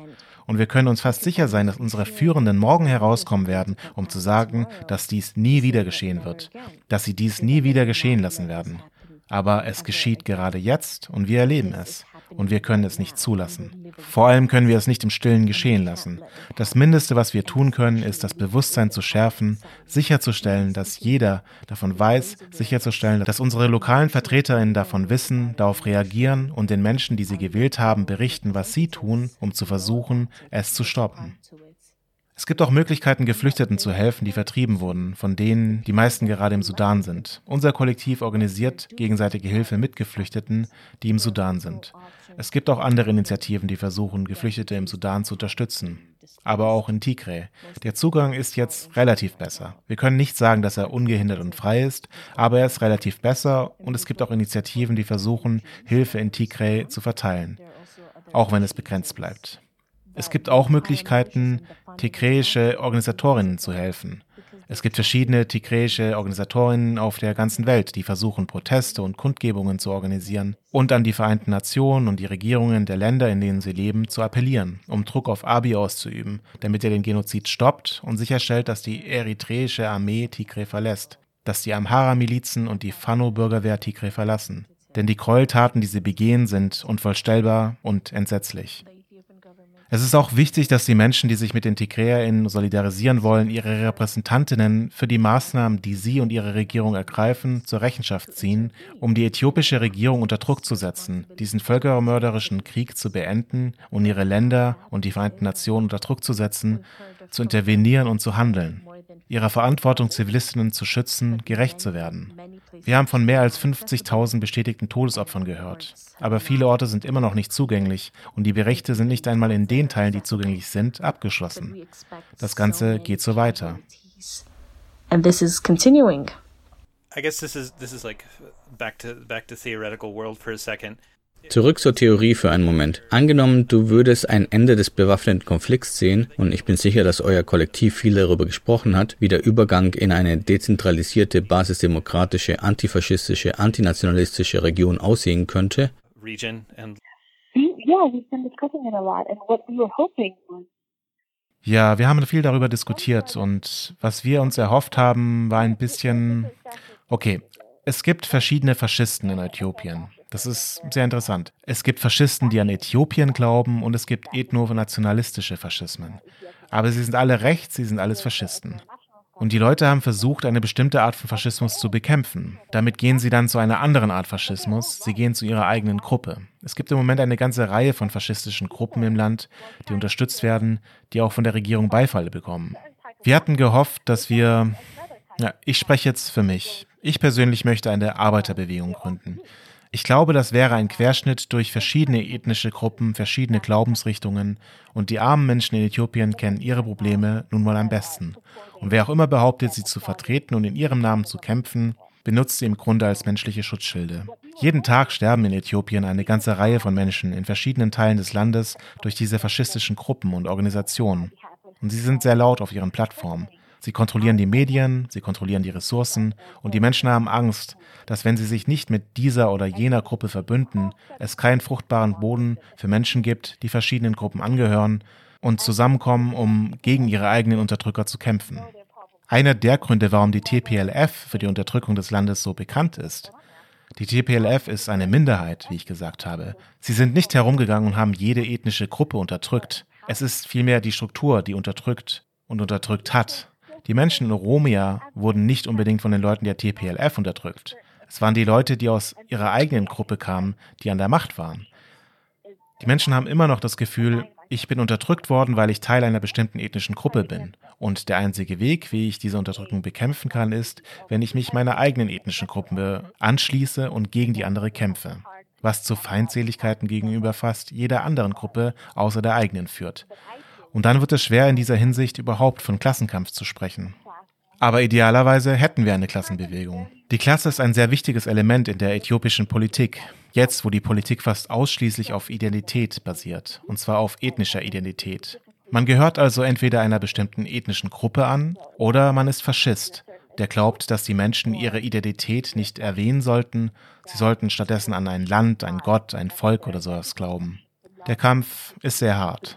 Und 0.49 0.59
wir 0.59 0.67
können 0.67 0.89
uns 0.89 1.03
fast 1.03 1.23
sicher 1.23 1.47
sein, 1.47 1.67
dass 1.67 1.77
unsere 1.77 2.07
Führenden 2.07 2.57
morgen 2.57 2.87
herauskommen 2.87 3.47
werden, 3.47 3.77
um 3.95 4.09
zu 4.09 4.19
sagen, 4.19 4.67
dass 4.89 5.07
dies 5.07 5.37
nie 5.37 5.63
wieder 5.63 5.85
geschehen 5.85 6.25
wird, 6.25 6.51
dass 6.89 7.05
sie 7.05 7.15
dies 7.15 7.43
nie 7.43 7.65
wieder 7.65 7.85
geschehen 7.85 8.21
lassen 8.21 8.49
werden. 8.49 8.83
Aber 9.29 9.67
es 9.67 9.85
geschieht 9.85 10.25
gerade 10.25 10.57
jetzt 10.57 11.11
und 11.11 11.29
wir 11.29 11.41
erleben 11.41 11.75
es 11.75 12.07
und 12.31 12.51
wir 12.51 12.61
können 12.61 12.85
es 12.85 12.99
nicht 12.99 13.19
zulassen. 13.19 13.93
Vor 13.97 14.29
allem 14.29 14.49
können 14.49 14.69
wir 14.69 14.77
es 14.77 14.87
nicht 14.87 15.05
im 15.05 15.11
Stillen 15.11 15.47
geschehen 15.47 15.85
lassen. 15.85 16.21
Das 16.57 16.75
Mindeste, 16.75 17.17
was 17.17 17.35
wir 17.35 17.45
tun 17.45 17.71
können, 17.71 18.03
ist 18.03 18.25
das 18.25 18.35
Bewusstsein 18.35 18.91
zu 18.91 19.03
schärfen, 19.03 19.59
sicherzustellen, 19.87 20.73
dass 20.73 21.01
jeder 21.01 21.43
davon 21.67 21.99
weiß, 21.99 22.37
sicherzustellen, 22.51 23.25
dass 23.25 23.41
unsere 23.41 23.67
lokalen 23.67 24.09
Vertreterinnen 24.09 24.75
davon 24.75 25.11
wissen, 25.11 25.55
darauf 25.57 25.87
reagieren 25.87 26.51
und 26.51 26.71
den 26.71 26.83
Menschen, 26.83 27.17
die 27.17 27.25
sie 27.25 27.39
gewählt 27.39 27.79
haben, 27.79 28.07
berichten, 28.07 28.55
was 28.55 28.73
sie 28.73 28.89
tun, 28.89 29.31
um 29.41 29.53
zu 29.55 29.67
versuchen, 29.67 30.29
es 30.51 30.75
zu 30.75 30.85
stoppen. 30.85 31.39
Es 32.39 32.47
gibt 32.47 32.63
auch 32.63 32.71
Möglichkeiten, 32.71 33.27
Geflüchteten 33.27 33.79
zu 33.79 33.93
helfen, 33.93 34.25
die 34.25 34.31
vertrieben 34.31 34.79
wurden, 34.79 35.17
von 35.17 35.35
denen 35.35 35.83
die 35.83 35.93
meisten 35.93 36.25
gerade 36.27 36.55
im 36.55 36.63
Sudan 36.63 37.03
sind. 37.03 37.43
Unser 37.45 37.73
Kollektiv 37.73 38.23
organisiert 38.23 38.89
gegenseitige 38.95 39.49
Hilfe 39.49 39.77
mit 39.77 39.97
Geflüchteten, 39.97 40.69
die 41.03 41.11
im 41.11 41.19
Sudan 41.19 41.59
sind. 41.59 41.93
Es 42.37 42.53
gibt 42.53 42.71
auch 42.71 42.79
andere 42.79 43.11
Initiativen, 43.11 43.67
die 43.67 43.75
versuchen, 43.75 44.25
Geflüchtete 44.25 44.77
im 44.77 44.87
Sudan 44.87 45.25
zu 45.25 45.35
unterstützen. 45.35 45.99
Aber 46.45 46.69
auch 46.69 46.89
in 46.89 47.01
Tigray. 47.01 47.49
Der 47.83 47.97
Zugang 47.97 48.33
ist 48.35 48.55
jetzt 48.55 48.95
relativ 48.95 49.35
besser. 49.35 49.75
Wir 49.89 49.97
können 49.97 50.17
nicht 50.17 50.37
sagen, 50.37 50.63
dass 50.63 50.77
er 50.77 50.93
ungehindert 50.93 51.41
und 51.41 51.57
frei 51.57 51.83
ist, 51.83 52.09
aber 52.37 52.61
er 52.61 52.67
ist 52.67 52.83
relativ 52.83 53.21
besser 53.21 53.81
und 53.81 53.97
es 53.97 54.07
gibt 54.07 54.23
auch 54.23 54.31
Initiativen, 54.31 54.95
die 54.95 55.03
versuchen, 55.03 55.61
Hilfe 55.85 56.21
in 56.21 56.31
Tigray 56.31 56.87
zu 56.87 57.01
verteilen, 57.01 57.59
auch 58.33 58.53
wenn 58.53 58.63
es 58.63 58.75
begrenzt 58.75 59.17
bleibt. 59.17 59.61
Es 60.19 60.31
gibt 60.31 60.49
auch 60.49 60.69
Möglichkeiten, 60.69 61.61
tigräische 61.99 62.81
Organisatorinnen 62.81 63.59
zu 63.59 63.75
helfen. 63.75 64.25
Es 64.71 64.83
gibt 64.83 64.97
verschiedene 64.97 65.49
tigräische 65.49 66.17
Organisatorinnen 66.17 66.99
auf 66.99 67.19
der 67.19 67.35
ganzen 67.35 67.65
Welt, 67.65 67.95
die 67.95 68.03
versuchen, 68.03 68.47
Proteste 68.47 69.03
und 69.03 69.17
Kundgebungen 69.17 69.79
zu 69.79 69.91
organisieren 69.91 70.57
und 70.71 70.93
an 70.93 71.05
die 71.05 71.15
Vereinten 71.15 71.51
Nationen 71.51 72.07
und 72.07 72.21
die 72.21 72.27
Regierungen 72.27 72.85
der 72.85 72.99
Länder, 72.99 73.31
in 73.31 73.41
denen 73.41 73.63
sie 73.63 73.73
leben, 73.73 74.09
zu 74.09 74.23
appellieren, 74.23 74.81
um 74.87 75.07
Druck 75.07 75.31
auf 75.31 75.47
Abiy 75.47 75.75
auszuüben, 75.75 76.41
damit 76.61 76.85
er 76.85 76.91
den 76.91 77.03
Genozid 77.03 77.49
stoppt 77.49 78.03
und 78.05 78.19
sicherstellt, 78.19 78.69
dass 78.69 78.83
die 78.83 79.07
eritreische 79.07 79.89
Armee 79.89 80.29
Tigray 80.29 80.67
verlässt, 80.67 81.19
dass 81.45 81.63
die 81.63 81.73
Amhara-Milizen 81.73 82.69
und 82.69 82.83
die 82.83 82.93
Fano-Bürgerwehr 82.93 83.81
Tigray 83.81 84.11
verlassen. 84.11 84.67
Denn 84.97 85.07
die 85.07 85.17
Gräueltaten, 85.17 85.81
die 85.81 85.87
sie 85.87 86.01
begehen, 86.03 86.47
sind 86.47 86.85
unvorstellbar 86.85 87.77
und 87.83 88.13
entsetzlich. 88.13 88.85
Es 89.91 90.03
ist 90.03 90.15
auch 90.15 90.37
wichtig, 90.37 90.69
dass 90.69 90.85
die 90.85 90.95
Menschen, 90.95 91.29
die 91.29 91.35
sich 91.35 91.55
mit 91.55 91.65
den 91.65 91.75
TigräerInnen 91.75 92.49
solidarisieren 92.51 93.23
wollen, 93.23 93.49
ihre 93.49 93.87
Repräsentantinnen 93.87 94.91
für 94.91 95.09
die 95.09 95.17
Maßnahmen, 95.17 95.81
die 95.81 95.95
sie 95.95 96.21
und 96.21 96.31
ihre 96.31 96.55
Regierung 96.55 96.95
ergreifen, 96.95 97.65
zur 97.65 97.81
Rechenschaft 97.81 98.35
ziehen, 98.35 98.71
um 99.01 99.15
die 99.15 99.25
äthiopische 99.25 99.81
Regierung 99.81 100.21
unter 100.21 100.37
Druck 100.37 100.63
zu 100.63 100.75
setzen, 100.75 101.27
diesen 101.39 101.59
völkermörderischen 101.59 102.65
Krieg 102.65 102.99
zu 102.99 103.11
beenden 103.11 103.73
und 103.89 104.05
ihre 104.05 104.25
Länder 104.25 104.77
und 104.91 105.07
die 105.07 105.13
Vereinten 105.13 105.45
Nationen 105.45 105.87
unter 105.87 106.01
Druck 106.01 106.23
zu 106.23 106.35
setzen, 106.35 106.85
zu 107.31 107.43
intervenieren 107.43 108.09
und 108.09 108.21
zu 108.21 108.37
handeln 108.37 108.83
ihrer 109.29 109.51
Verantwortung, 109.51 110.11
Zivilistinnen 110.11 110.73
zu 110.73 110.85
schützen, 110.85 111.43
gerecht 111.45 111.81
zu 111.81 111.95
werden. 111.95 112.33
Wir 112.73 112.97
haben 112.97 113.07
von 113.07 113.25
mehr 113.25 113.41
als 113.41 113.59
50.000 113.59 114.41
bestätigten 114.41 114.89
Todesopfern 114.89 115.45
gehört. 115.45 115.95
Aber 116.21 116.41
viele 116.41 116.67
Orte 116.67 116.87
sind 116.87 117.05
immer 117.05 117.21
noch 117.21 117.35
nicht 117.35 117.53
zugänglich 117.53 118.13
und 118.35 118.45
die 118.45 118.53
Berichte 118.53 118.95
sind 118.95 119.09
nicht 119.09 119.29
einmal 119.29 119.51
in 119.51 119.67
den 119.67 119.89
Teilen, 119.89 120.13
die 120.13 120.23
zugänglich 120.23 120.67
sind, 120.67 121.01
abgeschlossen. 121.01 121.87
Das 122.39 122.57
Ganze 122.57 122.99
geht 122.99 123.21
so 123.21 123.37
weiter. 123.37 123.79
And 125.11 125.25
this 125.25 125.41
is 125.41 125.63
continuing. 125.63 126.31
I 127.17 127.23
guess 127.23 127.39
this 127.39 127.57
is 127.57 127.73
this 127.77 127.93
is 127.93 128.05
like 128.05 128.25
back 128.77 128.99
to 128.99 129.15
back 129.15 129.49
to 129.49 129.57
theoretical 129.57 130.15
world 130.15 130.39
for 130.39 130.53
a 130.53 130.59
second. 130.59 130.99
Zurück 131.49 131.79
zur 131.79 131.95
Theorie 131.95 132.35
für 132.35 132.51
einen 132.51 132.65
Moment. 132.65 133.03
Angenommen, 133.11 133.69
du 133.69 133.89
würdest 133.89 134.29
ein 134.29 134.47
Ende 134.51 134.77
des 134.77 134.91
bewaffneten 134.91 135.47
Konflikts 135.47 135.99
sehen, 135.99 136.29
und 136.37 136.53
ich 136.53 136.65
bin 136.65 136.77
sicher, 136.77 137.05
dass 137.05 137.23
euer 137.23 137.43
Kollektiv 137.43 137.97
viel 137.97 138.15
darüber 138.15 138.45
gesprochen 138.45 138.97
hat, 138.97 139.17
wie 139.19 139.29
der 139.29 139.47
Übergang 139.47 139.95
in 139.95 140.13
eine 140.13 140.37
dezentralisierte, 140.37 141.41
basisdemokratische, 141.41 142.63
antifaschistische, 142.63 143.59
antinationalistische 143.59 144.63
Region 144.63 144.99
aussehen 144.99 145.47
könnte. 145.47 145.91
Ja, 151.65 151.99
wir 151.99 152.09
haben 152.09 152.27
viel 152.27 152.43
darüber 152.43 152.69
diskutiert 152.69 153.37
und 153.37 153.95
was 154.01 154.25
wir 154.25 154.43
uns 154.43 154.59
erhofft 154.59 154.97
haben, 154.97 155.51
war 155.51 155.61
ein 155.61 155.77
bisschen, 155.77 156.51
okay, 157.09 157.41
es 157.85 158.03
gibt 158.03 158.27
verschiedene 158.27 158.75
Faschisten 158.75 159.31
in 159.31 159.39
Äthiopien. 159.39 160.09
Das 160.31 160.45
ist 160.45 160.83
sehr 160.93 161.05
interessant. 161.05 161.53
Es 161.63 161.83
gibt 161.83 162.01
Faschisten, 162.01 162.51
die 162.51 162.61
an 162.61 162.69
Äthiopien 162.69 163.33
glauben 163.33 163.83
und 163.83 163.95
es 163.95 164.07
gibt 164.07 164.29
ethno-nationalistische 164.35 165.57
Faschismen. 165.57 166.21
Aber 166.71 166.93
sie 166.93 167.03
sind 167.03 167.15
alle 167.15 167.41
rechts, 167.41 167.77
sie 167.77 167.85
sind 167.85 167.99
alles 167.99 168.21
Faschisten. 168.21 168.83
Und 169.39 169.53
die 169.53 169.59
Leute 169.59 169.87
haben 169.87 170.03
versucht, 170.03 170.45
eine 170.45 170.61
bestimmte 170.61 171.01
Art 171.01 171.15
von 171.15 171.29
Faschismus 171.29 171.79
zu 171.79 171.91
bekämpfen. 171.91 172.59
Damit 172.73 172.99
gehen 172.99 173.21
sie 173.21 173.31
dann 173.31 173.49
zu 173.49 173.59
einer 173.59 173.79
anderen 173.81 174.11
Art 174.11 174.27
Faschismus. 174.27 174.99
Sie 174.99 175.15
gehen 175.15 175.33
zu 175.33 175.47
ihrer 175.47 175.65
eigenen 175.65 175.99
Gruppe. 175.99 176.39
Es 176.63 176.75
gibt 176.75 176.91
im 176.91 176.99
Moment 176.99 177.21
eine 177.21 177.37
ganze 177.37 177.71
Reihe 177.71 177.95
von 177.95 178.11
faschistischen 178.11 178.69
Gruppen 178.69 179.05
im 179.05 179.15
Land, 179.15 179.49
die 179.89 179.93
unterstützt 179.93 180.43
werden, 180.43 180.81
die 181.13 181.21
auch 181.21 181.33
von 181.33 181.45
der 181.45 181.55
Regierung 181.55 181.89
Beifall 181.89 182.31
bekommen. 182.31 182.77
Wir 183.23 183.37
hatten 183.37 183.57
gehofft, 183.57 184.03
dass 184.07 184.29
wir, 184.29 184.75
ja, 185.39 185.55
ich 185.65 185.79
spreche 185.79 186.09
jetzt 186.09 186.31
für 186.31 186.43
mich. 186.43 186.89
Ich 187.01 187.21
persönlich 187.21 187.65
möchte 187.65 187.93
eine 187.93 188.19
Arbeiterbewegung 188.19 188.93
gründen. 188.93 189.39
Ich 189.91 190.03
glaube, 190.03 190.33
das 190.33 190.53
wäre 190.53 190.75
ein 190.75 190.89
Querschnitt 190.89 191.53
durch 191.53 191.73
verschiedene 191.73 192.23
ethnische 192.23 192.71
Gruppen, 192.71 193.15
verschiedene 193.15 193.61
Glaubensrichtungen 193.61 194.59
und 194.93 195.09
die 195.09 195.19
armen 195.19 195.47
Menschen 195.47 195.77
in 195.77 195.87
Äthiopien 195.87 196.37
kennen 196.37 196.61
ihre 196.61 196.83
Probleme 196.83 197.47
nun 197.51 197.63
mal 197.63 197.77
am 197.77 197.89
besten. 197.89 198.37
Und 198.81 198.91
wer 198.91 199.05
auch 199.05 199.09
immer 199.09 199.27
behauptet, 199.27 199.73
sie 199.73 199.85
zu 199.85 200.01
vertreten 200.01 200.55
und 200.55 200.65
in 200.65 200.77
ihrem 200.77 201.01
Namen 201.01 201.25
zu 201.25 201.39
kämpfen, 201.39 201.95
benutzt 202.23 202.59
sie 202.59 202.67
im 202.67 202.77
Grunde 202.77 203.07
als 203.07 203.25
menschliche 203.25 203.63
Schutzschilde. 203.63 204.27
Jeden 204.61 204.83
Tag 204.83 205.13
sterben 205.13 205.47
in 205.47 205.53
Äthiopien 205.53 206.05
eine 206.05 206.25
ganze 206.25 206.59
Reihe 206.59 206.81
von 206.81 206.93
Menschen 206.93 207.33
in 207.33 207.47
verschiedenen 207.47 207.91
Teilen 207.91 208.19
des 208.19 208.35
Landes 208.35 208.77
durch 209.01 209.15
diese 209.15 209.39
faschistischen 209.39 209.97
Gruppen 209.97 210.35
und 210.35 210.49
Organisationen. 210.49 211.33
Und 211.81 211.91
sie 211.91 212.01
sind 212.01 212.23
sehr 212.23 212.35
laut 212.35 212.61
auf 212.61 212.73
ihren 212.73 212.91
Plattformen. 212.91 213.49
Sie 213.81 213.93
kontrollieren 213.93 214.37
die 214.37 214.47
Medien, 214.47 215.07
sie 215.11 215.21
kontrollieren 215.21 215.63
die 215.63 215.71
Ressourcen 215.71 216.35
und 216.63 216.75
die 216.75 216.81
Menschen 216.81 217.09
haben 217.09 217.29
Angst, 217.29 217.77
dass 218.07 218.25
wenn 218.25 218.37
sie 218.37 218.47
sich 218.47 218.67
nicht 218.67 218.91
mit 218.91 219.17
dieser 219.17 219.53
oder 219.53 219.67
jener 219.67 220.03
Gruppe 220.03 220.29
verbünden, 220.29 220.93
es 221.19 221.37
keinen 221.37 221.61
fruchtbaren 221.61 222.19
Boden 222.19 222.59
für 222.77 222.89
Menschen 222.89 223.23
gibt, 223.23 223.63
die 223.63 223.69
verschiedenen 223.69 224.17
Gruppen 224.17 224.41
angehören 224.41 225.05
und 225.41 225.61
zusammenkommen, 225.61 226.35
um 226.35 226.79
gegen 226.83 227.09
ihre 227.09 227.29
eigenen 227.29 227.61
Unterdrücker 227.61 228.07
zu 228.07 228.19
kämpfen. 228.19 228.61
Einer 229.29 229.55
der 229.55 229.79
Gründe, 229.79 230.11
warum 230.11 230.33
die 230.33 230.41
TPLF 230.41 231.13
für 231.13 231.39
die 231.39 231.47
Unterdrückung 231.47 231.95
des 231.95 232.11
Landes 232.11 232.43
so 232.43 232.55
bekannt 232.55 232.99
ist, 232.99 233.33
Die 233.99 234.07
TPLF 234.07 234.69
ist 234.69 234.89
eine 234.89 235.07
Minderheit, 235.07 235.67
wie 235.71 235.77
ich 235.77 235.87
gesagt 235.87 236.27
habe. 236.27 236.57
Sie 236.79 236.93
sind 236.93 237.15
nicht 237.15 237.35
herumgegangen 237.35 237.89
und 237.89 237.97
haben 237.97 238.13
jede 238.13 238.45
ethnische 238.45 238.87
Gruppe 238.87 239.17
unterdrückt. 239.17 239.87
Es 240.07 240.23
ist 240.23 240.47
vielmehr 240.47 240.81
die 240.81 240.93
Struktur, 240.93 241.43
die 241.43 241.55
unterdrückt 241.55 242.25
und 242.47 242.61
unterdrückt 242.61 243.13
hat. 243.15 243.51
Die 243.89 243.95
Menschen 243.95 244.27
in 244.27 244.33
Oromia 244.33 245.01
wurden 245.15 245.47
nicht 245.47 245.67
unbedingt 245.67 246.03
von 246.03 246.13
den 246.13 246.21
Leuten 246.21 246.45
der 246.45 246.59
TPLF 246.59 247.17
unterdrückt. 247.17 247.75
Es 248.07 248.21
waren 248.21 248.35
die 248.35 248.45
Leute, 248.45 248.77
die 248.77 248.91
aus 248.91 249.17
ihrer 249.29 249.51
eigenen 249.53 249.87
Gruppe 249.87 250.19
kamen, 250.19 250.57
die 250.83 250.91
an 250.91 250.99
der 250.99 251.09
Macht 251.09 251.39
waren. 251.39 251.67
Die 252.83 252.87
Menschen 252.87 253.15
haben 253.15 253.27
immer 253.27 253.49
noch 253.49 253.61
das 253.61 253.79
Gefühl, 253.79 254.29
ich 254.51 254.69
bin 254.69 254.79
unterdrückt 254.79 255.31
worden, 255.31 255.57
weil 255.57 255.71
ich 255.71 255.81
Teil 255.81 256.05
einer 256.05 256.21
bestimmten 256.21 256.59
ethnischen 256.59 256.95
Gruppe 256.95 257.25
bin. 257.25 257.57
Und 257.79 258.11
der 258.11 258.19
einzige 258.19 258.61
Weg, 258.61 258.93
wie 258.93 259.09
ich 259.09 259.19
diese 259.19 259.39
Unterdrückung 259.39 259.81
bekämpfen 259.81 260.29
kann, 260.29 260.53
ist, 260.53 260.83
wenn 261.09 261.23
ich 261.23 261.35
mich 261.35 261.55
meiner 261.55 261.79
eigenen 261.79 262.11
ethnischen 262.11 262.47
Gruppe 262.47 263.13
anschließe 263.19 263.91
und 263.91 264.13
gegen 264.13 264.35
die 264.35 264.45
andere 264.45 264.71
kämpfe. 264.71 265.23
Was 265.63 265.83
zu 265.83 265.97
Feindseligkeiten 265.97 266.89
gegenüber 266.89 267.33
fast 267.33 267.71
jeder 267.71 268.05
anderen 268.05 268.35
Gruppe 268.35 268.75
außer 268.95 269.23
der 269.23 269.35
eigenen 269.35 269.67
führt. 269.67 270.07
Und 270.73 270.85
dann 270.85 271.01
wird 271.01 271.13
es 271.13 271.23
schwer 271.23 271.49
in 271.49 271.57
dieser 271.57 271.77
Hinsicht 271.77 272.19
überhaupt 272.19 272.63
von 272.63 272.79
Klassenkampf 272.79 273.31
zu 273.31 273.45
sprechen. 273.45 273.95
Aber 274.61 274.83
idealerweise 274.83 275.55
hätten 275.55 275.85
wir 275.85 275.95
eine 275.95 276.09
Klassenbewegung. 276.09 276.89
Die 277.11 277.19
Klasse 277.19 277.49
ist 277.49 277.61
ein 277.61 277.75
sehr 277.75 277.91
wichtiges 277.91 278.27
Element 278.27 278.69
in 278.69 278.79
der 278.79 278.95
äthiopischen 278.95 279.47
Politik. 279.47 280.01
Jetzt, 280.33 280.65
wo 280.65 280.71
die 280.71 280.81
Politik 280.81 281.23
fast 281.23 281.51
ausschließlich 281.51 282.13
auf 282.13 282.29
Identität 282.29 283.03
basiert, 283.05 283.63
und 283.67 283.79
zwar 283.79 283.99
auf 283.99 284.17
ethnischer 284.21 284.63
Identität. 284.63 285.41
Man 285.71 285.87
gehört 285.87 286.19
also 286.19 286.43
entweder 286.43 286.81
einer 286.81 286.99
bestimmten 286.99 287.47
ethnischen 287.47 287.91
Gruppe 287.91 288.27
an 288.27 288.59
oder 288.79 289.13
man 289.13 289.29
ist 289.29 289.43
Faschist, 289.43 290.05
der 290.39 290.47
glaubt, 290.47 290.91
dass 290.91 291.05
die 291.05 291.15
Menschen 291.15 291.55
ihre 291.55 291.81
Identität 291.81 292.53
nicht 292.55 292.79
erwähnen 292.79 293.21
sollten, 293.21 293.71
sie 294.07 294.17
sollten 294.17 294.51
stattdessen 294.51 294.95
an 294.95 295.09
ein 295.09 295.27
Land, 295.27 295.65
ein 295.65 295.79
Gott, 295.79 296.15
ein 296.15 296.31
Volk 296.31 296.67
oder 296.67 296.81
sowas 296.81 297.15
glauben. 297.15 297.61
Der 298.07 298.17
Kampf 298.17 298.75
ist 298.83 298.99
sehr 298.99 299.19
hart. 299.19 299.57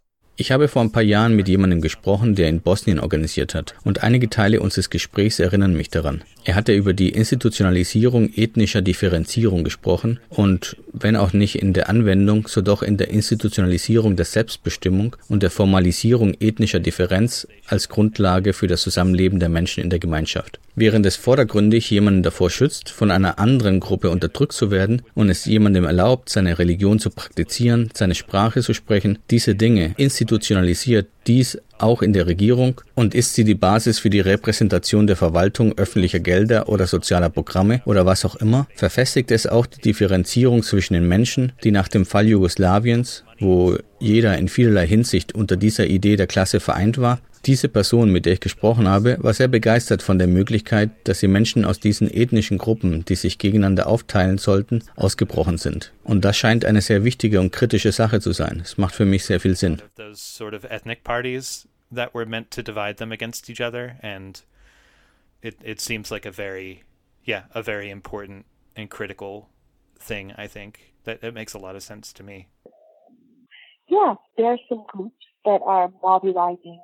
ich 0.37 0.51
habe 0.51 0.67
vor 0.67 0.81
ein 0.81 0.91
paar 0.91 1.03
Jahren 1.03 1.35
mit 1.35 1.47
jemandem 1.47 1.81
gesprochen, 1.81 2.35
der 2.35 2.49
in 2.49 2.61
Bosnien 2.61 2.99
organisiert 2.99 3.53
hat, 3.53 3.75
und 3.83 4.01
einige 4.03 4.29
Teile 4.29 4.59
unseres 4.59 4.89
Gesprächs 4.89 5.39
erinnern 5.39 5.73
mich 5.73 5.89
daran. 5.89 6.23
Er 6.43 6.55
hatte 6.55 6.73
über 6.73 6.93
die 6.93 7.09
Institutionalisierung 7.09 8.31
ethnischer 8.35 8.81
Differenzierung 8.81 9.63
gesprochen 9.63 10.19
und, 10.29 10.77
wenn 10.93 11.15
auch 11.15 11.33
nicht 11.33 11.55
in 11.55 11.73
der 11.73 11.89
Anwendung, 11.89 12.47
so 12.47 12.61
doch 12.61 12.81
in 12.81 12.97
der 12.97 13.09
Institutionalisierung 13.09 14.15
der 14.15 14.25
Selbstbestimmung 14.25 15.15
und 15.29 15.43
der 15.43 15.51
Formalisierung 15.51 16.33
ethnischer 16.39 16.79
Differenz 16.79 17.47
als 17.67 17.89
Grundlage 17.89 18.53
für 18.53 18.67
das 18.67 18.81
Zusammenleben 18.81 19.39
der 19.39 19.49
Menschen 19.49 19.83
in 19.83 19.91
der 19.91 19.99
Gemeinschaft. 19.99 20.59
Während 20.75 21.05
es 21.05 21.17
vordergründig 21.17 21.89
jemanden 21.89 22.23
davor 22.23 22.49
schützt, 22.49 22.89
von 22.89 23.11
einer 23.11 23.39
anderen 23.39 23.79
Gruppe 23.79 24.09
unterdrückt 24.09 24.53
zu 24.53 24.71
werden 24.71 25.01
und 25.13 25.29
es 25.29 25.45
jemandem 25.45 25.83
erlaubt, 25.83 26.29
seine 26.29 26.59
Religion 26.59 26.99
zu 26.99 27.09
praktizieren, 27.09 27.89
seine 27.93 28.15
Sprache 28.15 28.61
zu 28.61 28.73
sprechen, 28.73 29.19
diese 29.29 29.55
Dinge 29.55 29.93
institutionalisiert 29.97 31.07
dies 31.27 31.61
auch 31.81 32.01
in 32.01 32.13
der 32.13 32.27
Regierung 32.27 32.81
und 32.95 33.15
ist 33.15 33.35
sie 33.35 33.43
die 33.43 33.55
Basis 33.55 33.99
für 33.99 34.09
die 34.09 34.19
Repräsentation 34.19 35.07
der 35.07 35.15
Verwaltung 35.15 35.77
öffentlicher 35.77 36.19
Gelder 36.19 36.69
oder 36.69 36.87
sozialer 36.87 37.29
Programme 37.29 37.81
oder 37.85 38.05
was 38.05 38.25
auch 38.25 38.35
immer, 38.35 38.67
verfestigt 38.75 39.31
es 39.31 39.47
auch 39.47 39.65
die 39.65 39.81
Differenzierung 39.81 40.63
zwischen 40.63 40.93
den 40.93 41.07
Menschen, 41.07 41.53
die 41.63 41.71
nach 41.71 41.87
dem 41.87 42.05
Fall 42.05 42.27
Jugoslawiens, 42.27 43.23
wo 43.39 43.77
jeder 43.99 44.37
in 44.37 44.47
vielerlei 44.47 44.87
Hinsicht 44.87 45.33
unter 45.33 45.57
dieser 45.57 45.87
Idee 45.87 46.15
der 46.15 46.27
Klasse 46.27 46.59
vereint 46.59 46.99
war, 46.99 47.19
diese 47.45 47.69
Person, 47.69 48.11
mit 48.11 48.27
der 48.27 48.33
ich 48.33 48.39
gesprochen 48.39 48.87
habe, 48.87 49.17
war 49.19 49.33
sehr 49.33 49.47
begeistert 49.47 50.03
von 50.03 50.19
der 50.19 50.27
Möglichkeit, 50.27 50.91
dass 51.05 51.21
die 51.21 51.27
Menschen 51.27 51.65
aus 51.65 51.79
diesen 51.79 52.09
ethnischen 52.11 52.59
Gruppen, 52.59 53.03
die 53.05 53.15
sich 53.15 53.39
gegeneinander 53.39 53.87
aufteilen 53.87 54.37
sollten, 54.37 54.83
ausgebrochen 54.95 55.57
sind. 55.57 55.91
Und 56.03 56.23
das 56.23 56.37
scheint 56.37 56.65
eine 56.65 56.81
sehr 56.81 57.03
wichtige 57.03 57.39
und 57.39 57.51
kritische 57.51 57.91
Sache 57.91 58.21
zu 58.21 58.31
sein. 58.31 58.61
Es 58.63 58.77
macht 58.77 58.93
für 58.93 59.05
mich 59.05 59.25
sehr 59.25 59.39
viel 59.39 59.55
Sinn. 59.55 59.81
That 61.91 62.13
were 62.13 62.25
meant 62.25 62.51
to 62.51 62.63
divide 62.63 62.97
them 62.97 63.11
against 63.11 63.49
each 63.49 63.61
other 63.61 63.97
and 64.01 64.41
it 65.41 65.55
it 65.63 65.79
seems 65.79 66.11
like 66.11 66.25
a 66.25 66.31
very 66.31 66.83
yeah 67.23 67.43
a 67.53 67.61
very 67.61 67.89
important 67.89 68.45
and 68.75 68.89
critical 68.89 69.49
thing 69.99 70.33
i 70.37 70.47
think. 70.47 70.93
That 71.03 71.23
it 71.23 71.33
makes 71.33 71.55
a 71.55 71.57
lot 71.57 71.75
of 71.75 71.81
sense 71.81 72.13
to 72.13 72.23
me. 72.23 72.47
Yeah 73.87 74.15
there 74.37 74.47
are 74.47 74.59
some 74.69 74.83
groups 74.87 75.25
that 75.45 75.61
are 75.65 75.89
mobilizing 76.03 76.79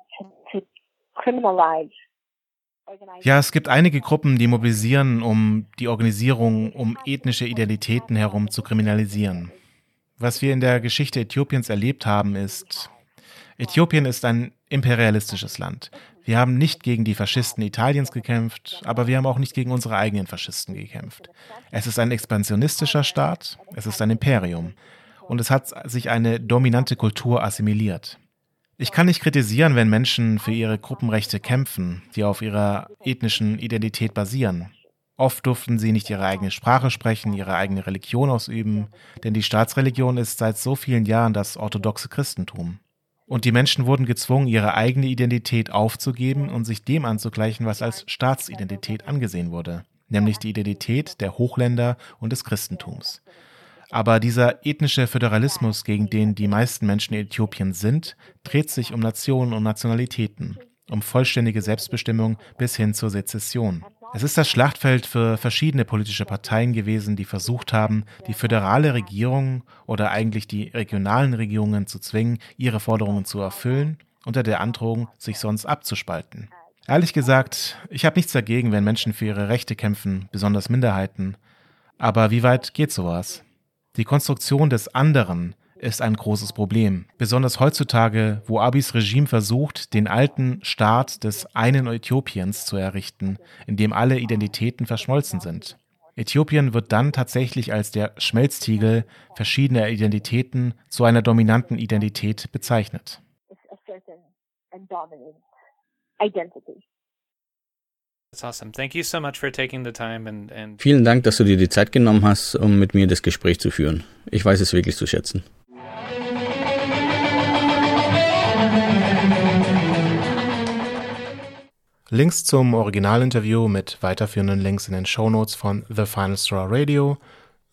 Ja, 3.21 3.37
es 3.37 3.51
gibt 3.51 3.67
einige 3.67 3.99
Gruppen, 3.99 4.37
die 4.37 4.47
mobilisieren, 4.47 5.21
um 5.21 5.65
die 5.79 5.87
Organisierung 5.87 6.71
um 6.71 6.97
ethnische 7.05 7.45
Identitäten 7.45 8.15
herum 8.15 8.49
zu 8.49 8.61
kriminalisieren. 8.61 9.51
Was 10.17 10.41
wir 10.41 10.53
in 10.53 10.61
der 10.61 10.79
Geschichte 10.79 11.19
Äthiopiens 11.19 11.69
erlebt 11.69 12.05
haben, 12.05 12.35
ist, 12.35 12.89
Äthiopien 13.57 14.05
ist 14.05 14.23
ein 14.25 14.53
imperialistisches 14.69 15.57
Land. 15.57 15.91
Wir 16.23 16.37
haben 16.37 16.57
nicht 16.57 16.83
gegen 16.83 17.05
die 17.05 17.15
Faschisten 17.15 17.63
Italiens 17.63 18.11
gekämpft, 18.11 18.81
aber 18.83 19.07
wir 19.07 19.17
haben 19.17 19.25
auch 19.25 19.39
nicht 19.39 19.53
gegen 19.53 19.71
unsere 19.71 19.95
eigenen 19.95 20.27
Faschisten 20.27 20.75
gekämpft. 20.75 21.29
Es 21.71 21.87
ist 21.87 21.99
ein 21.99 22.11
expansionistischer 22.11 23.03
Staat, 23.03 23.57
es 23.75 23.85
ist 23.85 24.01
ein 24.01 24.09
Imperium 24.09 24.73
und 25.21 25.39
es 25.39 25.49
hat 25.49 25.89
sich 25.89 26.09
eine 26.09 26.39
dominante 26.39 26.95
Kultur 26.95 27.43
assimiliert. 27.43 28.19
Ich 28.77 28.91
kann 28.91 29.07
nicht 29.07 29.21
kritisieren, 29.21 29.75
wenn 29.75 29.89
Menschen 29.89 30.37
für 30.37 30.51
ihre 30.51 30.77
Gruppenrechte 30.77 31.39
kämpfen, 31.39 32.03
die 32.15 32.23
auf 32.23 32.41
ihrer 32.41 32.89
ethnischen 33.03 33.57
Identität 33.57 34.13
basieren. 34.13 34.69
Oft 35.15 35.47
durften 35.47 35.79
sie 35.79 35.91
nicht 35.91 36.09
ihre 36.11 36.23
eigene 36.23 36.51
Sprache 36.51 36.91
sprechen, 36.91 37.33
ihre 37.33 37.55
eigene 37.55 37.87
Religion 37.87 38.29
ausüben, 38.29 38.89
denn 39.23 39.33
die 39.33 39.41
Staatsreligion 39.41 40.17
ist 40.17 40.37
seit 40.37 40.59
so 40.59 40.75
vielen 40.75 41.05
Jahren 41.05 41.33
das 41.33 41.57
orthodoxe 41.57 42.07
Christentum. 42.07 42.79
Und 43.27 43.43
die 43.43 43.51
Menschen 43.51 43.85
wurden 43.85 44.05
gezwungen, 44.05 44.47
ihre 44.47 44.73
eigene 44.73 45.07
Identität 45.07 45.69
aufzugeben 45.69 46.49
und 46.49 46.63
sich 46.63 46.83
dem 46.83 47.03
anzugleichen, 47.03 47.65
was 47.65 47.81
als 47.81 48.05
Staatsidentität 48.07 49.05
angesehen 49.05 49.51
wurde, 49.51 49.83
nämlich 50.07 50.39
die 50.39 50.49
Identität 50.49 51.19
der 51.19 51.37
Hochländer 51.37 51.97
und 52.19 52.31
des 52.31 52.45
Christentums. 52.45 53.21
Aber 53.89 54.19
dieser 54.19 54.65
ethnische 54.65 55.07
Föderalismus, 55.07 55.83
gegen 55.83 56.09
den 56.09 56.35
die 56.35 56.47
meisten 56.47 56.85
Menschen 56.85 57.13
in 57.13 57.25
Äthiopien 57.25 57.73
sind, 57.73 58.15
dreht 58.43 58.69
sich 58.69 58.93
um 58.93 59.01
Nationen 59.01 59.53
und 59.53 59.63
Nationalitäten, 59.63 60.57
um 60.89 61.01
vollständige 61.01 61.61
Selbstbestimmung 61.61 62.37
bis 62.57 62.77
hin 62.77 62.93
zur 62.93 63.09
Sezession. 63.09 63.85
Es 64.13 64.23
ist 64.23 64.37
das 64.37 64.49
Schlachtfeld 64.49 65.05
für 65.05 65.37
verschiedene 65.37 65.85
politische 65.85 66.25
Parteien 66.25 66.73
gewesen, 66.73 67.15
die 67.15 67.25
versucht 67.25 67.73
haben, 67.73 68.05
die 68.27 68.33
föderale 68.33 68.93
Regierung 68.93 69.63
oder 69.85 70.11
eigentlich 70.11 70.47
die 70.47 70.69
regionalen 70.69 71.33
Regierungen 71.33 71.87
zu 71.87 71.99
zwingen, 71.99 72.39
ihre 72.57 72.79
Forderungen 72.79 73.25
zu 73.25 73.39
erfüllen, 73.39 73.97
unter 74.25 74.43
der 74.43 74.61
Androhung, 74.61 75.07
sich 75.17 75.39
sonst 75.39 75.65
abzuspalten. 75.65 76.49
Ehrlich 76.87 77.13
gesagt, 77.13 77.77
ich 77.89 78.05
habe 78.05 78.17
nichts 78.17 78.31
dagegen, 78.31 78.71
wenn 78.71 78.83
Menschen 78.83 79.13
für 79.13 79.25
ihre 79.25 79.49
Rechte 79.49 79.75
kämpfen, 79.75 80.29
besonders 80.31 80.69
Minderheiten. 80.69 81.35
Aber 81.97 82.31
wie 82.31 82.43
weit 82.43 82.73
geht 82.73 82.91
sowas? 82.91 83.43
Die 83.97 84.05
Konstruktion 84.05 84.69
des 84.69 84.93
anderen 84.95 85.55
ist 85.79 86.01
ein 86.01 86.15
großes 86.15 86.53
Problem, 86.53 87.05
besonders 87.17 87.59
heutzutage, 87.59 88.41
wo 88.45 88.59
Abis 88.59 88.93
Regime 88.93 89.27
versucht, 89.27 89.93
den 89.93 90.07
alten 90.07 90.59
Staat 90.63 91.23
des 91.23 91.45
einen 91.55 91.87
Äthiopiens 91.87 92.65
zu 92.65 92.77
errichten, 92.77 93.37
in 93.65 93.77
dem 93.77 93.93
alle 93.93 94.19
Identitäten 94.19 94.85
verschmolzen 94.85 95.39
sind. 95.39 95.77
Äthiopien 96.15 96.73
wird 96.73 96.91
dann 96.91 97.11
tatsächlich 97.11 97.73
als 97.73 97.91
der 97.91 98.13
Schmelztiegel 98.17 99.05
verschiedener 99.35 99.87
Identitäten 99.89 100.73
zu 100.89 101.03
einer 101.03 101.21
dominanten 101.21 101.77
Identität 101.77 102.51
bezeichnet. 102.51 103.21
Vielen 110.79 111.05
Dank, 111.05 111.23
dass 111.23 111.37
du 111.37 111.43
dir 111.43 111.57
die 111.57 111.69
Zeit 111.69 111.91
genommen 111.91 112.25
hast, 112.25 112.55
um 112.55 112.77
mit 112.77 112.93
mir 112.93 113.07
das 113.07 113.21
Gespräch 113.21 113.59
zu 113.59 113.71
führen. 113.71 114.03
Ich 114.29 114.43
weiß 114.43 114.59
es 114.59 114.73
wirklich 114.73 114.95
zu 114.95 115.07
schätzen. 115.07 115.43
Links 122.09 122.45
zum 122.45 122.73
Originalinterview 122.73 123.67
mit 123.67 123.97
weiterführenden 123.99 124.61
Links 124.61 124.87
in 124.87 124.93
den 124.93 125.05
Shownotes 125.05 125.55
von 125.55 125.85
The 125.89 126.05
Final 126.05 126.37
Straw 126.37 126.67
Radio 126.69 127.17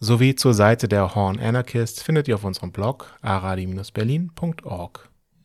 sowie 0.01 0.35
zur 0.35 0.55
Seite 0.55 0.89
der 0.89 1.15
Horn 1.15 1.39
Anarchist 1.39 2.03
findet 2.03 2.27
ihr 2.27 2.35
auf 2.35 2.43
unserem 2.43 2.73
Blog 2.73 3.17
aradi-berlin.org. 3.23 5.09